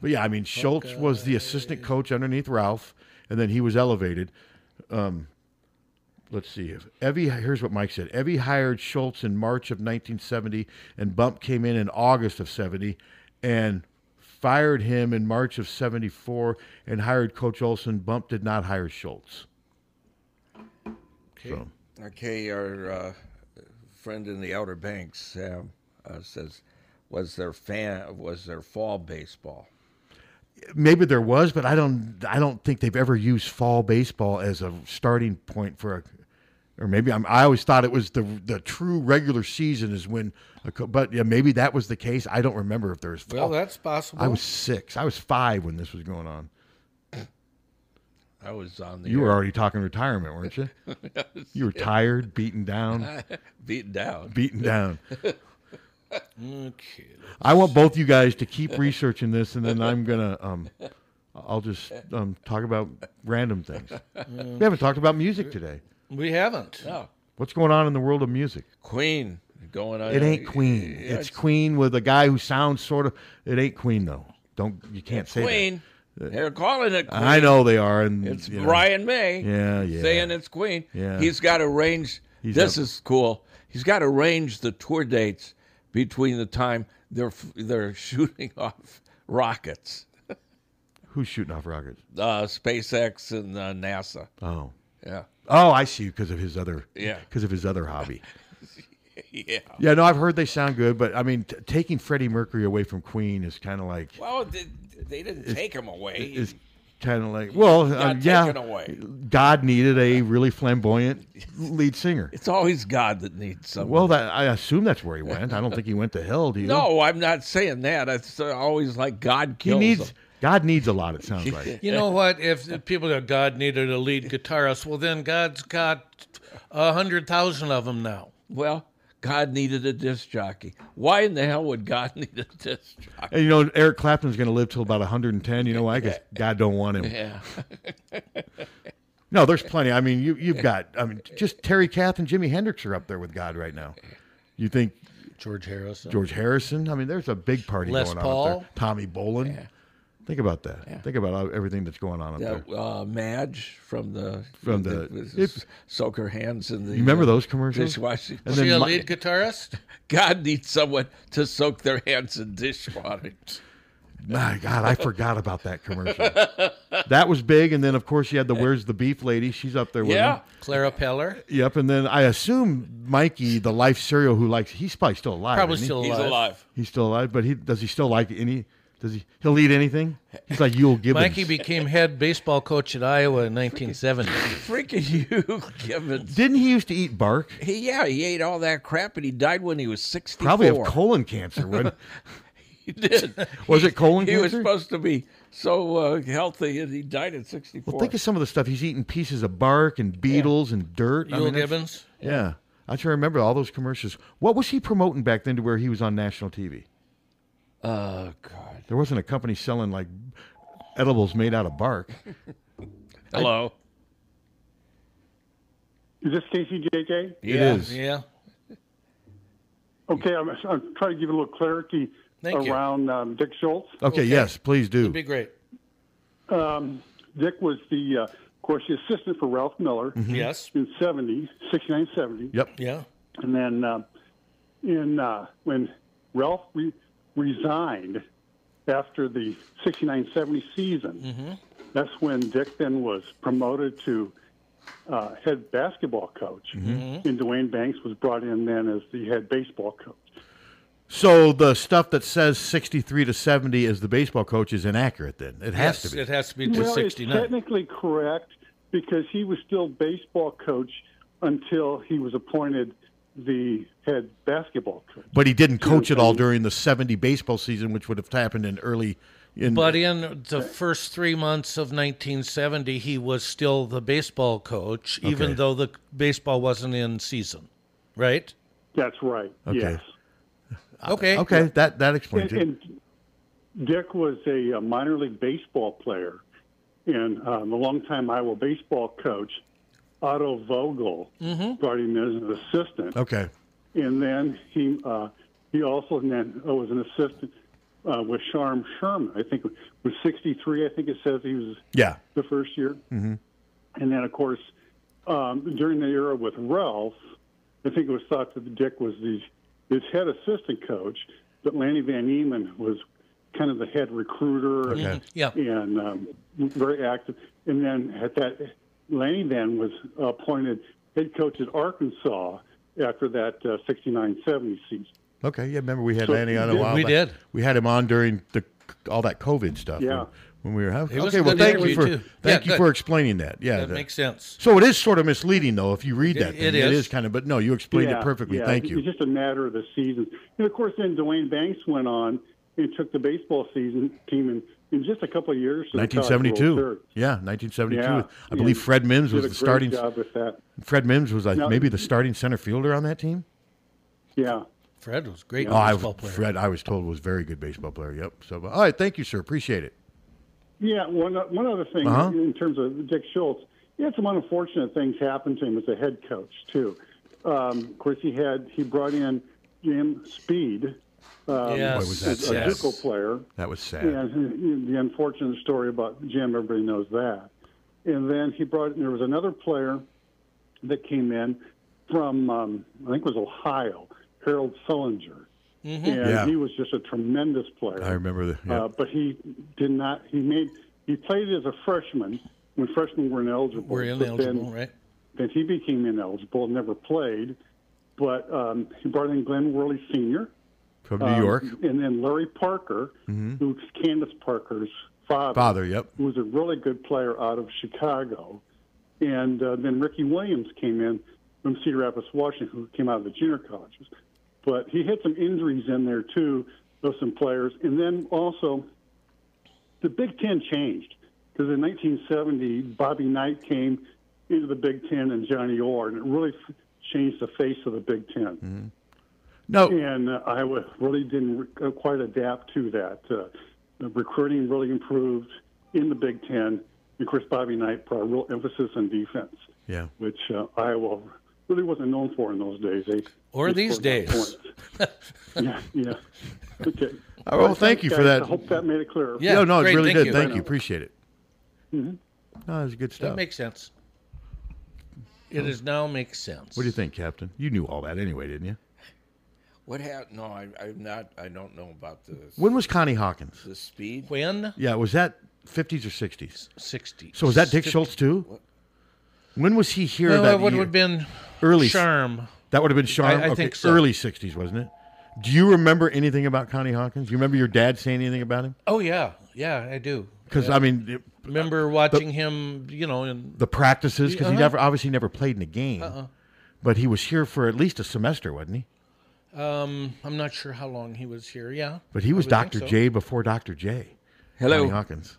[0.00, 2.92] But yeah, I mean, Schultz was the assistant coach underneath Ralph,
[3.30, 4.32] and then he was elevated.
[4.92, 5.28] Um,
[6.30, 6.68] let's see.
[6.68, 8.10] If Evie, here's what Mike said.
[8.14, 10.66] Evie hired Schultz in March of 1970,
[10.96, 12.98] and Bump came in in August of 70,
[13.42, 13.82] and
[14.18, 17.98] fired him in March of 74, and hired Coach Olson.
[17.98, 19.46] Bump did not hire Schultz.
[21.42, 21.68] So.
[22.00, 23.12] Okay, our uh,
[23.96, 25.72] friend in the Outer Banks Sam
[26.04, 26.62] uh, says,
[27.10, 29.66] "Was their fan was their fall baseball?"
[30.74, 32.16] Maybe there was, but I don't.
[32.28, 36.88] I don't think they've ever used fall baseball as a starting point for a, or
[36.88, 40.32] maybe I'm, I always thought it was the the true regular season is when,
[40.64, 42.26] a co- but yeah, maybe that was the case.
[42.30, 43.26] I don't remember if there was.
[43.28, 44.22] Well, that's possible.
[44.22, 44.96] I was six.
[44.96, 46.50] I was five when this was going on.
[48.44, 49.10] I was on the.
[49.10, 50.68] You were already talking retirement, weren't you?
[51.52, 53.22] you were tired, beaten down,
[53.64, 54.98] beaten down, beaten down.
[56.12, 57.06] Okay.
[57.40, 60.68] I want both you guys to keep researching this, and then I'm gonna um,
[61.34, 62.88] I'll just um talk about
[63.24, 63.90] random things.
[64.28, 65.80] We haven't talked about music today.
[66.10, 66.82] We haven't.
[66.84, 67.08] No.
[67.36, 68.64] What's going on in the world of music?
[68.82, 69.40] Queen
[69.70, 70.12] going on.
[70.14, 70.98] It ain't Queen.
[71.00, 73.14] Yeah, it's Queen with a guy who sounds sort of.
[73.46, 74.26] It ain't Queen though.
[74.56, 75.82] Don't you can't say Queen.
[76.18, 76.32] that.
[76.32, 77.22] They're calling it Queen.
[77.22, 78.64] I know they are, and It's you know.
[78.66, 79.40] Brian May.
[79.40, 80.02] Yeah, yeah.
[80.02, 80.84] Saying it's Queen.
[80.92, 81.18] Yeah.
[81.18, 82.20] He's got to arrange.
[82.42, 83.44] He's this up- is cool.
[83.68, 85.54] He's got to arrange the tour dates
[85.92, 90.06] between the time they're they're shooting off rockets.
[91.08, 92.00] Who's shooting off rockets?
[92.16, 94.28] Uh, SpaceX and uh, NASA.
[94.40, 94.70] Oh,
[95.06, 95.24] Yeah.
[95.48, 96.06] Oh, I see.
[96.06, 96.86] Because of his other.
[96.94, 97.18] Yeah.
[97.28, 98.22] Because of his other hobby.
[99.30, 99.58] Yeah.
[99.78, 102.82] Yeah, no, I've heard they sound good, but I mean, t- taking Freddie Mercury away
[102.82, 104.64] from Queen is kind of like Well, they,
[105.08, 106.16] they didn't take him away.
[106.34, 106.54] is
[107.02, 108.52] kind of like well, Got uh, yeah.
[108.52, 108.98] away.
[109.28, 111.26] God needed a really flamboyant
[111.58, 112.30] lead singer.
[112.32, 113.90] It's always God that needs someone.
[113.90, 115.52] Well, that I assume that's where he went.
[115.52, 116.52] I don't think he went to hell.
[116.52, 116.66] Do you?
[116.66, 118.08] no, I'm not saying that.
[118.08, 120.06] It's uh, always like God he kills needs.
[120.06, 120.16] them.
[120.40, 121.14] God needs a lot.
[121.14, 121.82] It sounds like.
[121.82, 122.40] You know what?
[122.40, 126.26] If people that God needed a lead guitarist, well, then God's got
[126.70, 128.28] a hundred thousand of them now.
[128.48, 128.86] Well,
[129.22, 130.74] God needed a disc jockey.
[130.96, 133.36] Why in the hell would God need a disc jockey?
[133.36, 135.66] And you know, Eric Clapton's going to live till about 110.
[135.66, 136.00] You know why?
[136.00, 137.04] Because God don't want him.
[137.04, 138.20] Yeah.
[139.30, 139.90] No, there's plenty.
[139.90, 140.88] I mean, you you've got.
[140.98, 143.94] I mean, just Terry Kath and Jimi Hendrix are up there with God right now.
[144.56, 144.92] You think
[145.38, 146.12] George Harrison.
[146.12, 146.88] George Harrison?
[146.90, 148.46] I mean, there's a big party Les going on Paul?
[148.46, 148.68] up there.
[148.74, 149.66] Tommy Bolin.
[150.26, 151.02] Think about that.
[151.02, 152.78] Think about everything that's going on up That, there.
[152.78, 156.92] uh, Madge from the From the- was- if- soak her hands in the.
[156.92, 157.90] You remember uh, those commercials?
[157.94, 158.38] Dishwashing.
[158.44, 159.74] And Is he then a my- lead guitarist?
[160.08, 163.32] God needs someone to soak their hands in dishwater.
[164.28, 166.30] My God, I forgot about that commercial.
[167.08, 169.50] that was big, and then of course you had the "Where's the Beef" lady.
[169.50, 170.36] She's up there with Yeah.
[170.36, 170.42] him.
[170.60, 171.42] Clara Peller.
[171.48, 175.56] Yep, and then I assume Mikey, the life cereal who likes, he's probably still alive.
[175.56, 175.86] Probably isn't he?
[175.86, 176.26] still He's alive.
[176.28, 176.66] alive.
[176.76, 178.64] He's still alive, but he does he still like any?
[179.02, 179.24] Does he?
[179.40, 180.16] He'll eat anything.
[180.46, 181.24] He's like Euell Gibbons.
[181.24, 184.30] Mikey became head baseball coach at Iowa in 1970.
[184.30, 186.32] Freaking you, Gibbons.
[186.36, 187.50] Didn't he used to eat bark?
[187.60, 190.46] He, yeah, he ate all that crap, and he died when he was sixty-four.
[190.46, 191.66] Probably of colon cancer.
[191.66, 191.90] When,
[192.86, 193.34] He did.
[193.66, 194.36] Was it colon cancer?
[194.38, 197.94] he was supposed to be so uh, healthy, and he died at sixty-four.
[197.94, 200.94] well, think of some of the stuff he's eating: pieces of bark and beetles and
[200.94, 201.28] dirt.
[201.28, 202.06] Euell that's- Gibbons?
[202.20, 202.52] Yeah,
[202.88, 204.16] I try to remember all those commercials.
[204.38, 206.84] What was he promoting back then to where he was on national TV?
[207.84, 208.71] Oh God.
[208.92, 210.06] There wasn't a company selling like
[210.98, 212.10] edibles made out of bark.
[213.32, 213.72] Hello.
[216.20, 217.36] Is this KCJJ?
[217.40, 217.96] It is.
[217.96, 218.20] Yeah.
[220.10, 222.10] Okay, I'm, I'm trying to give a little clarity
[222.42, 223.88] Thank around um, Dick Schultz.
[224.02, 225.00] Okay, yes, please do.
[225.00, 225.48] It'd be great.
[226.50, 227.02] Um,
[227.38, 230.70] Dick was the, uh, of course, the assistant for Ralph Miller Yes.
[230.74, 232.50] in 70, 69, 70.
[232.52, 232.68] Yep.
[232.76, 233.04] Yeah.
[233.38, 234.02] And then uh,
[234.82, 235.88] in uh, when
[236.34, 236.92] Ralph re-
[237.36, 238.22] resigned
[238.88, 239.54] after the
[239.84, 241.52] 69, 70 season, Mm-hmm.
[241.92, 244.32] that's when Dick then was promoted to
[245.08, 246.68] uh, head basketball coach.
[246.74, 247.28] Mm-hmm.
[247.28, 250.16] And Duane Banks was brought in then as the head baseball coach.
[251.08, 255.56] So the stuff that says 63 to 70 as the baseball coach is inaccurate then.
[255.62, 256.22] It has Yes, to be.
[256.22, 257.36] it has to be to well, 69.
[257.36, 258.50] it's technically correct
[258.90, 260.90] because he was still baseball coach
[261.42, 262.94] until he was appointed
[263.36, 265.24] the head basketball coach.
[265.32, 268.66] But he didn't coach at all during the 70 baseball season, which would have happened
[268.66, 269.18] in early.
[269.54, 275.20] In, But in the first three months of 1970, he was still the baseball coach,
[275.22, 277.68] even though the baseball wasn't in season,
[278.16, 278.52] right?
[278.94, 279.52] That's right.
[279.66, 279.78] Okay.
[279.78, 280.00] Yes.
[281.08, 281.36] Okay.
[281.36, 282.68] okay, that, that explains And, it.
[283.74, 286.40] and Dick was a, uh minor league baseball player
[287.06, 289.50] and um, a longtime Iowa baseball coach.
[290.22, 291.74] Otto Vogel Mm-hmm.
[291.74, 293.16] brought him in as an assistant.
[293.16, 293.48] Okay.
[293.94, 295.28] and then he uh,
[295.72, 297.52] he also then uh, was an assistant
[298.04, 299.30] uh, with Sharm Scheuerman.
[299.36, 299.72] I think it
[300.02, 300.86] was 63.
[300.86, 302.16] I think it says he was Yeah.
[302.34, 303.34] the first year, hmm
[303.96, 304.60] and then of course
[305.26, 307.14] um, during the era with Ralph,
[307.84, 309.40] I think it was thought that Dick was the
[309.90, 311.18] his head assistant coach,
[311.62, 312.96] but Lanny Van Eman was
[313.52, 315.04] kind of the head recruiter Okay.
[315.04, 315.50] and, Yeah.
[315.54, 317.34] and um, very active.
[317.66, 318.72] And then at that,
[319.12, 320.80] Lanny then was appointed
[321.14, 322.58] head coach at Arkansas
[323.04, 325.06] after that uh, 69-70 season.
[325.44, 327.08] Okay, yeah, remember we had So Lanny on a we did- while we back.
[327.28, 327.32] did.
[327.52, 328.64] We had him on during the
[329.10, 330.00] all that COVID stuff.
[330.02, 330.18] Yeah.
[330.18, 330.26] when,
[330.62, 331.16] when we were having.
[331.16, 332.20] It okay, well, thank you for too.
[332.42, 332.76] thank Yeah, you good.
[332.76, 333.56] for explaining that.
[333.60, 334.56] Yeah, That makes sense.
[334.60, 336.50] So it is sort of misleading, though, if you read that.
[336.54, 336.66] It- thing.
[336.68, 336.98] it It is.
[337.00, 338.58] is kind of, but no, you explained yeah, it perfectly.
[338.58, 338.98] yeah, Thank it- you.
[338.98, 340.26] It's just a matter of the season.
[340.58, 342.38] And of course, then Duane Banks went on
[342.76, 344.62] and took the baseball season team
[344.92, 345.90] in, in just a couple of years.
[345.92, 347.20] to the College World 1972.
[347.20, 348.02] Yeah, 1972.
[348.02, 349.90] Yeah, I believe and Fred Mims did was a the great starting.
[349.90, 350.56] job with that.
[350.82, 353.44] Fred Mims was like Now- maybe the starting center fielder on that team.
[354.36, 354.62] Yeah.
[355.00, 356.32] Fred was a great Oh, I baseball was, player.
[356.32, 358.14] Fred, I was told was very good baseball player.
[358.14, 358.44] Yep.
[358.46, 359.40] So, all right, thank you, sir.
[359.40, 359.94] Appreciate it.
[360.78, 362.28] Yeah, one one other thing Uh-huh.
[362.36, 363.62] in terms of Dick Schultz,
[363.96, 366.96] he had some unfortunate things happen to him as a head coach too.
[367.44, 369.42] Um, of course, he had he brought in
[369.84, 370.94] Jim Speed,
[371.48, 371.98] um, Yes.
[372.08, 372.68] Was that a sad.
[372.68, 373.40] Duco player.
[373.56, 374.04] That was sad.
[374.04, 377.48] And the unfortunate story about Jim, everybody knows that.
[378.04, 380.00] And then he brought there was another player
[380.84, 381.56] that came in
[382.10, 384.08] from um, I think it was Ohio,
[384.44, 385.46] Harold Sullinger.
[385.84, 385.96] Mhm.
[386.04, 386.46] And Yeah.
[386.46, 388.02] he was just a tremendous player.
[388.02, 388.58] I remember that.
[388.66, 388.84] Yeah.
[388.84, 389.36] Uh, but he
[389.76, 390.22] did not.
[390.28, 390.70] He made.
[391.06, 392.38] He played as a freshman
[392.76, 393.84] when freshmen were ineligible.
[393.88, 394.90] We're ineligible, then, right?
[395.34, 397.56] Then he became ineligible and never played.
[398.16, 400.48] But um, he brought in Glenn Worley Sr.
[401.04, 401.64] From New um, York.
[401.82, 403.58] and then Larry Parker, Mhm.
[403.58, 404.88] who's Candace Parker's
[405.28, 405.54] father.
[405.54, 406.06] Father, yep.
[406.16, 408.60] Who was a really good player out of Chicago.
[409.20, 411.20] And uh, then Ricky Williams came in
[411.62, 414.06] from Cedar Rapids, Washington, who came out of the junior colleges.
[414.64, 416.66] But he had some injuries in there too
[417.02, 417.72] of some players.
[417.82, 418.84] And then also,
[420.00, 421.14] the Big Ten changed
[421.52, 424.06] because in 1970, Bobby Knight came
[424.48, 426.74] into the Big Ten and Johnny Orr, and it really f-
[427.12, 428.84] changed the face of the Big 10 Mm-hmm.
[429.72, 429.88] No.
[429.88, 433.20] And uh, Iowa really didn't re- uh, quite adapt to that.
[433.30, 433.44] Uh,
[433.98, 435.48] the recruiting really improved
[435.94, 436.56] in the Big Ten.
[436.58, 436.80] And
[437.20, 440.06] of course, Bobby Knight brought a real emphasis on defense, Yeah.
[440.18, 441.20] which uh, Iowa
[441.68, 443.04] really wasn't known for in those days.
[443.06, 443.22] They,
[443.52, 445.08] Or they these scored a lot of days.
[445.64, 446.12] yeah, yeah.
[446.86, 447.16] Okay.
[447.46, 448.24] Oh, well, thank you for guys.
[448.26, 448.42] that.
[448.42, 449.36] I hope that made it clear.
[449.40, 450.26] no, no, it really thank did.
[450.26, 450.32] you.
[450.32, 450.60] Thank you.
[450.60, 451.10] Appreciate it.
[451.94, 452.16] Mhm.
[452.68, 453.36] No, that was good That stuff.
[453.36, 453.90] makes sense.
[455.50, 456.76] It is now makes sense.
[456.76, 457.50] What do you think, Captain?
[457.58, 458.76] You knew all that anyway, didn't you?
[459.84, 460.36] What happened?
[460.36, 461.32] No, I, I'm not.
[461.36, 463.62] I don't know about the When was Connie Hawkins?
[463.64, 464.26] the speed.
[464.28, 464.72] When?
[464.76, 466.68] Yeah, was that 50s or 60s?
[466.78, 467.36] 60s.
[467.36, 468.60] So was that Dick 50 Schultz too?
[469.54, 470.30] When was he here?
[470.30, 470.82] No, that it would year?
[470.82, 471.26] have been
[471.62, 472.46] early Sharm.
[472.70, 473.24] That would have been Sharm.
[473.24, 473.90] I- I Okay, think so.
[473.90, 474.88] Early 60s, wasn't it?
[475.42, 477.30] Do you remember anything about Connie Hawkins?
[477.30, 478.74] You remember your dad saying anything about him?
[478.86, 480.28] Oh yeah, yeah, I do.
[480.44, 480.76] Because Yeah.
[480.76, 484.60] I mean, it- remember watching him, you know, in the practices because he Uh-huh.
[484.60, 486.26] never obviously never played in a game, Uh-uh.
[486.82, 488.84] but he was here for at least a semester, wasn't he?
[489.54, 491.70] Um, I'm not sure how long he was here.
[491.72, 492.80] Yeah, But he was Dr.
[492.80, 492.86] so.
[492.86, 493.74] J before Dr.
[493.74, 494.08] J.
[494.58, 494.78] Hello.
[494.78, 495.38] Connie Hawkins.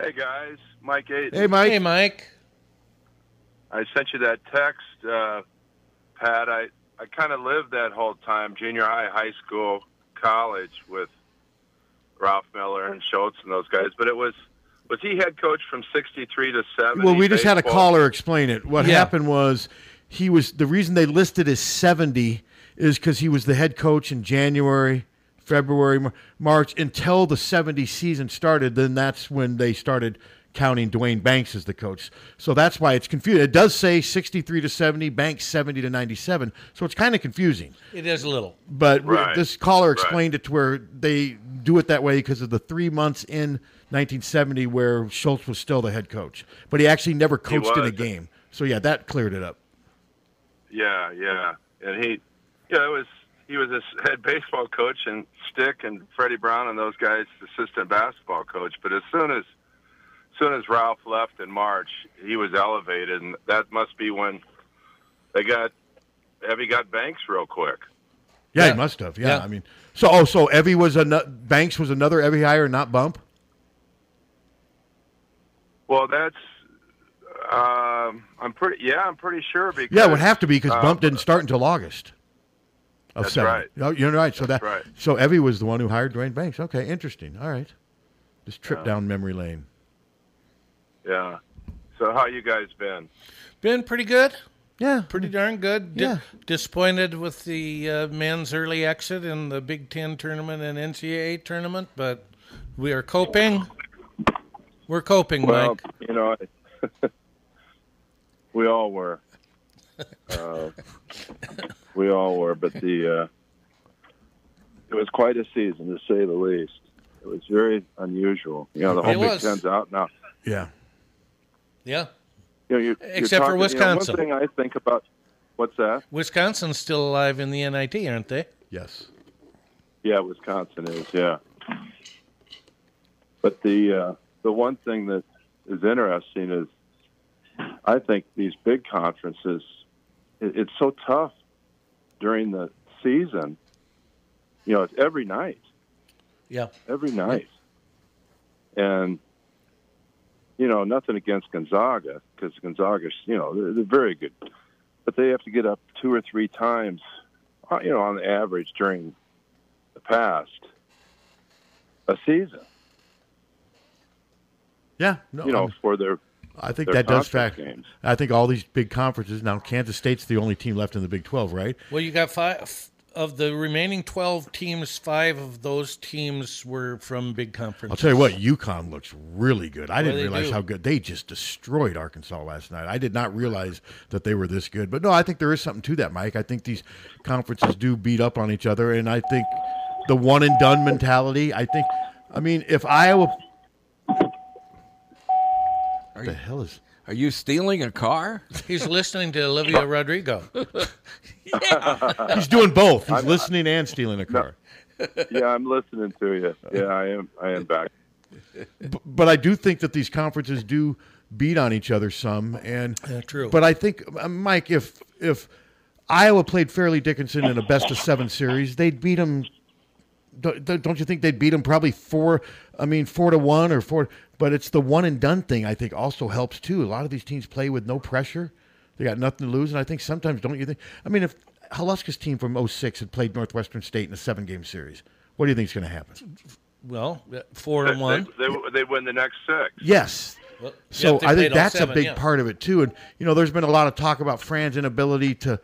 [0.00, 1.34] Hey guys, Mike Aiton.
[1.34, 1.72] Hey, Mike.
[1.72, 2.28] Hey, Mike.
[3.72, 5.42] I sent you that text, uh,
[6.14, 6.48] Pat.
[6.48, 6.66] I
[7.00, 9.80] I kind of lived that whole time, junior high, high school,
[10.14, 11.08] college, with
[12.20, 13.88] Ralph Miller and Schultz and those guys.
[13.98, 14.34] But it was
[14.88, 17.04] was he head coach from '63 to '70?
[17.04, 18.64] Well, we just had a caller explain it.
[18.64, 18.94] What Yeah.
[18.98, 19.68] happened was
[20.08, 22.42] he was the reason they listed as 70
[22.76, 25.04] is because he was the head coach in January,
[25.36, 28.74] February, Mar- March until the 70 season started.
[28.74, 30.18] Then that's when they started
[30.54, 32.10] counting Duane Banks as the coach.
[32.38, 33.42] So that's why it's confusing.
[33.42, 36.52] It does say 63 to 70, Banks 70 to 97.
[36.74, 37.74] So it's kind of confusing.
[37.92, 38.56] It is a little.
[38.68, 39.92] But Right, this caller right.
[40.00, 43.60] explained it to where they do it that way because of the three months in
[43.90, 47.90] 1970 where Schultz was still the head coach, but he actually never coached in a
[47.90, 48.28] game.
[48.50, 49.58] So yeah, that cleared it up.
[50.70, 52.20] Yeah, yeah, and he,
[52.70, 53.06] yeah, it was
[53.46, 57.88] he was his head baseball coach and Stick and Freddie Brown and those guys assistant
[57.88, 58.74] basketball coach.
[58.82, 61.88] But as soon as, as soon as Ralph left in March,
[62.22, 64.40] he was elevated, and that must be when
[65.34, 65.72] they got
[66.50, 67.78] Evie got Banks real quick.
[68.52, 69.18] Yeah, he must have.
[69.18, 69.38] Yeah, Yeah.
[69.38, 69.62] I mean,
[69.94, 73.18] so oh, so Evie was a Banks was another Evie hire, not Bump.
[75.86, 76.36] Well, that's
[77.50, 80.72] um, I'm pretty yeah, I'm pretty sure because Yeah, it would have to be because
[80.72, 82.12] uh, Bump didn't start until August.
[83.16, 83.52] Of That's 70.
[83.52, 83.66] right.
[83.80, 84.34] Oh, you're right.
[84.34, 84.82] So That's that right.
[84.96, 86.60] so Evie was the one who hired Duane Banks.
[86.60, 87.36] Okay, interesting.
[87.40, 87.68] All right,
[88.44, 88.84] just trip Yeah.
[88.92, 89.64] down memory lane.
[91.06, 91.38] Yeah.
[91.98, 93.08] So how you guys been?
[93.60, 94.34] Been pretty good.
[94.78, 95.96] Yeah, pretty darn good.
[95.96, 96.18] Di- Yeah.
[96.46, 101.88] disappointed with the uh, men's early exit in the Big Ten tournament and NCAA tournament,
[101.96, 102.24] but
[102.76, 103.66] we are coping.
[104.86, 105.82] We're coping, well, Mike.
[106.08, 106.36] you know,
[108.58, 109.20] we all were.
[110.30, 110.70] Uh,
[111.96, 113.26] we all were, but the uh,
[114.90, 116.78] it was quite a season to say the least.
[117.20, 118.68] It was very unusual.
[118.74, 119.42] You know, the whole Big was.
[119.42, 120.08] Ten's out now.
[120.44, 120.68] Yeah.
[121.84, 122.06] Yeah.
[122.68, 124.12] You know, you're, Except for you're talking, you know, Wisconsin.
[124.12, 125.04] one thing I think about
[125.56, 126.04] what's that?
[126.12, 128.44] Wisconsin's still alive in the NIT, aren't they?
[128.70, 129.06] Yes.
[130.04, 131.06] Yeah, Wisconsin is.
[131.12, 131.38] Yeah.
[133.42, 135.24] But the uh, the one thing that
[135.66, 136.68] is interesting is,
[137.84, 139.62] I think these big conferences,
[140.40, 141.32] it, it's so tough
[142.20, 142.70] during the
[143.02, 143.56] season.
[144.64, 145.60] You know, it's every night,
[146.48, 146.68] Yeah.
[146.88, 147.48] every night,
[148.76, 149.18] and
[150.58, 154.32] you know, nothing against Gonzaga because Gonzaga's, you know, they're, they're very good,
[155.04, 157.00] but they have to get up two or three times,
[157.70, 159.14] uh, you know, on the average during
[159.94, 160.50] the past
[162.08, 162.60] a season.
[164.98, 166.18] Yeah, no, you know, I'm- for their.
[166.60, 167.64] I think that does factor.
[167.64, 167.86] games.
[168.02, 169.58] I think all these big conferences now.
[169.58, 171.76] Kansas State's the only team left in the Big Twelve, right?
[171.90, 174.96] Well, you got five of the remaining twelve teams.
[174.96, 177.90] Five of those teams were from big conferences.
[177.90, 179.90] I'll tell you what, UConn looks really good.
[179.90, 180.52] I Well, didn't realize do.
[180.52, 182.86] how good they just destroyed Arkansas last night.
[182.86, 183.80] I did not realize
[184.10, 184.90] that they were this good.
[184.90, 186.36] But no, I think there is something to that, Mike.
[186.36, 186.82] I think these
[187.24, 189.46] conferences do beat up on each other, and I think
[190.06, 191.52] the one and done mentality.
[191.52, 191.86] I think,
[192.32, 193.36] I mean, if Iowa,
[196.18, 196.80] Are the you, hell is?
[197.06, 198.42] Are you stealing a car?
[198.66, 200.42] He's listening to Olivia Rodrigo.
[202.34, 203.06] He's doing both.
[203.08, 204.56] He's listening and stealing a car.
[205.30, 206.54] yeah, I'm listening to you.
[206.72, 207.28] Yeah, I am.
[207.40, 207.88] I am back.
[208.80, 210.96] B- but I do think that these conferences do
[211.36, 213.48] beat on each other some, and Yeah, true.
[213.48, 215.48] But I think, uh, Mike, if if
[216.08, 219.44] Iowa played Fairleigh Dickinson in a best of seven series, they'd beat them.
[220.40, 222.42] Don't, don't you think they'd beat them probably four?
[222.78, 224.08] I mean, four to one or four.
[224.38, 225.66] But it's the one and done thing.
[225.66, 226.84] I think also helps too.
[226.84, 228.52] A lot of these teams play with no pressure.
[228.96, 230.78] They got nothing to lose, and I think sometimes don't you think?
[231.04, 231.34] I mean, if
[231.72, 235.02] Haluska's team from 06 had played Northwestern State in a seven game series,
[235.36, 236.36] what do you think is going to happen?
[236.84, 238.26] Well, four They, and one.
[238.38, 239.72] they, they, they win the next six.
[239.82, 240.36] Yes.
[240.60, 242.14] Well, So I think that's oh seven, a big yeah.
[242.14, 242.82] part of it too.
[242.82, 245.60] And you know, there's been a lot of talk about Fran's inability to,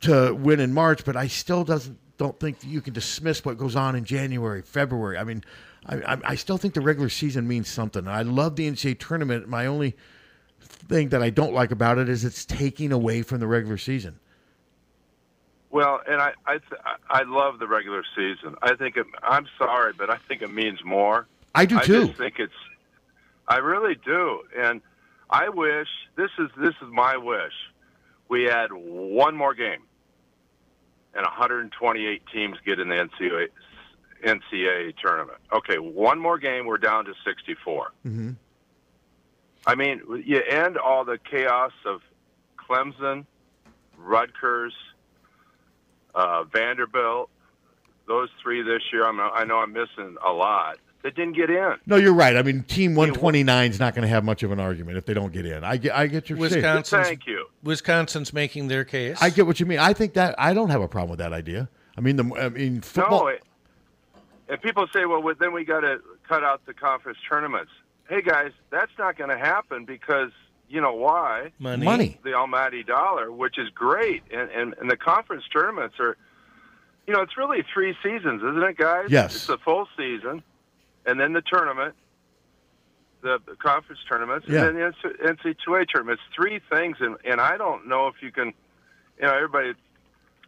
[0.00, 3.74] to win in March, but I still doesn't don't think you can dismiss what goes
[3.76, 5.16] on in January, February.
[5.16, 5.42] I mean,
[5.86, 8.06] I, I, I still think the regular season means something.
[8.06, 9.48] I love the NCAA tournament.
[9.48, 9.96] My only
[10.60, 14.18] thing that I don't like about it is it's taking away from the regular season.
[15.70, 18.56] Well, and I I th- I love the regular season.
[18.60, 21.28] I think it, I'm sorry, but I think it means more.
[21.54, 22.02] I do, too.
[22.02, 22.52] I just think it's.
[23.46, 24.80] I really do, and
[25.28, 27.52] I wish this is this is my wish.
[28.28, 29.82] We had one more game,
[31.14, 33.48] and 128 teams get in the NCAA
[34.24, 35.38] NCAA tournament.
[35.52, 37.92] Okay, one more game, we're down to 64.
[38.06, 38.30] Mm-hmm.
[39.66, 42.00] I mean, you end all the chaos of
[42.58, 43.26] Clemson,
[43.96, 44.74] Rutgers,
[46.14, 47.30] uh, Vanderbilt.
[48.06, 49.06] Those three this year.
[49.06, 51.74] I'm, I know I'm missing a lot that didn't get in.
[51.86, 52.36] No, you're right.
[52.36, 55.14] I mean, Team 129 is not going to have much of an argument if they
[55.14, 55.64] don't get in.
[55.64, 56.62] I get, I get your saying.
[56.62, 57.46] Wisconsin's, Thank you.
[57.62, 59.18] Wisconsin's making their case.
[59.20, 59.78] I get what you mean.
[59.78, 61.68] I think that I don't have a problem with that idea.
[61.96, 63.20] I mean, the I mean football.
[63.20, 63.42] No, it,
[64.50, 67.70] and people say, well, well, then we got to cut out the conference tournaments.
[68.08, 70.30] Hey, guys, that's not going to happen because
[70.68, 71.52] you know why?
[71.58, 71.84] Money.
[71.84, 72.18] Money.
[72.24, 76.16] The almighty dollar, which is great, and, and and the conference tournaments are,
[77.06, 79.06] you know, it's really three seasons, isn't it, guys?
[79.08, 79.34] Yes.
[79.34, 80.42] It's a full season,
[81.06, 81.94] and then the tournament,
[83.22, 84.66] the conference tournaments, Yeah.
[84.66, 86.20] and then the NCAA tournament.
[86.24, 88.46] It's three things, and and I don't know if you can,
[89.18, 89.74] you know, everybody.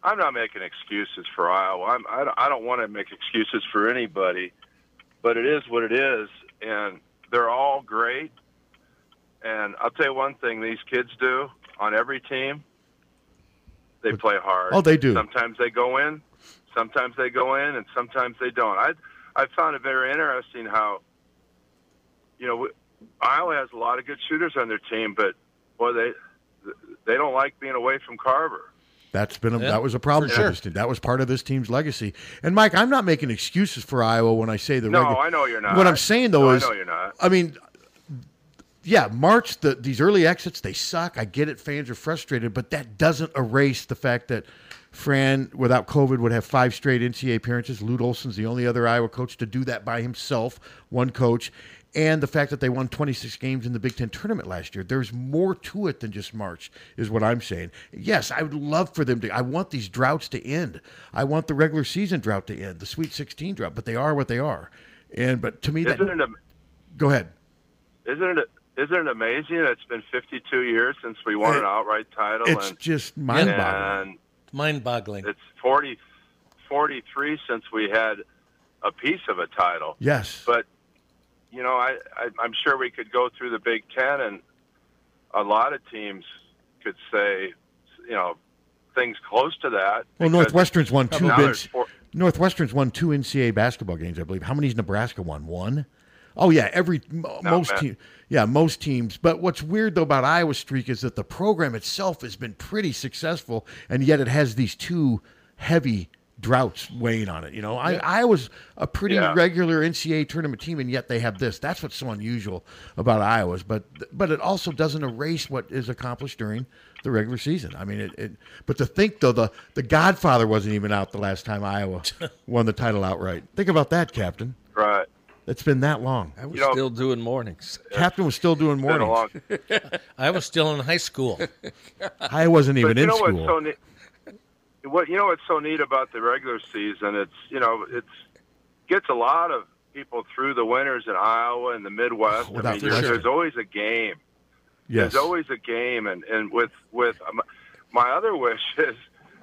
[0.03, 1.85] I'm not making excuses for Iowa.
[1.85, 4.51] I'm, I don't, I don't want to make excuses for anybody,
[5.21, 6.29] but it is what it is,
[6.61, 6.99] and
[7.31, 8.31] they're all great.
[9.43, 11.49] And I'll tell you one thing: these kids do
[11.79, 12.63] on every team.
[14.01, 14.73] They play hard.
[14.73, 15.13] Oh, they do.
[15.13, 16.21] Sometimes they go in,
[16.75, 18.77] sometimes they go in, and sometimes they don't.
[18.77, 18.91] I
[19.35, 20.99] I found it very interesting how,
[22.37, 22.67] you know,
[23.21, 25.35] Iowa has a lot of good shooters on their team, but
[25.77, 26.11] boy, they
[27.05, 28.72] they don't like being away from Carver.
[29.13, 30.49] That's been a, Yeah, that was a problem for for sure.
[30.49, 30.73] this team.
[30.73, 32.13] That was part of this team's legacy.
[32.41, 34.89] And Mike, I'm not making excuses for Iowa when I say the.
[34.89, 35.77] No, regu- I know you're not.
[35.77, 37.13] What I'm saying though No, I know you're not.
[37.21, 37.55] I mean,
[38.83, 41.17] yeah, March the these early exits they suck.
[41.17, 41.59] I get it.
[41.59, 44.45] Fans are frustrated, but that doesn't erase the fact that
[44.91, 47.81] Fran, without COVID, would have five straight NCAA appearances.
[47.81, 50.59] Lute Olson's the only other Iowa coach to do that by himself,
[50.89, 51.51] one coach.
[51.95, 54.83] And the fact that they won 26 games in the Big Ten tournament last year.
[54.83, 57.69] There's more to it than just March, is what I'm saying.
[57.91, 59.29] Yes, I would love for them to.
[59.29, 60.81] I want these droughts to end.
[61.13, 64.15] I want the regular season drought to end, the Sweet 16 drought, but they are
[64.15, 64.71] what they are.
[65.15, 66.35] And but to me, that Isn't it, am-
[66.97, 67.29] go ahead.
[68.05, 69.57] isn't it isn't it amazing?
[69.57, 72.47] It's been 52 years since we won an outright title.
[72.47, 74.17] it's and, just mind-boggling.
[74.51, 75.25] Mind-boggling.
[75.27, 75.99] It's 40,
[76.69, 78.15] 43 since we had
[78.81, 79.95] a piece of a title.
[79.99, 80.41] Yes.
[80.45, 80.65] But
[81.53, 84.39] you know, I, I I'm sure we could go through the Big Ten, and
[85.33, 86.25] a lot of teams
[86.83, 87.53] could say,
[88.05, 88.37] you know,
[88.95, 90.05] things close to that.
[90.19, 94.23] Well, Northwestern's won two now Big there's four- Northwestern's won two NCAA basketball games, I
[94.23, 94.43] believe.
[94.43, 95.45] How many's Nebraska won?
[95.45, 95.85] One.
[96.35, 97.01] Oh yeah, every
[97.43, 97.95] most team,
[98.27, 99.17] yeah, most teams.
[99.17, 102.91] But what's weird though about Iowa streak is that the program itself has been pretty
[102.91, 105.21] successful, and yet it has these two
[105.57, 106.09] heavy
[106.43, 107.53] droughts weighing on it.
[107.55, 107.99] You know, I, Yeah.
[108.03, 109.33] Iowa's a pretty Yeah.
[109.33, 111.57] regular NCAA tournament team, and yet they have this.
[111.57, 112.63] That's what's so unusual
[112.97, 113.63] about Iowa's.
[113.63, 116.67] But but it also doesn't erase what is accomplished during
[117.03, 117.73] the regular season.
[117.75, 118.11] I mean, it.
[118.19, 118.31] it
[118.67, 122.03] but to think though, the the Godfather wasn't even out the last time Iowa
[122.47, 123.43] won the title outright.
[123.55, 124.53] Think about that, Captain.
[124.75, 125.07] Right.
[125.45, 126.31] It's been that long.
[126.41, 127.79] I was You know- still doing mornings.
[127.91, 129.29] Captain was still doing mornings.
[130.17, 131.37] I was still in high school.
[132.21, 133.33] I wasn't even but you in know school.
[133.33, 133.75] What's so neat,
[134.83, 137.15] what you know what's so neat about the regular season?
[137.15, 138.07] It's you know it's
[138.87, 142.49] gets a lot of people through the winters in Iowa and the Midwest.
[142.49, 144.15] I Without mean, there's, there's always a game.
[144.87, 145.11] yes.
[145.13, 147.41] There's always a game, and and with with um,
[147.91, 148.95] my other wish is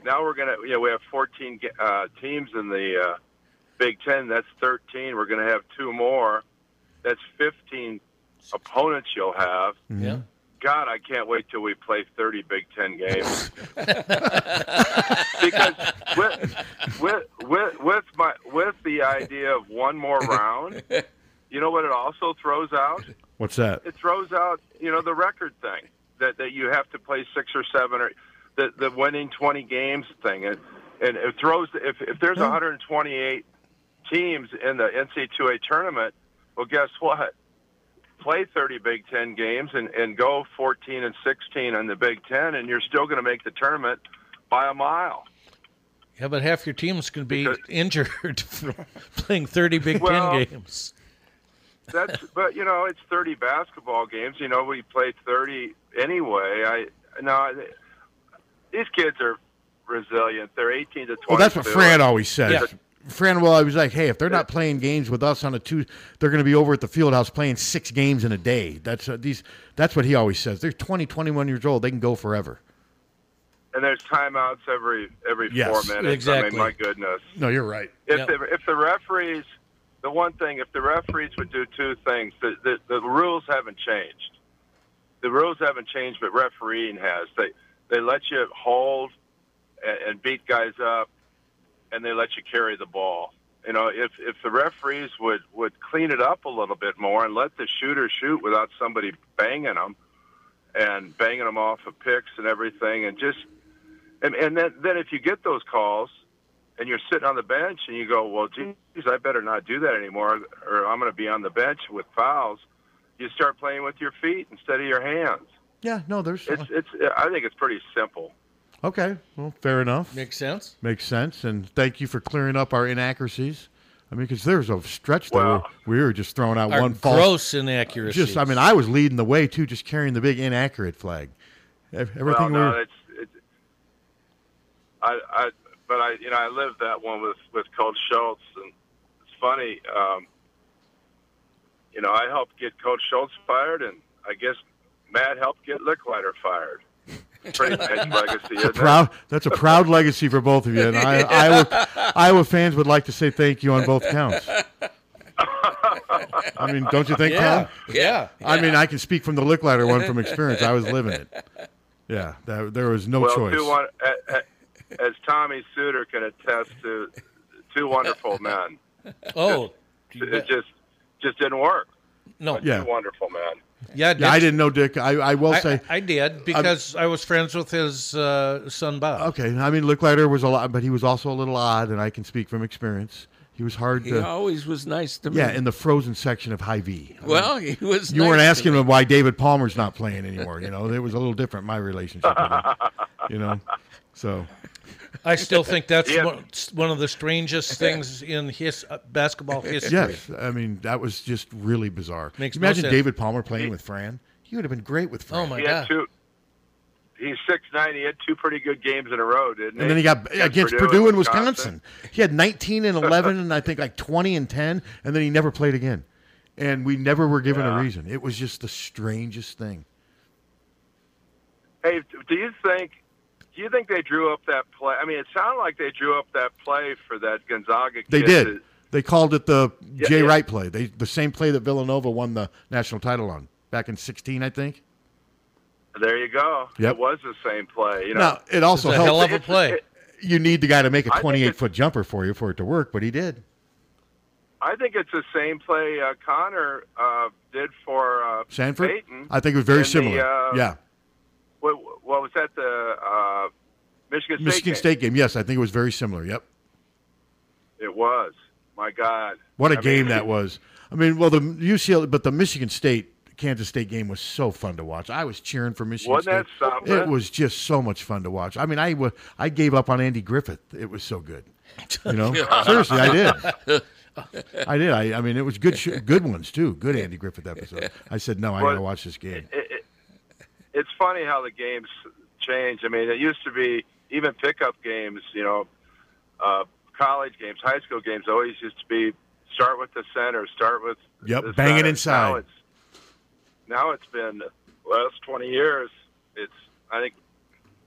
[0.05, 3.17] now we're gonna you know we have 14 uh, teams in the uh,
[3.79, 4.29] Big Ten.
[4.29, 5.17] That's 13.
[5.17, 6.43] We're gonna have two more.
[7.03, 8.01] That's 15
[8.53, 9.75] opponents you'll have.
[9.89, 10.21] Yeah.
[10.61, 13.51] God, I can't wait till we play 30 Big Ten games.
[13.77, 15.75] because
[16.17, 16.65] with,
[17.01, 20.83] with with with my with the idea of one more round,
[21.51, 23.05] you know what it also throws out?
[23.39, 23.83] What's that?
[23.85, 25.89] It throws out you know the record thing
[26.19, 28.11] that that you have to play six or seven or
[28.57, 30.59] the the winning 20 games thing, and
[31.01, 32.45] and it throws if if there's hmm.
[32.45, 33.47] 128
[34.13, 36.15] teams in the NCAA tournament,
[36.57, 37.35] well, guess what?
[38.21, 42.55] Play 30 Big Ten games and, and go 14 and 16 in the Big Ten,
[42.55, 44.01] and you're still going to make the tournament
[44.49, 45.25] by a mile.
[46.21, 48.75] Yeah, but half your team's going to be injured from
[49.17, 50.95] playing 30 Big Well, Ten games.
[51.93, 54.37] That's but you know it's 30 basketball games.
[54.39, 56.63] You know we play 30 anyway.
[56.65, 56.87] I
[57.21, 57.53] no,
[58.71, 59.39] these kids are
[59.89, 60.51] resilient.
[60.55, 61.19] They're 18 to 20.
[61.29, 62.53] Well, that's what Fran always says.
[62.53, 62.79] Yeah.
[63.09, 65.59] Fran, well, I was like, hey, if they're not playing games with us on a
[65.59, 65.87] two,
[66.19, 68.79] they're going to be over at the field house playing six games in a day.
[68.79, 69.43] That's uh, these.
[69.77, 70.61] That's what he always says.
[70.61, 71.83] They're 20, 21 years old.
[71.83, 72.61] They can go forever.
[73.73, 76.11] And there's timeouts every every Yes, four minutes.
[76.11, 76.51] I exactly.
[76.51, 77.21] mean, my goodness.
[77.37, 77.91] No, you're right.
[78.07, 78.29] If Yep.
[78.29, 79.45] the if the referees,
[80.03, 83.79] the one thing, if the referees would do two things, the, the the rules haven't
[83.79, 84.37] changed.
[85.23, 87.29] The rules haven't changed, but refereeing has.
[87.37, 87.51] They
[87.89, 89.13] they let you hold
[89.87, 91.09] and, and beat guys up,
[91.93, 93.33] and they let you carry the ball.
[93.67, 97.25] You know, if if the referees would would clean it up a little bit more
[97.25, 99.97] and let the shooter shoot without somebody banging them
[100.75, 103.39] and banging them off of picks and everything, and just
[104.23, 106.09] and and then then if you get those calls
[106.79, 108.75] and you're sitting on the bench and you go, well, geez,
[109.07, 112.07] I better not do that anymore, or I'm going to be on the bench with
[112.17, 112.59] fouls.
[113.19, 115.47] You start playing with your feet instead of your hands.
[115.83, 116.89] Yeah, no, there's It's it's.
[117.17, 118.33] I think it's pretty simple.
[118.83, 119.17] Okay.
[119.37, 120.15] Well, fair enough.
[120.15, 120.77] Makes sense.
[120.81, 121.45] Makes sense.
[121.45, 123.69] And thank you for clearing up our inaccuracies.
[124.11, 126.81] I mean, because there's a stretch there Well- where we were just throwing out Our
[126.81, 128.27] one false gross inaccuracies.
[128.27, 131.31] Just, I mean, I was leading the way too, just carrying the big inaccurate flag.
[131.93, 133.31] Everything well, no, we were, it's, it's
[135.03, 135.51] I, I,
[135.89, 138.73] but I, you know, I lived that one with with Coach Schultz, and
[139.23, 139.81] it's funny.
[139.97, 140.27] Um,
[141.93, 143.97] you know, I helped get Coach Schultz fired, and
[144.29, 144.55] I guess
[145.13, 146.83] Matt helped get Lickliter fired.
[147.55, 150.89] Pretty nice legacy, It's a isn't proud, that's a proud legacy for both of you,
[150.89, 154.47] and I, Iowa, Iowa fans would like to say thank you on both counts.
[155.39, 157.69] I mean, don't you think, Yeah, Tom?
[157.95, 160.63] yeah, I mean, I can speak from the Lickliter one from experience.
[160.63, 161.45] I was living it.
[162.09, 163.55] Yeah, that, there was no well, choice.
[163.55, 167.11] Two one, a- a- as Tommy Suter can attest to,
[167.75, 168.79] two wonderful men.
[169.37, 169.73] Oh,
[170.13, 170.67] it just
[171.23, 171.89] just didn't work.
[172.39, 172.83] No, Yeah.
[172.83, 173.63] two wonderful men.
[173.95, 174.97] Yeah, yeah, I didn't know Dick.
[174.97, 178.69] I, I will I, say, I, I did because i was friends with his uh,
[178.69, 179.23] son Bob.
[179.31, 179.57] okay.
[179.57, 182.11] I mean, Lickliter was a lot, but he was also a little odd, and I
[182.11, 183.27] can speak from experience.
[183.53, 184.25] He was hard He to.
[184.27, 185.37] always was nice to me.
[185.39, 187.17] Yeah, in the frozen section of High V.
[187.25, 188.79] Well, he was You nice weren't to asking me.
[188.81, 190.61] him why David Palmer's not playing anymore.
[190.61, 192.63] You know, it was a little different my relationship with him.
[193.29, 193.61] You know,
[194.15, 194.47] so
[195.25, 196.25] I still think that's Yeah.
[196.25, 196.45] one,
[196.75, 199.93] one of the strangest things in his uh, basketball history.
[199.93, 202.33] yes, I mean that was just really bizarre.
[202.39, 202.93] Makes no Imagine sense.
[202.93, 204.19] David Palmer playing with Fran.
[204.43, 205.41] He would have been great with Fran.
[205.43, 205.89] Oh my he had god!
[205.89, 206.07] two.
[207.19, 207.95] He's six nine.
[207.95, 209.81] He had two pretty good games in a row, didn't he?
[209.83, 211.83] And then he got against Purdue, and Wisconsin.
[212.13, 215.29] He had 19 and 11, and I think like 20 and 10, and then he
[215.29, 216.05] never played again.
[216.57, 217.79] And we never were given Yeah.
[217.79, 218.07] a reason.
[218.09, 219.85] It was just the strangest thing.
[221.85, 223.00] Hey, do you think?
[223.61, 224.95] Do you think they drew up that play?
[224.99, 228.01] I mean, it sounded like they drew up that play for that Gonzaga.
[228.09, 228.45] They kid did.
[228.45, 228.61] to-
[228.91, 230.25] They called it the Yeah, Jay yeah.
[230.27, 230.71] Wright play.
[230.71, 234.49] They the same play that Villanova won the national title on back in 16, I
[234.49, 234.83] think.
[236.01, 236.71] there you go.
[236.79, 236.93] Yep.
[236.93, 238.07] It was the same play.
[238.07, 239.79] You know, Now, it also It's a hell of a play.
[240.23, 242.65] you need the guy to make a 28 foot jumper for you for it to
[242.65, 243.43] work, but he did.
[244.63, 248.89] I think it's the same play uh, Connor uh, did for uh, Sandfort?
[248.89, 249.27] Payton.
[249.31, 250.25] I think it was very in the, similar.
[250.25, 250.75] uh, yeah.
[251.61, 252.55] What, what was that?
[252.55, 253.49] The uh,
[254.11, 254.79] Michigan State Michigan game?
[254.79, 255.17] State game.
[255.17, 256.25] Yes, I think it was very similar.
[256.25, 256.43] Yep.
[257.79, 258.33] It was.
[258.77, 259.37] My God.
[259.57, 260.59] What a I game mean, that was.
[260.91, 264.77] I mean, well, the UCLA, but the Michigan State Kansas State game was so fun
[264.77, 265.09] to watch.
[265.09, 266.61] I was cheering for Michigan Wasn't State.
[266.61, 266.95] that something?
[266.95, 268.57] It was just so much fun to watch.
[268.57, 270.61] I mean, I wa- I gave up on Andy Griffith.
[270.79, 271.45] It was so good.
[272.05, 272.35] You know,
[272.65, 273.83] seriously, I did.
[274.67, 274.91] I did.
[274.91, 276.75] I, I mean, it was good, sh- good ones too.
[276.75, 277.91] Good Andy Griffith episode.
[278.11, 279.49] I said, no, I got to watch this game.
[279.53, 279.80] It, it,
[280.75, 281.89] it's funny how the games
[282.41, 282.81] change.
[282.85, 285.21] I mean, it used to be even pickup games.
[285.33, 285.67] You know,
[286.43, 286.65] uh,
[286.99, 289.13] college games, high school games always used to be
[289.55, 291.89] start with the center, start with Yep, the bang it center.
[291.89, 292.31] inside.
[292.31, 292.49] Now it's
[293.69, 294.51] now it's been the
[294.89, 295.91] last twenty years.
[296.37, 296.53] It's
[296.91, 297.15] I think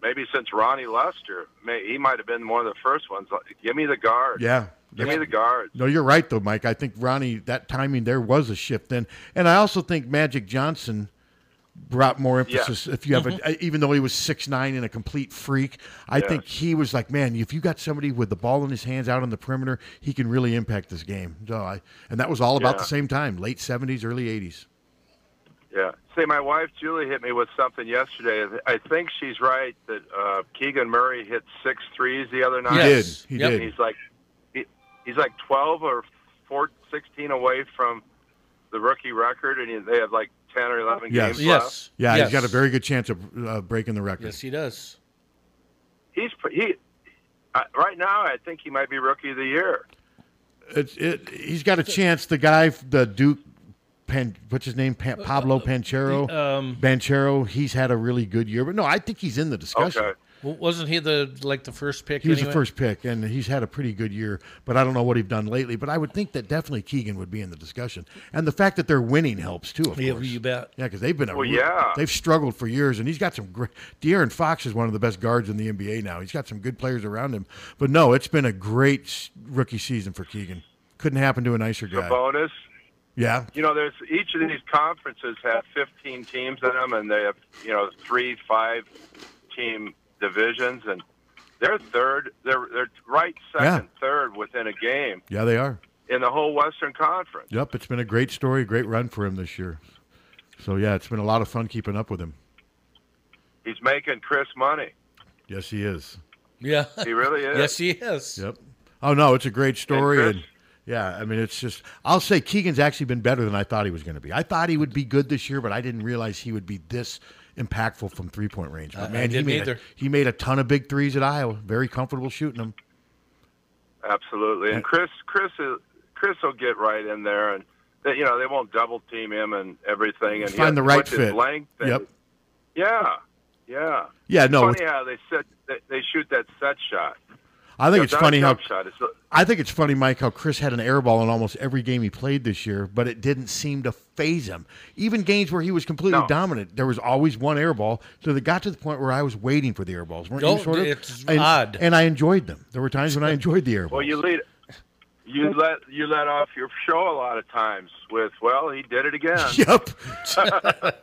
[0.02, 3.28] maybe since Ronnie Lester, may, he might have been one of the first ones.
[3.32, 4.42] Like, Give me the guard.
[4.42, 4.68] Yeah.
[4.96, 5.72] Give me the guard.
[5.74, 6.66] No, you're right though, Mike.
[6.66, 10.46] I think Ronnie that timing there was a shift then, and I also think Magic
[10.46, 11.10] Johnson
[11.76, 12.88] brought more emphasis.
[12.88, 15.78] If you have a, even though he was six nine and a complete freak,
[16.08, 16.28] I Yes.
[16.28, 19.10] think he was like, man, if you got somebody with the ball in his hands
[19.10, 21.36] out on the perimeter, he can really impact this game.
[21.48, 22.82] So I, and that was all about Yeah.
[22.82, 24.68] the same time, late seventies, early eighties.
[25.76, 25.92] Yeah.
[26.16, 28.46] Say, my wife Julie hit me with something yesterday.
[28.68, 32.84] I think she's right that uh, Keegan Murray hit six threes the other night.
[32.84, 33.06] He did.
[33.30, 33.50] He Yep.
[33.50, 33.62] did.
[33.64, 33.96] He's like,
[34.54, 34.66] he,
[35.06, 36.04] he's like twelve or
[36.48, 38.04] 4, 16 away from
[38.72, 41.38] the rookie record, and he, they have like ten or eleven Yes.
[41.38, 41.90] games left.
[41.98, 42.28] Yeah, Yes.
[42.30, 44.26] he's got a very good chance of uh, breaking the record.
[44.26, 44.98] Yes, he does.
[46.14, 46.76] He's he.
[47.56, 49.86] Uh, right now, I think he might be rookie of the year.
[50.76, 51.30] It's it.
[51.30, 52.26] He's got a chance.
[52.26, 53.40] The guy, the Duke,
[54.08, 54.96] Pan, what's his name?
[54.96, 56.30] Pan, Pablo Panchero.
[56.32, 57.48] um, Banchero.
[57.48, 60.04] He's had a really good year, but no, I think he's in the discussion.
[60.04, 60.20] Okay.
[60.44, 62.22] W- Wasn't he the like the first pick?
[62.22, 62.50] He was anyway?
[62.50, 64.40] the first pick, and he's had a pretty good year.
[64.66, 65.76] But I don't know what he's done lately.
[65.76, 68.76] But I would think that definitely Keegan would be in the discussion, and the fact
[68.76, 69.90] that they're winning helps too.
[69.92, 70.72] Of Yeah, course, you bet.
[70.76, 71.94] Yeah, because they've been a Well, real- yeah.
[71.96, 73.72] they've struggled for years, and he's got some great.
[74.02, 76.20] De'Aaron Fox is one of the best guards in the NBA now.
[76.20, 77.46] He's got some good players around him.
[77.78, 80.64] But no, it's been a great rookie season for Keegan.
[80.98, 82.10] Couldn't happen to a nicer The guy.
[82.10, 82.52] bonus.
[83.16, 87.22] Yeah, You know, there's each of these conferences have 15 teams in them, and they
[87.22, 88.86] have you know three, five
[89.56, 89.94] team
[90.28, 91.04] divisions, and
[91.60, 92.32] they're third.
[92.44, 95.80] They're they're right second, third within a game yeah, they are.
[96.10, 97.48] in the whole Western Conference.
[97.52, 99.80] Yep, it's been a great story, great run for him this year.
[100.60, 102.34] So yeah, it's been a lot of fun keeping up with him.
[103.66, 104.92] He's making Chris money.
[105.48, 106.18] Yes, he is.
[106.60, 107.58] Yeah, He really is.
[107.58, 108.38] yes, he is.
[108.38, 108.56] Yep.
[109.02, 110.44] Oh no, it's a great story, Chris- and,
[110.86, 111.84] yeah, I mean it's just.
[112.06, 114.32] I'll say Keegan's actually been better than I thought he was going to be.
[114.34, 116.80] I thought he would be good this year, but I didn't realize he would be
[116.90, 117.20] this
[117.58, 118.94] impactful from three point range.
[118.96, 121.16] But I- I man, he didn't made a, he made a ton of big threes
[121.16, 121.54] at Iowa.
[121.54, 122.74] Very comfortable shooting them.
[124.08, 125.78] Absolutely, and Chris, Chris, is,
[126.14, 127.64] Chris will get right in there, and
[128.04, 130.84] they, you know they won't double team him and everything, and he Find has- the
[130.84, 131.34] right fit.
[131.36, 132.02] Length and- Yep.
[132.76, 133.16] Yeah,
[133.68, 134.06] yeah.
[134.28, 137.18] Yeah, no, It's funny how they said they, they shoot that set shot.
[137.80, 138.88] I think You know, it's funny how jump shot.
[138.88, 141.82] It's a- I think it's funny, Mike, how Chris had an airball in almost every
[141.82, 144.68] game he played this year, but it didn't seem to phase him.
[144.96, 146.28] Even games where he was completely No.
[146.28, 148.00] dominant, there was always one airball.
[148.24, 150.30] So they got to the point where I was waiting for the airballs.
[150.30, 150.86] Weren't Oh, you sort of?
[150.86, 151.78] it's and, odd.
[151.82, 152.64] And I enjoyed them.
[152.74, 153.92] There were times when I enjoyed the airballs.
[153.92, 154.42] Well, you lead.
[155.26, 159.06] You let you let off your show a lot of times with well he did
[159.06, 159.40] it again.
[159.56, 159.90] Yep.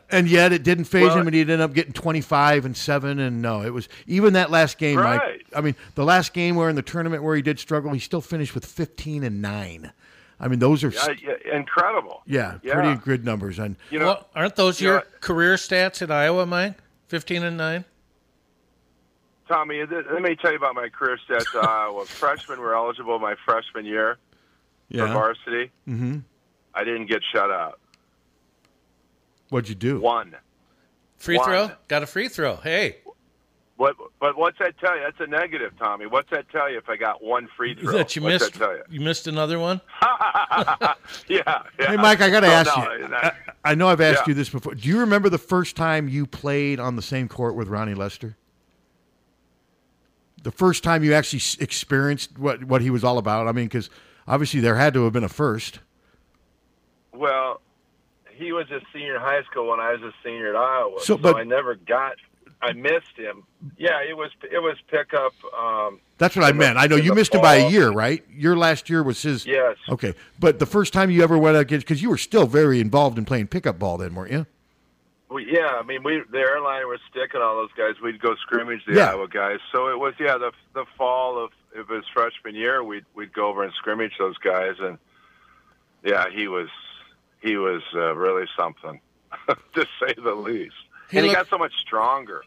[0.11, 3.19] and yet it didn't phase Well- him, and he ended up getting 25 and 7.
[3.19, 5.19] And no, it was even that last game, Right.
[5.19, 5.45] Mike.
[5.55, 8.21] I mean, the last game where in the tournament where he did struggle, he still
[8.21, 9.91] finished with 15 and 9.
[10.39, 11.07] I mean, those are, Yeah,
[11.45, 12.21] yeah, incredible.
[12.25, 12.73] yeah, Yeah.
[12.75, 13.59] pretty good numbers.
[13.59, 16.75] And You know, well, aren't those you know, your career stats at Iowa, Mike?
[17.07, 17.85] Fifteen and nine.
[19.51, 21.45] Tommy, let me tell you about my career stats.
[21.61, 24.17] at Iowa freshmen were eligible my freshman year
[24.89, 25.07] Yeah.
[25.07, 25.71] for varsity.
[25.85, 26.19] hmm
[26.73, 27.79] I didn't get shut out.
[29.49, 29.99] What'd you do?
[29.99, 30.35] One.
[31.17, 31.45] Free One.
[31.45, 31.71] throw.
[31.89, 32.55] Got a free throw.
[32.55, 32.97] Hey,
[33.75, 33.95] What?
[34.21, 35.03] But what's that tell you?
[35.03, 36.05] That's a negative, Tommy.
[36.05, 37.91] What's that tell you if I got one free throw?
[37.93, 38.53] that you what's missed.
[38.53, 38.83] that tell you?
[38.89, 39.81] You missed another one.
[40.01, 40.93] yeah,
[41.27, 41.63] yeah.
[41.77, 43.07] Hey, Mike, I got to No, ask no, you.
[43.09, 44.29] that- I, I know I've asked Yeah.
[44.29, 44.75] you this before.
[44.75, 48.37] Do you remember the first time you played on the same court with Ronnie Lester?
[50.43, 53.47] The first time you actually experienced what, what he was all about?
[53.47, 53.89] I mean, because
[54.27, 55.79] obviously there had to have been a first.
[57.13, 57.61] Well,
[58.29, 61.19] he was a senior in high school when I was a senior at Iowa, So,
[61.21, 62.15] so, I never got.
[62.63, 63.43] I missed him.
[63.77, 65.33] Yeah, it was it was pickup.
[65.57, 66.77] Um, That's what I meant.
[66.77, 68.23] I know you missed him by a year, right?
[68.31, 69.47] Your last year was his.
[69.47, 69.77] Yes.
[69.89, 73.17] Okay, but the first time you ever went against, because you were still very involved
[73.17, 74.45] in playing pickup ball then, weren't you?
[75.31, 78.01] We, yeah, I mean, we the airliner was sticking all those guys.
[78.03, 79.11] We'd go scrimmage the Yeah.
[79.11, 79.59] Iowa guys.
[79.71, 82.83] So it was yeah the the fall of of his freshman year.
[82.83, 84.97] We'd we'd go over and scrimmage those guys, and
[86.03, 86.67] yeah, he was
[87.41, 88.99] he was uh, really something
[89.73, 90.75] to say the least.
[91.09, 92.43] He and he got so much stronger.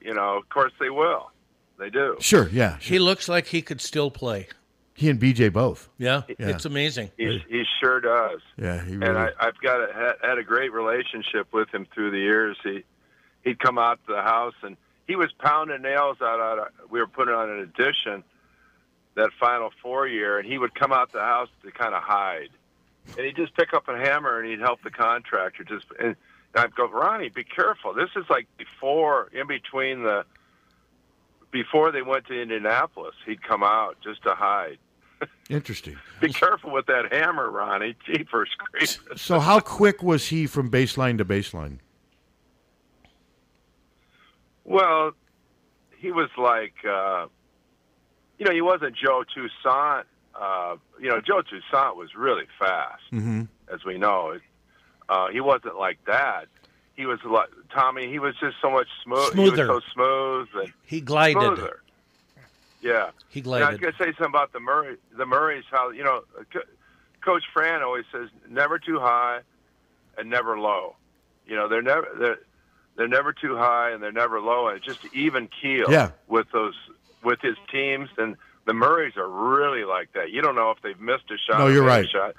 [0.00, 1.30] You know, of course they will.
[1.78, 2.16] They do.
[2.20, 2.78] Sure, yeah.
[2.80, 4.48] He looks like he could still play.
[4.96, 5.88] He and BJ both.
[5.98, 6.48] Yeah, Yeah.
[6.50, 7.10] it's amazing.
[7.16, 8.40] He, he sure does.
[8.56, 9.16] Yeah, he and really.
[9.16, 12.56] I, I've got a, had, had a great relationship with him through the years.
[12.62, 12.84] He
[13.42, 14.76] he'd come out to the house and
[15.06, 16.40] he was pounding nails out.
[16.40, 18.22] out of, we were putting on an addition
[19.16, 22.50] that Final Four year, and he would come out the house to kind of hide,
[23.16, 25.64] and he'd just pick up a hammer and he'd help the contractor.
[25.64, 26.14] Just and
[26.54, 27.94] I'd go, Ronnie, be careful.
[27.94, 30.24] This is like before, in between the.
[31.50, 34.78] Before they went to Indianapolis, he'd come out just to hide.
[35.50, 35.96] Interesting.
[36.20, 37.94] Be careful with that hammer, Ronnie.
[38.06, 38.98] Jeepers creepers.
[39.16, 41.78] So how quick was he from baseline to baseline?
[44.64, 45.12] Well,
[45.98, 47.26] he was like, uh,
[48.38, 50.06] you know, he wasn't Joe Toussaint.
[50.34, 53.42] Uh, you know, Joe Toussaint was really fast, Mm-hmm.
[53.72, 54.38] as we know.
[55.08, 56.46] Uh, he wasn't like that.
[56.96, 58.08] He was like Tommy.
[58.08, 59.32] He was just so much smooth.
[59.32, 59.64] Smoother.
[59.64, 61.42] He was so smooth and He glided.
[61.42, 61.80] smoother.
[62.84, 64.98] Yeah, He And I was gonna say something about the Murray.
[65.16, 66.20] The Murrays, how you know,
[66.52, 66.60] Co-
[67.24, 69.40] Coach Fran always says never too high
[70.18, 70.96] and never low.
[71.46, 72.38] You know, they're never they're
[72.96, 76.10] they're never too high and they're never low, and it's just even keel Yeah.
[76.28, 76.74] with those
[77.22, 78.10] with his teams.
[78.18, 78.36] And
[78.66, 80.30] the Murrays are really like that.
[80.30, 81.60] You don't know if they've missed a shot.
[81.60, 82.06] No, you're right.
[82.08, 82.34] Shot.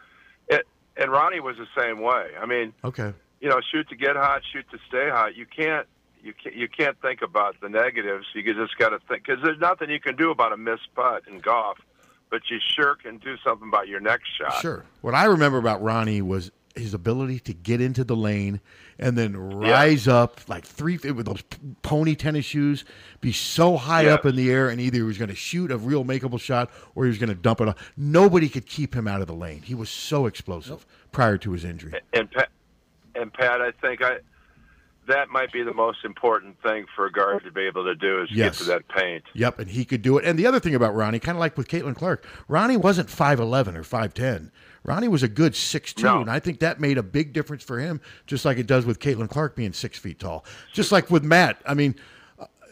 [0.48, 2.30] It, and Ronnie was the same way.
[2.40, 3.14] I mean, Okay.
[3.42, 5.36] you know, shoot to get hot, shoot to stay hot.
[5.36, 5.88] You can't,
[6.26, 8.26] you can't, you can't think about the negatives.
[8.34, 11.24] You just got to think because there's nothing you can do about a missed putt
[11.28, 11.78] in golf,
[12.32, 14.60] but you sure can do something about your next shot.
[14.62, 14.84] Sure.
[15.02, 18.60] What I remember about Ronnie was his ability to get into the lane
[19.00, 21.42] and then rise up like three feet with those
[21.84, 22.84] pony tennis shoes,
[23.22, 24.16] be so high Yeah.
[24.16, 26.70] up in the air, and either he was going to shoot a real makeable shot
[26.96, 27.94] or he was going to dump it off.
[27.96, 29.62] Nobody could keep him out of the lane.
[29.62, 31.94] He was so explosive prior to his injury.
[32.14, 32.50] And Pat,
[33.14, 34.18] and Pat, I think I
[35.08, 38.22] that might be the most important thing for a guard to be able to do
[38.22, 38.58] is Yes.
[38.58, 39.24] get to that paint.
[39.34, 40.26] Yep, and he could do it.
[40.26, 43.76] And the other thing about Ronnie, kind of like with Caitlin Clark, Ronnie wasn't 5'11
[43.76, 44.52] or 5'10.
[44.84, 46.22] Ronnie was a good 6'2, No.
[46.22, 49.00] and I think that made a big difference for him, just like it does with
[49.00, 50.46] Caitlin Clark being six feet tall.
[50.74, 51.60] Just like with Matt.
[51.66, 51.96] I mean,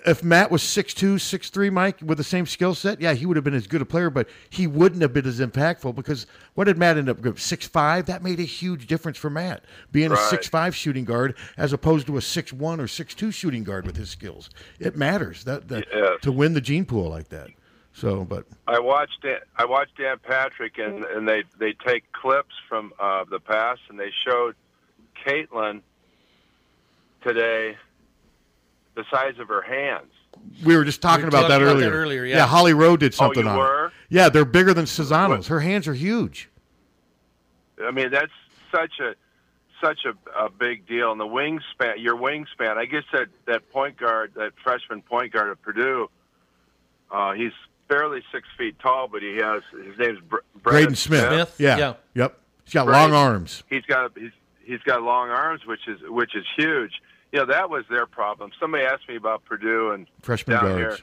[0.06, 3.44] if Matt was 6'2, 6'3, Mike, with the same skill set, yeah, he would have
[3.44, 6.78] been as good a player, but he wouldn't have been as impactful because what did
[6.78, 7.38] Matt end up with?
[7.38, 8.06] 6'5?
[8.06, 10.30] That made a huge difference for Matt, being a Right.
[10.32, 14.50] 6'5 shooting guard as opposed to a 6'1 or 6'2 shooting guard with his skills.
[14.80, 16.20] It matters that, that Yes.
[16.22, 17.50] to win the gene pool like that.
[17.94, 22.56] So, but I watched Dan, I watched Dan Patrick and and they they take clips
[22.68, 24.56] from uh, the past and they showed
[25.24, 25.82] Caitlin
[27.24, 27.78] today
[28.96, 30.12] the size of her hands.
[30.66, 31.92] we were just talking We about talked that about that earlier.
[31.92, 32.46] earlier, yeah.
[32.46, 33.86] Holly Rowe did Oh, something you on were?
[33.88, 33.92] it.
[34.10, 35.48] Yeah, they're bigger than Czinano's.
[35.48, 36.50] Her hands are huge.
[37.84, 38.32] I mean, that's
[38.72, 39.16] such a
[39.84, 41.12] such a, a big deal.
[41.12, 42.78] And the wingspan, your wingspan.
[42.78, 46.10] I guess that that point guard, that freshman point guard at Purdue,
[47.12, 47.52] uh, he's
[47.90, 51.56] barely six feet tall, but he has his name's Br- Braden Smith.
[51.58, 51.96] Yeah.
[52.14, 52.38] Yep.
[52.64, 53.64] He's got long arms.
[53.70, 54.32] He's got he's
[54.64, 56.94] he's got long arms, which is which is huge.
[57.34, 58.52] You know, that was their problem.
[58.60, 60.98] Somebody asked me about Purdue and Freshman down guards.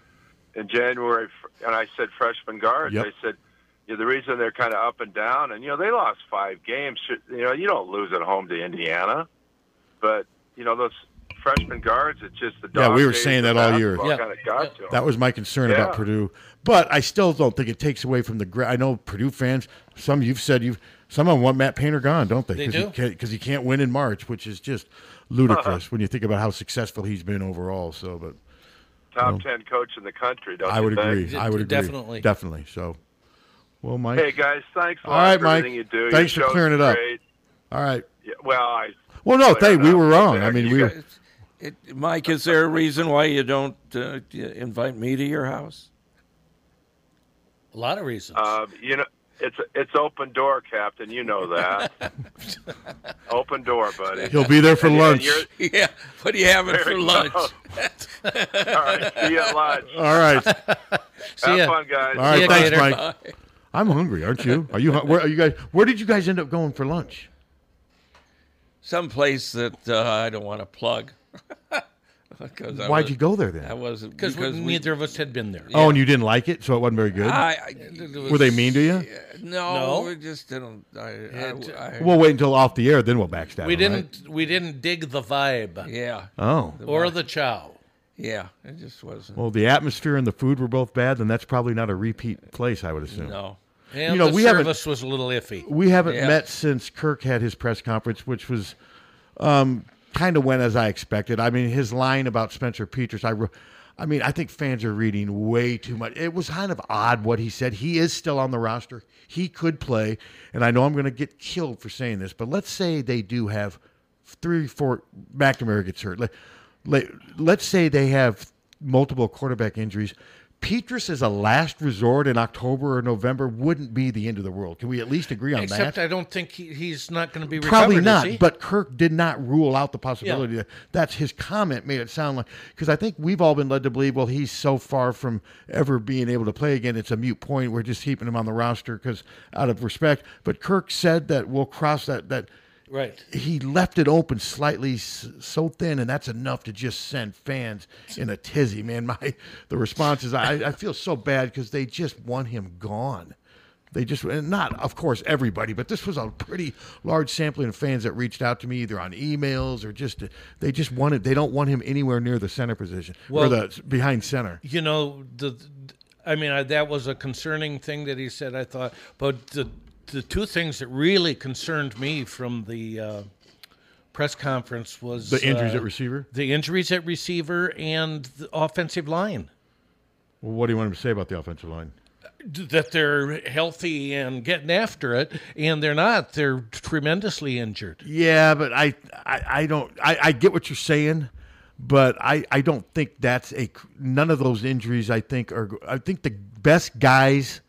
[0.54, 1.28] here in January,
[1.66, 2.94] and I said freshman guards.
[2.94, 3.04] Yep.
[3.04, 3.36] They said,
[3.88, 6.20] you know, the reason they're kind of up and down, and you know, they lost
[6.30, 7.00] five games.
[7.28, 9.26] You know, you don't lose at home to Indiana,
[10.00, 10.92] but you know those
[11.42, 12.20] freshman guards.
[12.22, 13.96] It's just the Yeah, we were saying that all year.
[13.96, 14.88] basketball Kind of got to 'em.
[14.92, 16.30] That was my concern about Purdue,
[16.62, 18.44] but I still don't think it takes away from the.
[18.46, 19.66] gra- I know Purdue fans.
[19.96, 20.78] Some you've said you've.
[21.08, 22.54] Some of them want Matt Painter gone, don't they?
[22.54, 22.78] They Cause do.
[22.86, 24.86] He can't, Because he can't win in March, which is just
[25.30, 27.92] ludicrous when you think about how successful he's been overall.
[27.92, 28.34] So, but
[29.14, 30.56] top well, ten coach in the country.
[30.56, 31.06] Don't I you would think?
[31.06, 31.36] agree.
[31.38, 31.64] I would agree.
[31.76, 32.20] Definitely.
[32.20, 32.64] Definitely.
[32.68, 32.96] So,
[33.82, 34.18] well, Mike.
[34.18, 35.58] Hey guys, thanks a All lot right, for Mike.
[35.58, 35.98] everything you do.
[35.98, 36.96] Your Thanks for clearing it up.
[36.96, 37.20] great.
[37.72, 38.02] All right.
[38.24, 38.88] Yeah, well, I.
[39.24, 39.82] Well, no, clear thank.
[39.82, 40.38] it We were wrong.
[40.38, 40.80] I mean, you we.
[40.82, 41.04] guys- Were,
[41.60, 45.90] It, Mike, is there a reason why you don't uh, invite me to your house?
[47.74, 48.38] A lot of reasons.
[48.38, 49.04] Um, you know,
[49.40, 51.10] it's it's open door, Captain.
[51.10, 51.92] You know that.
[53.30, 54.28] open door, buddy.
[54.28, 55.24] He'll be there for And- and lunch.
[55.24, 55.88] you're- Yeah.
[56.22, 57.32] What are you having There for you lunch?
[57.34, 57.50] All
[58.24, 59.12] right.
[59.22, 59.84] See you at lunch.
[59.96, 60.44] All right.
[61.44, 61.66] Have ya.
[61.66, 62.16] fun, guys.
[62.16, 62.40] All right.
[62.40, 62.76] ya, Thanks, Gator.
[62.78, 63.36] Mike.
[63.72, 64.66] I'm hungry, aren't you?
[64.72, 64.92] Are you?
[64.92, 65.52] Where are you guys?
[65.72, 67.30] Where did you guys end up going for lunch?
[68.82, 71.12] Some place that uh, I don't want to plug.
[72.56, 73.64] 'cause Why'd was- you go there then?
[73.70, 75.66] I wasn't because because we- neither of us had been there.
[75.74, 77.26] Oh, and you didn't like it, so it wasn't very good.
[77.26, 79.06] I, I, it Were they mean to you?
[79.42, 80.02] No, No.
[80.08, 80.84] we just didn't.
[80.98, 83.66] I, It- I, I, We'll wait until off the air, then we'll backstab.
[83.66, 85.88] we them, didn't we didn't dig the vibe.
[85.90, 86.26] Yeah.
[86.38, 86.74] Oh.
[86.86, 87.72] Or the chow.
[88.16, 89.38] Yeah, it just wasn't.
[89.38, 92.50] Well, the atmosphere and the food were both bad, then that's probably not a repeat
[92.52, 93.30] place, I would assume.
[93.30, 93.56] No.
[93.94, 95.66] And you know, the we haven't service was a little iffy.
[95.68, 96.28] we haven't Yeah.
[96.28, 98.74] met since Kirk had his press conference, which was
[99.38, 99.84] um,
[100.14, 101.40] kind of went as I expected.
[101.40, 103.48] I mean, his line about Spencer Petras, I,
[104.00, 106.16] I mean, I think fans are reading way too much.
[106.16, 107.74] It was kind of odd what he said.
[107.74, 109.02] He is still on the roster.
[109.28, 110.18] He could play,
[110.52, 113.22] and I know I'm going to get killed for saying this, but let's say they
[113.22, 113.78] do have
[114.24, 115.02] three, four.
[115.36, 116.18] McNamara gets hurt.
[116.18, 116.32] Let,
[116.86, 117.06] let,
[117.38, 118.50] let's say they have
[118.80, 120.14] multiple quarterback injuries.
[120.60, 124.50] Petras as a last resort in October or November wouldn't be the end of the
[124.50, 124.78] world.
[124.78, 125.88] Can we at least agree on Except that?
[125.88, 127.94] Except I don't think he, he's not going to be recovered.
[127.94, 130.56] Probably not, but Kirk did not rule out the possibility.
[130.56, 133.82] That, that's his comment made it sound like because I think we've all been led
[133.84, 137.16] to believe, well, he's so far from ever being able to play again, it's a
[137.16, 137.72] mute point.
[137.72, 139.24] We're just keeping him on the roster because
[139.54, 140.24] out of respect.
[140.44, 142.48] But Kirk said that we'll cross that that.
[142.90, 143.24] Right.
[143.32, 147.86] He left it open slightly so thin, and that's enough to just send fans
[148.16, 148.82] in a tizzy.
[148.82, 149.34] Man, my
[149.68, 153.36] the response is I, I feel so bad because they just want him gone.
[153.92, 157.76] They just and not, of course, everybody, but this was a pretty large sampling of
[157.76, 160.22] fans that reached out to me either on emails or just
[160.58, 164.22] they just wanted they don't want him anywhere near the center position or the behind
[164.22, 164.60] center.
[164.62, 165.60] you know the
[166.24, 169.68] i mean I, that was a concerning thing that he said i thought but the
[170.10, 173.22] the two things that really concerned me from the uh,
[174.12, 176.26] press conference was The injuries uh, at receiver?
[176.32, 179.50] the injuries at receiver and the offensive line
[180.42, 181.92] Well, what do you want him to say about the offensive line?
[182.46, 188.72] that they're healthy and getting after it and they're not they're tremendously injured Yeah, but
[188.72, 188.94] I,
[189.26, 189.92] I, I don't.
[190.02, 191.28] I, I get what you're saying,
[191.78, 193.68] but I, I don't think that's a.
[193.98, 195.68] None of those injuries, I think, are.
[195.86, 197.60] I think the best guys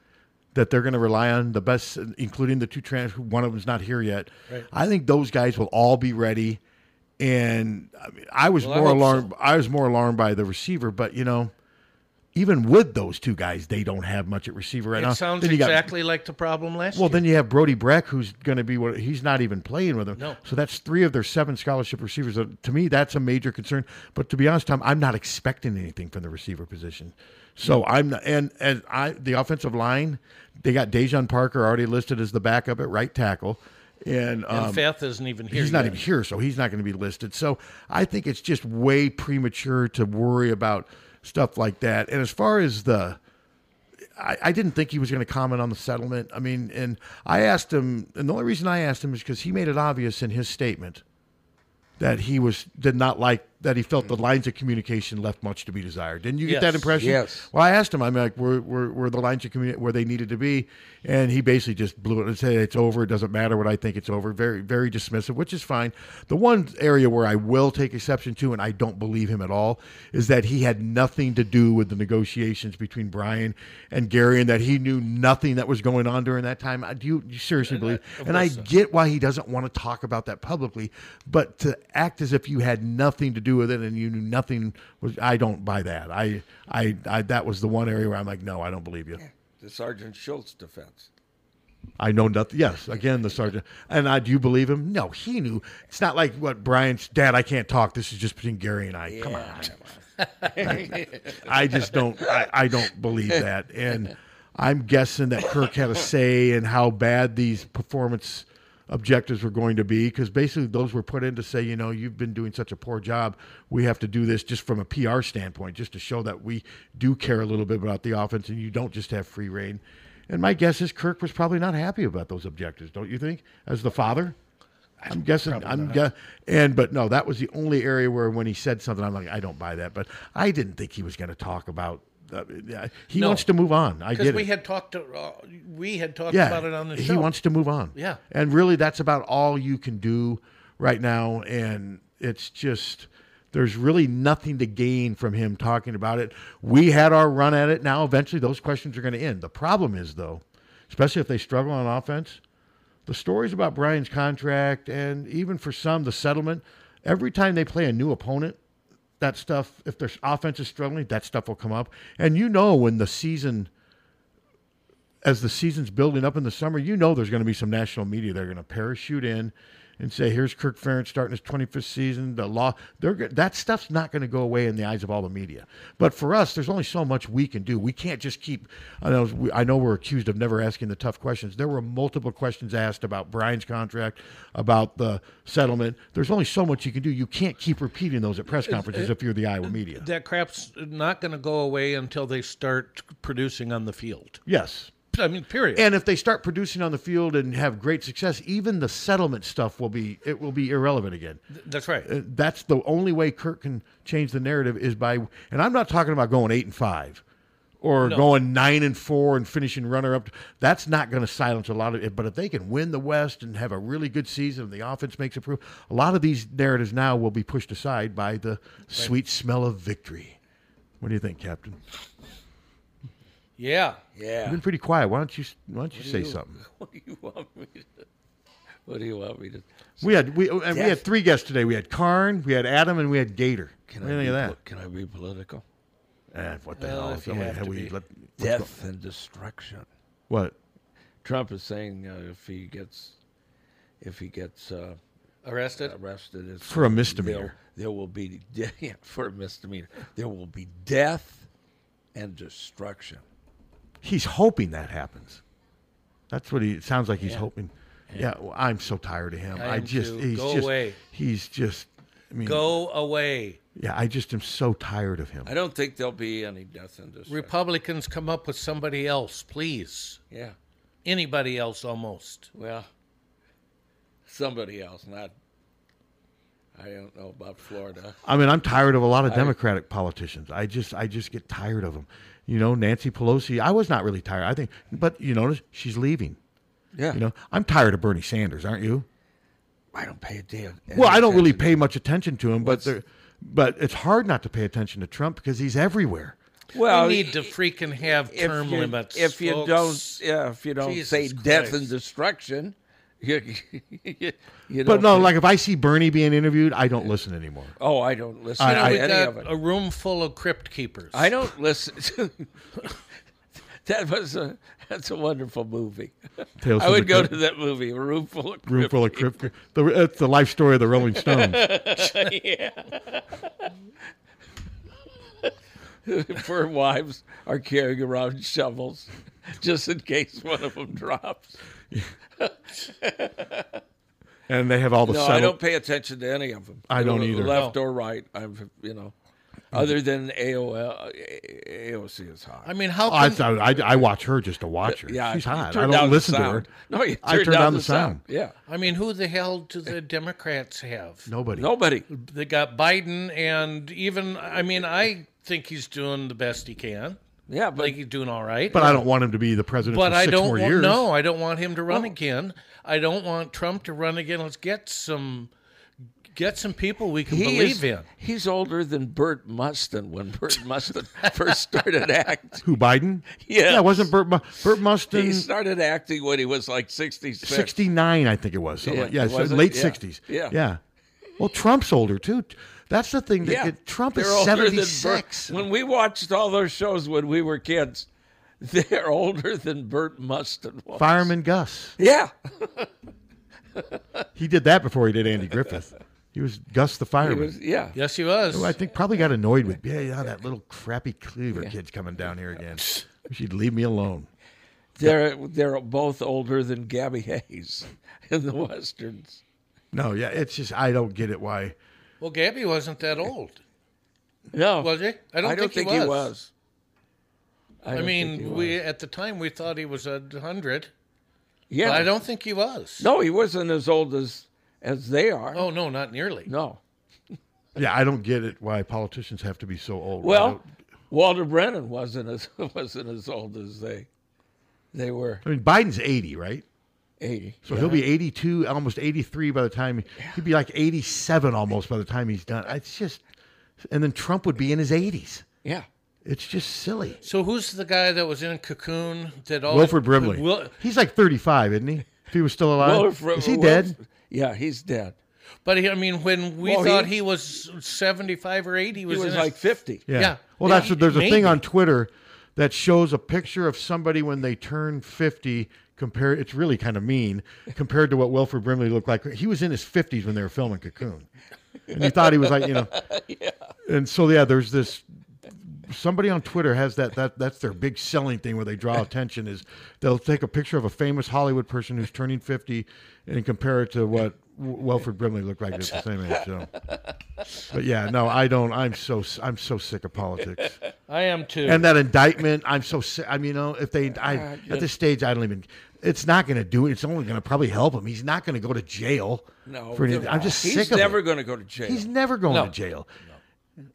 [0.53, 3.17] that they're going to rely on, the best, including the two trans.
[3.17, 4.29] One of them's not here yet.
[4.51, 4.65] Right.
[4.73, 6.59] I think those guys will all be ready.
[7.19, 8.95] And I mean, I was Well, I more so.
[8.95, 9.33] alarmed.
[9.39, 11.51] I was more alarmed by the receiver, but you know,
[12.33, 15.13] even with those two guys, they don't have much at receiver right it now.
[15.13, 18.07] sounds you got- exactly like the problem last well, year then you have Brody Brecht,
[18.07, 20.17] who's going to be what he's not even playing with them.
[20.17, 20.35] No.
[20.45, 22.35] So that's three of their seven scholarship receivers.
[22.63, 23.85] To me, that's a major concern.
[24.15, 27.13] But to be honest, Tom, I'm not expecting anything from the receiver position.
[27.55, 30.19] So I'm not, and and I the offensive line,
[30.63, 33.59] they got Daijon Parker already listed as the backup at right tackle.
[34.05, 34.67] And, um, And
[35.03, 37.35] isn't even here He's not even here, so he's not going to be listed.
[37.35, 37.59] So
[37.89, 40.87] I think it's just way premature to worry about
[41.21, 42.09] stuff like that.
[42.09, 43.19] And as far as the,
[44.19, 46.31] I, I didn't think he was going to comment on the settlement.
[46.33, 49.41] I mean, and I asked him, and the only reason I asked him is because
[49.41, 51.03] he made it obvious in his statement
[51.99, 54.21] that he was did not like that he felt the mm.
[54.21, 56.23] lines of communication left much to be desired.
[56.23, 57.09] Didn't you get that impression?
[57.09, 57.47] Yes.
[57.51, 58.01] Well, I asked him.
[58.01, 60.67] I'm like, were, were, were the lines of communication where they needed to be?
[61.03, 63.03] And he basically just blew it and said it's over.
[63.03, 64.33] It doesn't matter what I think it's over.
[64.33, 65.93] Very, very dismissive, which is fine.
[66.27, 69.51] The one area where I will take exception to, and I don't believe him at
[69.51, 69.79] all,
[70.11, 73.55] is that he had nothing to do with the negotiations between Brian
[73.91, 76.85] and Gary, and that he knew nothing that was going on during that time.
[76.97, 77.99] Do you, you seriously believe?
[78.19, 78.65] of And I not.
[78.65, 80.91] get why he doesn't want to talk about that publicly,
[81.27, 84.21] but to act as if you had nothing to do with it and you knew
[84.21, 86.11] nothing was, I don't buy that.
[86.11, 89.07] I, I, I that was the one area where I'm like, no, I don't believe
[89.07, 89.17] you.
[89.61, 91.09] The Sergeant Schultz defense.
[91.99, 92.59] I know nothing.
[92.59, 93.63] Yes, again, the sergeant.
[93.89, 94.91] And I do you believe him?
[94.91, 95.61] No, he knew.
[95.87, 97.35] It's not like what Brian's dad.
[97.35, 97.93] I can't talk.
[97.93, 99.19] This is just between Gary and I.
[99.21, 99.61] Come on.
[101.47, 102.21] I just don't.
[102.23, 103.71] I, I don't believe that.
[103.71, 104.15] And
[104.55, 108.45] I'm guessing that Kirk had a say in how bad these performance
[108.91, 111.89] objectives were going to be because basically those were put in to say, you know,
[111.89, 113.37] you've been doing such a poor job.
[113.69, 116.63] We have to do this just from a PR standpoint, just to show that we
[116.97, 119.79] do care a little bit about the offense and you don't just have free reign.
[120.29, 123.43] And my guess is Kirk was probably not happy about those objectives, don't you think?
[123.65, 124.35] As the father,
[125.03, 125.63] I'm guessing.
[125.65, 126.11] I'm gu-
[126.47, 129.27] and but no, that was the only area where when he said something, I'm like,
[129.27, 129.93] I don't buy that.
[129.93, 132.01] But I didn't think he was going to talk about.
[132.31, 133.27] Uh, yeah, he No.
[133.29, 134.01] wants to move on.
[134.01, 134.47] I because get we it.
[134.47, 135.31] had talked to, uh,
[135.67, 137.13] we had talked yeah, about it on the show.
[137.13, 137.91] he wants to move on.
[137.95, 140.39] yeah and really, that's about all you can do
[140.79, 141.41] right now.
[141.41, 143.07] And it's just
[143.51, 146.31] there's really nothing to gain from him talking about it.
[146.61, 147.83] We had our run at it.
[147.83, 149.41] Now, eventually, those questions are going to end.
[149.41, 150.41] The problem is, though,
[150.89, 152.39] especially if they struggle on offense,
[153.07, 156.63] the stories about Brian's contract and even for some the settlement.
[157.03, 158.55] Every time they play a new opponent,
[159.21, 159.81] that stuff.
[159.85, 161.89] If their offense is struggling, that stuff will come up.
[162.19, 163.69] And you know when the season
[165.23, 167.69] as the season's building up in the summer, you know there's going to be some
[167.69, 169.53] national media They're going to parachute in
[170.01, 174.11] and say, "Here's Kirk Ferentz starting his 25th season." The law, they're that stuff's not
[174.11, 175.65] going to go away in the eyes of all the media.
[175.97, 177.79] But for us, there's only so much we can do.
[177.79, 178.67] We can't just keep.
[179.01, 181.55] I know, we- I know we're accused of never asking the tough questions.
[181.55, 184.19] There were multiple questions asked about Brian's contract,
[184.55, 185.95] about the settlement.
[186.13, 187.09] There's only so much you can do.
[187.11, 189.99] You can't keep repeating those at press conferences if you're the Iowa media.
[190.01, 194.39] That crap's not going to go away until they start producing on the field.
[194.45, 194.91] Yes.
[195.19, 195.77] I mean, period.
[195.79, 199.43] And if they start producing on the field and have great success, even the settlement
[199.43, 201.39] stuff will be it will be irrelevant again.
[201.65, 202.03] That's right.
[202.09, 205.15] Uh, That's the only way Kirk can change the narrative is by
[205.51, 207.23] and I'm not talking about going 8 and 5
[207.81, 208.15] or No.
[208.15, 210.29] going 9 and 4 and finishing runner up.
[210.59, 212.99] That's not going to silence a lot of it, but if they can win the
[212.99, 215.59] West and have a really good season and the offense makes a prove,
[215.89, 219.77] a lot of these narratives now will be pushed aside by the sweet smell of
[219.77, 220.37] victory.
[220.99, 221.75] What do you think, Captain?
[223.61, 223.93] Yeah.
[224.17, 224.41] Yeah.
[224.43, 225.07] You've been pretty quiet.
[225.09, 226.55] Why don't you why don't you What do say you- something?
[226.79, 228.05] What do you want me to?
[228.85, 229.61] What do you want me to?
[230.01, 231.63] We had we and we had three guests today.
[231.63, 233.69] We had Karn, we had Adam, and we had Gator.
[233.87, 234.65] Can what I do you be think of pol- that?
[234.65, 235.63] Can I be political?
[236.33, 237.11] Eh, what the Well, hell?
[237.17, 237.89] if you have have to we be.
[237.89, 239.85] let- Death and destruction.
[240.29, 240.55] What?
[241.23, 243.11] Trump is saying uh, if he gets,
[244.01, 244.95] if he gets uh,
[245.45, 245.91] Arrested?
[246.01, 247.53] arrested it's, For a misdemeanor.
[247.75, 249.89] There, there will be de- yeah, for a misdemeanor.
[250.15, 251.45] There will be death
[252.15, 253.19] and destruction.
[254.01, 255.41] He's hoping that happens.
[256.29, 257.19] That's what he it sounds like.
[257.19, 257.37] He's Yeah.
[257.37, 257.69] hoping.
[258.13, 259.57] Yeah, well, I'm so tired of him.
[259.61, 260.17] I I, just too.
[260.17, 260.93] he's Go just away.
[261.11, 261.87] he's just.
[262.29, 263.59] I mean, Go away.
[263.79, 265.45] Yeah, I just am so tired of him.
[265.47, 267.33] I don't think there'll be any death and destruction.
[267.33, 270.19] Uh, Republicans come up with somebody else, please.
[270.29, 270.51] Yeah.
[271.05, 272.49] Anybody else almost.
[272.53, 272.83] Well,
[274.25, 275.31] somebody else, not.
[276.81, 278.15] I don't know about Florida.
[278.25, 280.49] I mean, I'm tired of a lot of I- Democratic politicians.
[280.51, 282.07] I just, I just get tired of them.
[282.45, 283.59] You know, Nancy Pelosi.
[283.59, 284.43] I was not really tired.
[284.43, 286.37] I think, but you notice she's leaving.
[286.97, 287.13] Yeah.
[287.13, 289.05] You know, I'm tired of Bernie Sanders, aren't you?
[289.93, 290.79] I don't pay a damn.
[290.97, 292.87] Well, I don't really pay much attention to him, but
[293.41, 296.37] but it's hard not to pay attention to Trump because he's everywhere.
[296.75, 299.17] Well, we need to freaking have if term you, limits.
[299.17, 299.67] If you folks.
[300.19, 302.75] don't, yeah, if you don't Jesus say death and destruction,
[303.23, 303.41] you,
[304.03, 304.31] you,
[304.69, 307.65] you but no, pay- like if I see Bernie being interviewed, I don't listen anymore.
[307.79, 309.45] Oh, I don't listen I- to I- we any of it.
[309.47, 311.11] a room full of crypt keepers.
[311.13, 312.31] I don't listen.
[313.85, 314.57] That was a
[314.89, 316.11] that's a wonderful movie.
[316.61, 317.33] Tales I would go Crypt.
[317.33, 319.55] to that movie, a room full of Room full of crypt crypt.
[319.73, 321.51] The, it's the life story of the Rolling Stones.
[322.43, 322.69] yeah.
[326.45, 329.07] Poor wives are carrying around shovels
[329.61, 331.57] just in case one of them drops.
[334.49, 336.81] and they have all the no, I don't pay attention to any of them.
[336.89, 337.43] I don't either.
[337.43, 339.13] Left or right, I'm you know,
[339.55, 339.77] mm-hmm.
[339.77, 341.11] other than AOL,
[341.67, 342.63] AOC is hot.
[342.65, 343.59] I mean, how I, come?
[343.59, 345.09] I, I watch her just to watch her.
[345.11, 345.75] Yeah, she's hot.
[345.75, 346.65] I don't listen to her.
[346.89, 348.21] No, you I turn turn down down the the sound.
[348.27, 348.51] Yeah.
[348.69, 351.27] I mean, who the hell do the Democrats have?
[351.29, 351.61] Nobody.
[351.61, 352.03] Nobody.
[352.09, 357.17] They got Biden, and even I mean, I think he's doing the best he can.
[357.51, 358.71] Yeah, but like he's doing all right.
[358.71, 360.57] But I don't want him to be the president But for I six don't more
[360.59, 360.81] want, years.
[360.81, 362.53] no, I don't want him to run again.
[362.85, 364.39] I don't want Trump to run again.
[364.39, 365.49] Let's get some
[366.33, 367.99] get some people we can believe is- in.
[368.15, 372.61] He's older than Burt Mustin when Burt Mustin first started acting.
[372.63, 373.21] Who Biden?
[373.47, 373.73] Yeah.
[373.73, 374.79] Yeah, wasn't Burt, Mu- Burt
[375.11, 377.53] He started acting when he was like 66.
[377.53, 378.81] 69, I think it was.
[378.81, 379.51] something Yeah, like- yeah, so it?
[379.51, 379.81] late Yeah.
[379.83, 380.21] 60s.
[380.29, 380.49] Yeah.
[380.53, 380.77] Yeah.
[381.41, 382.43] Well, Trump's older, too.
[382.89, 383.45] That's the thing.
[383.45, 385.51] That Yeah, Trump is they're older than Burt- 76.
[385.51, 388.07] When we watched all those shows when we were kids,
[388.61, 390.99] they're older than Burt Mustin was.
[390.99, 391.95] Fireman Gus.
[391.97, 392.29] Yeah.
[394.33, 395.93] He did that before he did Andy Griffith.
[396.33, 397.39] He was Gus the fireman.
[397.39, 397.91] was- yeah.
[397.95, 398.55] Yes, he was.
[398.55, 402.15] Who I think probably got annoyed with, yeah, yeah, that little crappy Cleaver kid's coming
[402.15, 402.77] down here again.
[403.31, 404.27] She'd leave me alone.
[404.99, 407.85] They're they're both older than Gabby Hayes
[408.29, 409.43] in the westerns.
[409.93, 411.75] No, yeah, it's just I don't get it why.
[412.19, 413.51] Well, Gabby wasn't that old.
[414.53, 415.13] No, Was he?
[415.33, 416.07] I don't, think, he he was.
[416.07, 416.51] was.
[417.85, 418.85] I, don't mean, he we was.
[418.85, 420.87] at the time we thought he was a hundred.
[421.69, 421.89] Yeah.
[421.89, 423.01] but I don't think he was.
[423.03, 424.47] No, he wasn't as old as
[424.81, 425.55] as they are.
[425.55, 426.45] Oh no, not nearly.
[426.47, 426.79] No.
[427.77, 430.25] Yeah, I don't get it why politicians have to be so old.
[430.25, 430.61] Well,
[431.09, 434.07] Walter Brennan wasn't as wasn't as old as they
[434.93, 435.39] they were.
[435.45, 436.63] I mean, Biden's 80, right?
[437.21, 437.55] 80.
[437.63, 440.03] So he'll be 82, almost 83 by the time
[440.35, 442.65] he'd be like 87 almost by the time he's done.
[442.67, 443.21] It's just,
[443.91, 445.43] and then Trump would be in his 80s.
[445.63, 445.83] Yeah.
[446.23, 447.17] It's just silly.
[447.21, 450.39] So who's the guy that was in Cocoon that all Wilford Brimley.
[450.39, 452.03] Wil- he's like 35, isn't he?
[452.27, 453.95] If he was still alive, Wilford- is he Wilf- dead?
[454.29, 455.15] Yeah, he's dead.
[455.63, 459.05] But he, I mean, when we Well, thought he- he, was seventy-five or eighty, he
[459.05, 460.01] was, was in his- like 50.
[460.07, 460.19] Yeah.
[460.19, 460.35] Yeah.
[460.59, 462.07] Well, that's Maybe- there's a thing on Twitter
[462.55, 465.69] that shows a picture of somebody when they turn 50
[466.01, 466.33] compare.
[466.33, 467.43] It's really kind of mean
[467.75, 469.23] compared to what Wilford Brimley looked like.
[469.33, 471.27] He was in his fifties when they were filming Cocoon,
[471.87, 472.87] and you thought he was like you know.
[473.89, 475.03] And so yeah, there's this.
[475.91, 479.47] Somebody on Twitter has that that that's their big selling thing where they draw attention
[479.47, 479.63] is
[479.99, 482.85] they'll take a picture of a famous Hollywood person who's turning fifty
[483.27, 486.37] and compare it to what W- Wilford Brimley looked like at the same age.
[486.45, 486.67] So,
[487.73, 488.71] but yeah, no, I don't.
[488.71, 490.79] I'm so I'm so sick of politics.
[491.09, 491.67] I am too.
[491.67, 493.25] And that indictment, I'm so sick.
[493.27, 495.63] I mean, you know, if they, I Uh, at this stage, I don't even.
[496.03, 496.91] It's not going to do it.
[496.91, 498.05] It's only going to probably help him.
[498.05, 499.45] He's not going to go to jail.
[499.65, 500.27] No, for anything.
[500.27, 501.87] I'm just he's sick of never going to go to jail.
[501.87, 502.65] He's never going No.
[502.65, 503.07] to jail.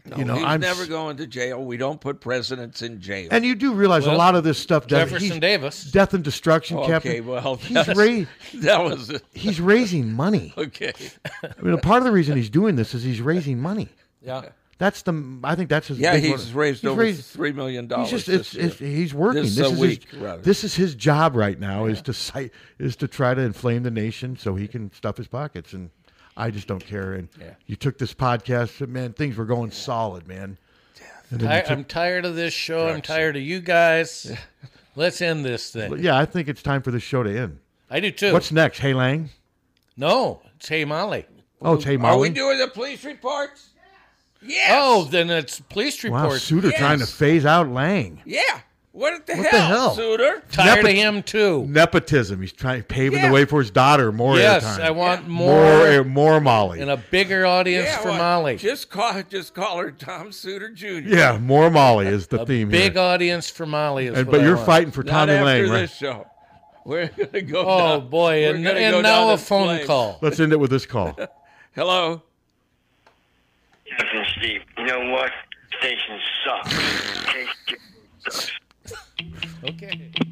[0.06, 1.62] No, you know, he's I'm never s- going to jail.
[1.62, 3.28] We don't put presidents in jail.
[3.30, 4.86] And you do realize a lot of this stuff.
[4.86, 5.84] does- Jefferson he's- Davis.
[5.90, 6.78] death and destruction.
[6.78, 7.26] Okay, Captain.
[7.26, 8.24] well, he's that's- ra-
[8.62, 9.22] that was it.
[9.34, 10.54] he's raising money.
[10.58, 10.92] Okay.
[11.42, 13.88] I mean, part of the reason he's doing this is he's raising money.
[14.22, 14.48] Yeah.
[14.78, 15.38] That's the.
[15.42, 15.98] I think that's his.
[15.98, 16.54] Yeah, big he's one.
[16.54, 18.10] raised He's over raised- three million He's dollars.
[18.10, 18.26] just.
[18.26, 18.90] this It's, it's, year.
[18.90, 19.42] he's working.
[19.42, 20.20] This, This, is week, his.
[20.20, 20.42] rather.
[20.42, 21.86] This is his job right now.
[21.86, 22.52] Is to cite.
[22.78, 25.72] Is to try to inflame the nation so he can stuff his pockets.
[25.72, 25.90] And
[26.36, 27.14] I just don't care.
[27.14, 27.54] And Yeah.
[27.66, 29.14] you took this podcast, man.
[29.14, 30.58] Things were going solid, man.
[31.30, 32.88] And then I, took- I'm tired of this show.
[32.88, 34.30] I'm tired of you guys.
[34.94, 35.98] Let's end this thing.
[35.98, 37.58] yeah, I think it's time for the show to end.
[37.90, 38.32] I do too.
[38.32, 38.78] What's next?
[38.78, 39.30] Hey Lang.
[39.96, 41.24] No, it's Hey Molly.
[41.62, 42.14] Oh, it's Hey Molly.
[42.14, 43.70] Are we doing the police reports?
[44.46, 44.70] Yes.
[44.74, 46.44] Oh, then it's police Wow, reports.
[46.44, 48.20] Suter trying to phase out Lang.
[48.24, 48.40] Yeah.
[48.92, 49.94] What the What hell, the hell?
[49.94, 50.42] Suter?
[50.50, 51.66] Tired Nepot- of him too.
[51.68, 52.40] Nepotism.
[52.40, 53.28] He's trying paving Yeah.
[53.28, 54.10] the way for his daughter.
[54.10, 54.80] More yes, airtime.
[54.80, 56.80] I want more more, more Molly.
[56.80, 58.56] and a bigger audience Yeah, for well, Molly.
[58.56, 60.86] Just call just call her Tom Suter Jr.
[61.14, 63.02] Yeah, more Molly is the a theme big here.
[63.02, 64.06] audience for Molly.
[64.06, 64.66] Is And- what but I you're want.
[64.66, 65.80] fighting for Not Tommy after Lang, right?
[65.80, 66.26] this show.
[66.86, 67.64] We're gonna go.
[67.66, 69.86] Oh down- boy, we're and, and now a phone flames.
[69.86, 70.18] call.
[70.22, 71.18] Let's end it with this call.
[71.74, 72.22] Hello.
[73.90, 75.30] Listen, Steve, you know what?
[75.78, 76.74] Station sucks.
[79.66, 79.86] Okay?
[79.86, 80.25] Okay.